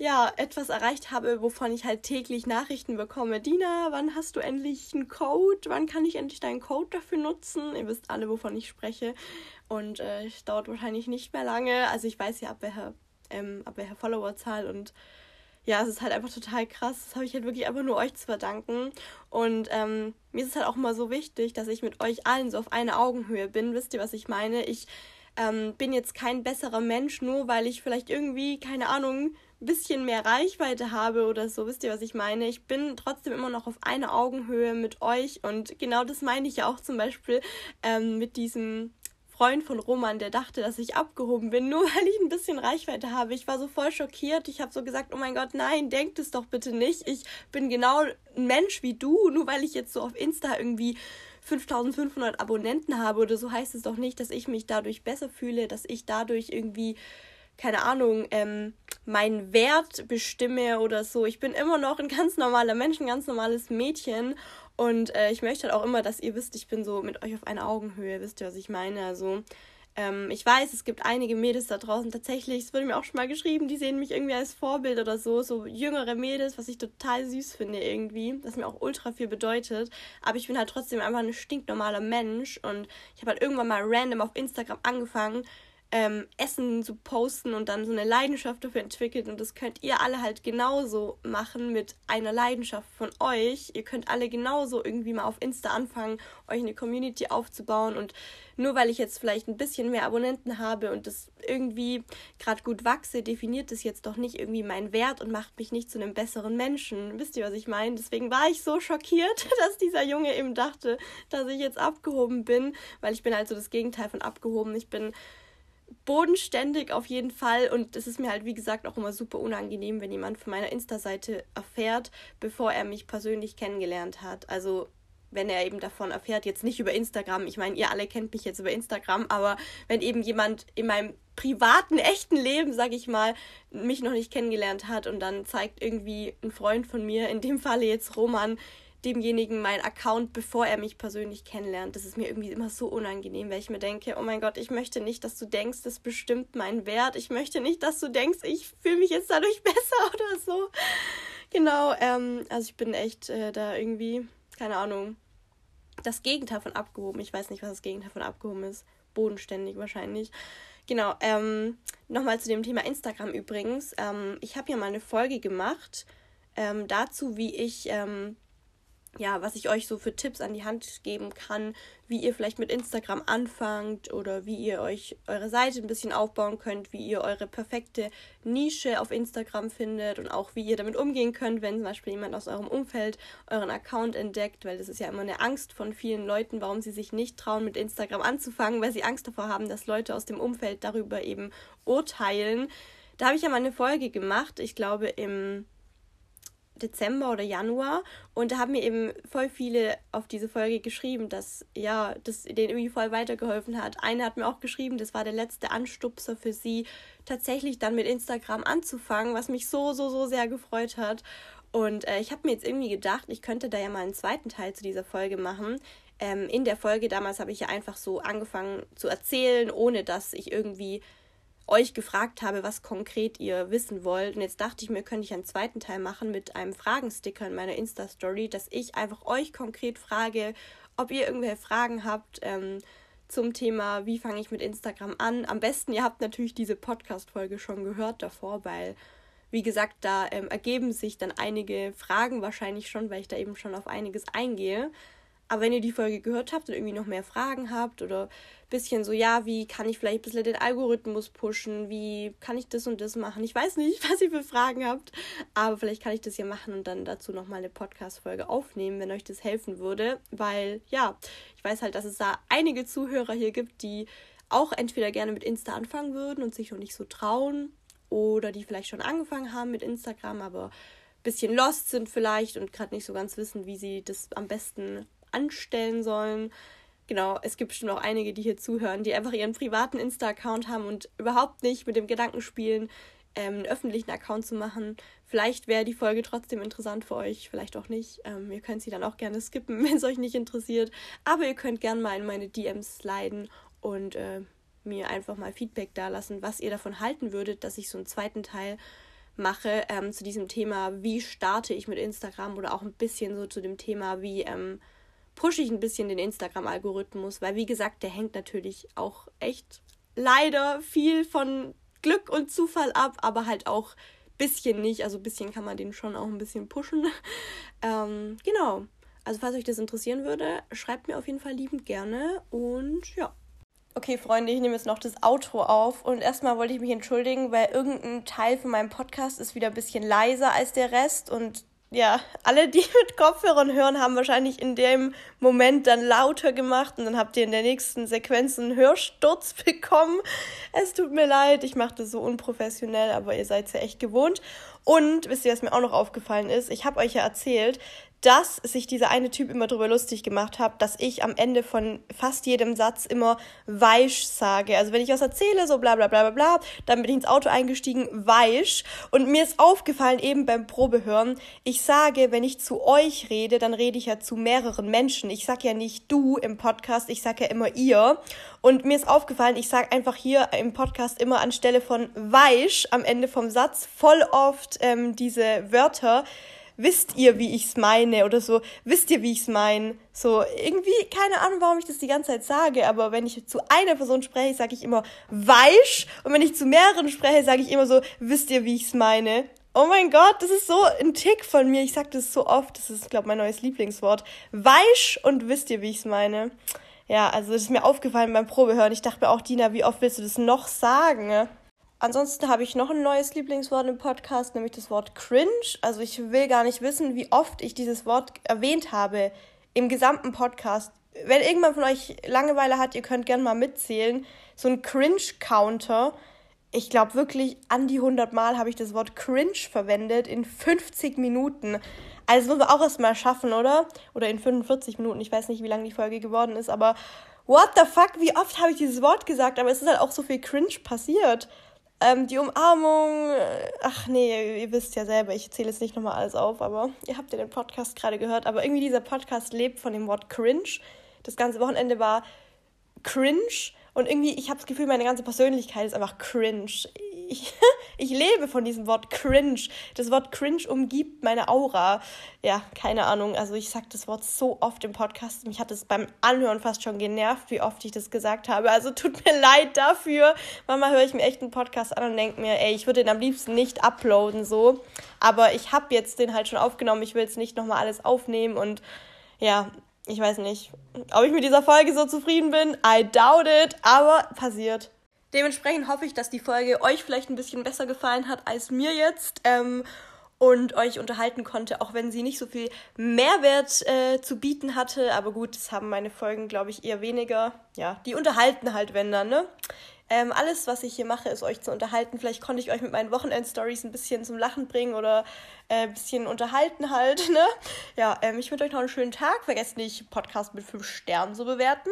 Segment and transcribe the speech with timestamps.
[0.00, 3.38] ja etwas erreicht habe, wovon ich halt täglich Nachrichten bekomme.
[3.38, 5.68] Dina, wann hast du endlich einen Code?
[5.68, 7.76] Wann kann ich endlich deinen Code dafür nutzen?
[7.76, 9.14] Ihr wisst alle, wovon ich spreche.
[9.68, 11.88] Und äh, es dauert wahrscheinlich nicht mehr lange.
[11.88, 12.94] Also ich weiß ja ab welcher,
[13.28, 14.94] ähm, ab welcher Followerzahl und
[15.66, 16.96] ja, es ist halt einfach total krass.
[17.04, 18.92] Das habe ich halt wirklich einfach nur euch zu verdanken.
[19.28, 22.50] Und ähm, mir ist es halt auch immer so wichtig, dass ich mit euch allen
[22.50, 23.74] so auf einer Augenhöhe bin.
[23.74, 24.64] Wisst ihr, was ich meine?
[24.64, 24.86] Ich
[25.36, 30.24] ähm, bin jetzt kein besserer Mensch, nur weil ich vielleicht irgendwie, keine Ahnung, bisschen mehr
[30.24, 31.66] Reichweite habe oder so.
[31.66, 32.48] Wisst ihr, was ich meine?
[32.48, 35.40] Ich bin trotzdem immer noch auf einer Augenhöhe mit euch.
[35.44, 37.40] Und genau das meine ich ja auch zum Beispiel
[37.82, 38.92] ähm, mit diesem
[39.28, 43.12] Freund von Roman, der dachte, dass ich abgehoben bin, nur weil ich ein bisschen Reichweite
[43.12, 43.34] habe.
[43.34, 44.48] Ich war so voll schockiert.
[44.48, 47.06] Ich habe so gesagt, oh mein Gott, nein, denkt es doch bitte nicht.
[47.06, 48.00] Ich bin genau
[48.36, 50.96] ein Mensch wie du, nur weil ich jetzt so auf Insta irgendwie
[51.42, 55.68] 5500 Abonnenten habe oder so heißt es doch nicht, dass ich mich dadurch besser fühle,
[55.68, 56.96] dass ich dadurch irgendwie
[57.60, 58.72] keine Ahnung, ähm,
[59.10, 61.26] meinen Wert bestimme oder so.
[61.26, 64.36] Ich bin immer noch ein ganz normaler Mensch, ein ganz normales Mädchen
[64.76, 67.34] und äh, ich möchte halt auch immer, dass ihr wisst, ich bin so mit euch
[67.34, 68.18] auf einer Augenhöhe.
[68.22, 69.04] Wisst ihr, was ich meine?
[69.04, 69.42] Also,
[69.94, 73.18] ähm, ich weiß, es gibt einige Mädels da draußen tatsächlich, es wurde mir auch schon
[73.18, 75.42] mal geschrieben, die sehen mich irgendwie als Vorbild oder so.
[75.42, 78.40] So jüngere Mädels, was ich total süß finde irgendwie.
[78.42, 79.90] Das mir auch ultra viel bedeutet.
[80.22, 82.58] Aber ich bin halt trotzdem einfach ein stinknormaler Mensch.
[82.62, 85.44] Und ich habe halt irgendwann mal random auf Instagram angefangen,
[85.92, 89.28] ähm, Essen zu posten und dann so eine Leidenschaft dafür entwickelt.
[89.28, 93.72] Und das könnt ihr alle halt genauso machen mit einer Leidenschaft von euch.
[93.74, 96.18] Ihr könnt alle genauso irgendwie mal auf Insta anfangen,
[96.48, 97.96] euch eine Community aufzubauen.
[97.96, 98.14] Und
[98.56, 102.04] nur weil ich jetzt vielleicht ein bisschen mehr Abonnenten habe und das irgendwie
[102.38, 105.90] gerade gut wachse, definiert das jetzt doch nicht irgendwie meinen Wert und macht mich nicht
[105.90, 107.18] zu einem besseren Menschen.
[107.18, 107.96] Wisst ihr, was ich meine?
[107.96, 110.98] Deswegen war ich so schockiert, dass dieser Junge eben dachte,
[111.30, 114.76] dass ich jetzt abgehoben bin, weil ich bin also das Gegenteil von abgehoben.
[114.76, 115.12] Ich bin
[116.04, 120.00] bodenständig auf jeden Fall und es ist mir halt wie gesagt auch immer super unangenehm,
[120.00, 124.48] wenn jemand von meiner Insta-Seite erfährt, bevor er mich persönlich kennengelernt hat.
[124.48, 124.88] Also
[125.30, 128.44] wenn er eben davon erfährt, jetzt nicht über Instagram, ich meine, ihr alle kennt mich
[128.44, 129.56] jetzt über Instagram, aber
[129.88, 133.34] wenn eben jemand in meinem privaten, echten Leben, sag ich mal,
[133.70, 137.58] mich noch nicht kennengelernt hat und dann zeigt irgendwie ein Freund von mir, in dem
[137.58, 138.58] Falle jetzt Roman,
[139.04, 141.96] demjenigen meinen Account, bevor er mich persönlich kennenlernt.
[141.96, 144.70] Das ist mir irgendwie immer so unangenehm, weil ich mir denke, oh mein Gott, ich
[144.70, 147.16] möchte nicht, dass du denkst, das bestimmt meinen Wert.
[147.16, 150.68] Ich möchte nicht, dass du denkst, ich fühle mich jetzt dadurch besser oder so.
[151.50, 154.28] Genau, ähm, also ich bin echt äh, da irgendwie,
[154.58, 155.16] keine Ahnung,
[156.02, 157.20] das Gegenteil von abgehoben.
[157.20, 158.84] Ich weiß nicht, was das Gegenteil von abgehoben ist.
[159.14, 160.30] Bodenständig wahrscheinlich.
[160.86, 161.78] Genau, ähm,
[162.08, 163.94] nochmal zu dem Thema Instagram übrigens.
[163.98, 166.06] Ähm, ich habe ja mal eine Folge gemacht
[166.56, 168.36] ähm, dazu, wie ich ähm,
[169.18, 171.74] ja, was ich euch so für Tipps an die Hand geben kann,
[172.06, 176.58] wie ihr vielleicht mit Instagram anfangt oder wie ihr euch eure Seite ein bisschen aufbauen
[176.58, 178.10] könnt, wie ihr eure perfekte
[178.44, 182.34] Nische auf Instagram findet und auch wie ihr damit umgehen könnt, wenn zum Beispiel jemand
[182.34, 183.18] aus eurem Umfeld
[183.50, 186.92] euren Account entdeckt, weil das ist ja immer eine Angst von vielen Leuten, warum sie
[186.92, 190.40] sich nicht trauen, mit Instagram anzufangen, weil sie Angst davor haben, dass Leute aus dem
[190.40, 191.50] Umfeld darüber eben
[191.84, 192.68] urteilen.
[193.18, 195.66] Da habe ich ja mal eine Folge gemacht, ich glaube im
[196.82, 198.02] Dezember oder Januar
[198.34, 202.70] und da haben mir eben voll viele auf diese Folge geschrieben, dass ja, das denen
[202.70, 203.96] irgendwie voll weitergeholfen hat.
[204.02, 206.86] Eine hat mir auch geschrieben, das war der letzte Anstupser für sie,
[207.24, 211.22] tatsächlich dann mit Instagram anzufangen, was mich so, so, so sehr gefreut hat.
[211.72, 214.48] Und äh, ich habe mir jetzt irgendwie gedacht, ich könnte da ja mal einen zweiten
[214.48, 215.80] Teil zu dieser Folge machen.
[216.18, 220.32] Ähm, in der Folge damals habe ich ja einfach so angefangen zu erzählen, ohne dass
[220.32, 221.00] ich irgendwie
[221.66, 224.36] euch gefragt habe, was konkret ihr wissen wollt.
[224.36, 227.54] Und jetzt dachte ich mir, könnte ich einen zweiten Teil machen mit einem Fragensticker in
[227.54, 230.54] meiner Insta-Story, dass ich einfach euch konkret frage,
[230.96, 232.78] ob ihr irgendwelche Fragen habt ähm,
[233.28, 235.44] zum Thema, wie fange ich mit Instagram an.
[235.44, 238.96] Am besten, ihr habt natürlich diese Podcast-Folge schon gehört davor, weil
[239.50, 243.56] wie gesagt, da ähm, ergeben sich dann einige Fragen wahrscheinlich schon, weil ich da eben
[243.56, 244.90] schon auf einiges eingehe.
[245.50, 248.68] Aber wenn ihr die Folge gehört habt und irgendwie noch mehr Fragen habt oder ein
[248.70, 252.68] bisschen so, ja, wie kann ich vielleicht ein bisschen den Algorithmus pushen, wie kann ich
[252.68, 253.42] das und das machen?
[253.42, 255.10] Ich weiß nicht, was ihr für Fragen habt,
[255.54, 259.10] aber vielleicht kann ich das ja machen und dann dazu nochmal eine Podcast-Folge aufnehmen, wenn
[259.10, 260.20] euch das helfen würde.
[260.30, 261.18] Weil, ja,
[261.56, 264.06] ich weiß halt, dass es da einige Zuhörer hier gibt, die
[264.50, 267.72] auch entweder gerne mit Insta anfangen würden und sich noch nicht so trauen
[268.08, 272.72] oder die vielleicht schon angefangen haben mit Instagram, aber ein bisschen lost sind vielleicht und
[272.72, 276.52] gerade nicht so ganz wissen, wie sie das am besten anstellen sollen.
[277.06, 280.86] Genau, es gibt bestimmt auch einige, die hier zuhören, die einfach ihren privaten Insta-Account haben
[280.86, 282.88] und überhaupt nicht mit dem Gedanken spielen,
[283.34, 284.96] ähm, einen öffentlichen Account zu machen.
[285.24, 288.20] Vielleicht wäre die Folge trotzdem interessant für euch, vielleicht auch nicht.
[288.24, 290.90] Ähm, ihr könnt sie dann auch gerne skippen, wenn es euch nicht interessiert.
[291.24, 293.48] Aber ihr könnt gerne mal in meine DMs sliden
[293.80, 294.42] und äh,
[294.84, 298.06] mir einfach mal Feedback da lassen, was ihr davon halten würdet, dass ich so einen
[298.06, 298.78] zweiten Teil
[299.36, 303.46] mache ähm, zu diesem Thema, wie starte ich mit Instagram oder auch ein bisschen so
[303.46, 304.80] zu dem Thema, wie ähm,
[305.40, 309.80] pushe ich ein bisschen den Instagram-Algorithmus, weil wie gesagt, der hängt natürlich auch echt
[310.14, 313.96] leider viel von Glück und Zufall ab, aber halt auch
[314.36, 315.02] bisschen nicht.
[315.02, 317.06] Also ein bisschen kann man den schon auch ein bisschen pushen.
[317.82, 318.84] ähm, genau.
[319.24, 323.34] Also falls euch das interessieren würde, schreibt mir auf jeden Fall liebend gerne und ja.
[323.94, 327.50] Okay, Freunde, ich nehme jetzt noch das Auto auf und erstmal wollte ich mich entschuldigen,
[327.50, 331.64] weil irgendein Teil von meinem Podcast ist wieder ein bisschen leiser als der Rest und
[331.90, 337.04] ja, alle, die mit Kopfhörern hören, haben wahrscheinlich in dem Moment dann lauter gemacht und
[337.04, 340.20] dann habt ihr in der nächsten Sequenz einen Hörsturz bekommen.
[340.72, 343.98] Es tut mir leid, ich mache das so unprofessionell, aber ihr seid es ja echt
[343.98, 344.40] gewohnt.
[344.84, 346.70] Und wisst ihr, was mir auch noch aufgefallen ist?
[346.70, 347.78] Ich habe euch ja erzählt,
[348.20, 352.00] dass sich dieser eine Typ immer darüber lustig gemacht hat, dass ich am Ende von
[352.16, 354.76] fast jedem Satz immer weich sage.
[354.76, 357.26] Also wenn ich was erzähle, so bla bla bla bla bla, dann bin ich ins
[357.26, 358.84] Auto eingestiegen, weich.
[359.10, 363.72] Und mir ist aufgefallen, eben beim Probehören, ich sage, wenn ich zu euch rede, dann
[363.72, 365.30] rede ich ja zu mehreren Menschen.
[365.30, 368.18] Ich sage ja nicht du im Podcast, ich sage ja immer ihr.
[368.60, 373.04] Und mir ist aufgefallen, ich sage einfach hier im Podcast immer anstelle von weich am
[373.04, 376.24] Ende vom Satz voll oft ähm, diese Wörter
[376.82, 379.96] wisst ihr, wie ich's meine oder so, wisst ihr, wie ich's meine?
[380.12, 383.60] So, irgendwie, keine Ahnung, warum ich das die ganze Zeit sage, aber wenn ich zu
[383.68, 387.70] einer Person spreche, sage ich immer weich und wenn ich zu mehreren spreche, sage ich
[387.70, 389.44] immer so, wisst ihr, wie ich's meine?
[389.72, 391.82] Oh mein Gott, das ist so ein Tick von mir.
[391.82, 392.76] Ich sag das so oft.
[392.76, 394.24] Das ist, glaube mein neues Lieblingswort.
[394.50, 396.50] Weich und wisst ihr, wie ich's meine?
[397.06, 398.92] Ja, also das ist mir aufgefallen beim Probehören.
[398.92, 401.48] Ich dachte mir auch, Dina, wie oft willst du das noch sagen?
[402.02, 405.50] Ansonsten habe ich noch ein neues Lieblingswort im Podcast, nämlich das Wort cringe.
[405.82, 409.32] Also ich will gar nicht wissen, wie oft ich dieses Wort erwähnt habe
[409.74, 410.92] im gesamten Podcast.
[411.26, 414.24] Wenn irgendwann von euch Langeweile hat, ihr könnt gerne mal mitzählen.
[414.56, 416.14] So ein Cringe-Counter.
[416.72, 421.18] Ich glaube wirklich, an die 100 Mal habe ich das Wort cringe verwendet in 50
[421.18, 421.80] Minuten.
[422.24, 423.86] Also das müssen wir auch erstmal schaffen, oder?
[424.14, 425.20] Oder in 45 Minuten.
[425.20, 426.94] Ich weiß nicht, wie lange die Folge geworden ist, aber
[427.46, 429.58] what the fuck, wie oft habe ich dieses Wort gesagt?
[429.58, 431.46] Aber es ist halt auch so viel cringe passiert.
[432.02, 436.14] Ähm, die Umarmung, äh, ach nee, ihr wisst ja selber, ich zähle jetzt nicht nochmal
[436.14, 438.46] alles auf, aber ihr habt ja den Podcast gerade gehört.
[438.46, 440.80] Aber irgendwie dieser Podcast lebt von dem Wort cringe.
[441.24, 442.22] Das ganze Wochenende war
[443.02, 446.72] cringe und irgendwie, ich habe das Gefühl, meine ganze Persönlichkeit ist einfach cringe.
[447.28, 447.52] Ich,
[447.98, 449.60] ich lebe von diesem Wort cringe.
[449.94, 452.00] Das Wort cringe umgibt meine Aura.
[452.42, 453.36] Ja, keine Ahnung.
[453.36, 455.46] Also ich sage das Wort so oft im Podcast.
[455.46, 458.70] Mich hat es beim Anhören fast schon genervt, wie oft ich das gesagt habe.
[458.70, 460.34] Also tut mir leid dafür.
[460.66, 463.10] Manchmal höre ich mir echt einen Podcast an und denke mir, ey, ich würde den
[463.10, 464.82] am liebsten nicht uploaden so.
[465.20, 467.02] Aber ich habe jetzt den halt schon aufgenommen.
[467.02, 468.80] Ich will jetzt nicht nochmal alles aufnehmen und
[469.40, 469.70] ja,
[470.10, 470.70] ich weiß nicht,
[471.12, 472.76] ob ich mit dieser Folge so zufrieden bin.
[472.86, 474.90] I doubt it, aber passiert.
[475.32, 478.92] Dementsprechend hoffe ich, dass die Folge euch vielleicht ein bisschen besser gefallen hat als mir
[478.94, 479.40] jetzt.
[479.44, 479.84] Ähm,
[480.40, 485.12] und euch unterhalten konnte, auch wenn sie nicht so viel Mehrwert äh, zu bieten hatte.
[485.12, 487.52] Aber gut, das haben meine Folgen, glaube ich, eher weniger.
[487.76, 489.44] Ja, die unterhalten halt, wenn dann, ne?
[490.12, 492.18] Ähm, alles, was ich hier mache, ist euch zu unterhalten.
[492.18, 495.24] Vielleicht konnte ich euch mit meinen Wochenend-Stories ein bisschen zum Lachen bringen oder
[495.68, 497.28] äh, ein bisschen unterhalten halt.
[497.30, 497.46] Ne?
[497.96, 499.44] Ja, ähm, ich wünsche euch noch einen schönen Tag.
[499.44, 501.90] Vergesst nicht, Podcast mit 5 Sternen zu bewerten.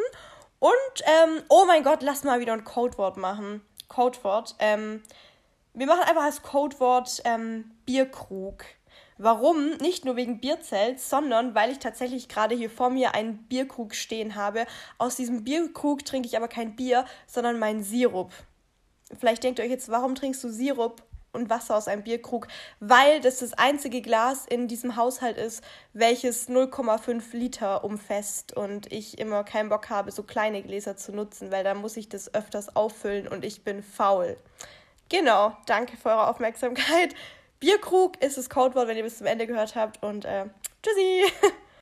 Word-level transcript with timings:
Und, 0.59 0.73
ähm, 1.03 1.43
oh 1.47 1.63
mein 1.65 1.83
Gott, 1.83 2.01
lasst 2.01 2.25
mal 2.25 2.41
wieder 2.41 2.51
ein 2.51 2.65
Codewort 2.65 3.15
machen. 3.15 3.61
Codewort. 3.87 4.55
Ähm, 4.59 5.01
wir 5.73 5.87
machen 5.87 6.01
einfach 6.01 6.23
als 6.23 6.41
Codewort 6.41 7.21
ähm, 7.23 7.71
Bierkrug. 7.85 8.65
Warum? 9.21 9.71
Nicht 9.81 10.05
nur 10.05 10.15
wegen 10.15 10.39
Bierzelt, 10.39 11.01
sondern 11.01 11.53
weil 11.53 11.71
ich 11.71 11.79
tatsächlich 11.79 12.29
gerade 12.29 12.55
hier 12.55 12.69
vor 12.69 12.89
mir 12.89 13.15
einen 13.15 13.37
Bierkrug 13.49 13.93
stehen 13.93 14.35
habe. 14.35 14.65
Aus 14.97 15.17
diesem 15.17 15.43
Bierkrug 15.43 16.05
trinke 16.05 16.29
ich 16.29 16.37
aber 16.37 16.47
kein 16.47 16.77
Bier, 16.77 17.03
sondern 17.27 17.59
meinen 17.59 17.83
Sirup. 17.83 18.31
Vielleicht 19.19 19.43
denkt 19.43 19.59
ihr 19.59 19.65
euch 19.65 19.71
jetzt, 19.71 19.89
warum 19.89 20.15
trinkst 20.15 20.41
du 20.41 20.47
Sirup 20.47 21.03
und 21.33 21.49
Wasser 21.49 21.75
aus 21.75 21.89
einem 21.89 22.03
Bierkrug? 22.03 22.47
Weil 22.79 23.19
das 23.19 23.39
das 23.39 23.51
einzige 23.51 24.01
Glas 24.01 24.45
in 24.45 24.69
diesem 24.69 24.95
Haushalt 24.95 25.35
ist, 25.35 25.65
welches 25.91 26.47
0,5 26.47 27.35
Liter 27.35 27.83
umfasst 27.83 28.55
und 28.55 28.89
ich 28.89 29.19
immer 29.19 29.43
keinen 29.43 29.67
Bock 29.67 29.89
habe, 29.89 30.13
so 30.13 30.23
kleine 30.23 30.63
Gläser 30.63 30.95
zu 30.95 31.11
nutzen, 31.11 31.51
weil 31.51 31.65
da 31.65 31.73
muss 31.73 31.97
ich 31.97 32.07
das 32.07 32.33
öfters 32.33 32.73
auffüllen 32.73 33.27
und 33.27 33.43
ich 33.43 33.65
bin 33.65 33.83
faul. 33.83 34.37
Genau, 35.09 35.57
danke 35.65 35.97
für 35.97 36.07
eure 36.07 36.27
Aufmerksamkeit. 36.27 37.15
Bierkrug 37.59 38.21
ist 38.23 38.37
das 38.37 38.49
Codewort, 38.49 38.87
wenn 38.87 38.97
ihr 38.97 39.03
bis 39.03 39.17
zum 39.17 39.27
Ende 39.27 39.47
gehört 39.47 39.75
habt 39.75 40.01
und 40.03 40.25
äh, 40.25 40.45
tschüssi! 40.81 41.31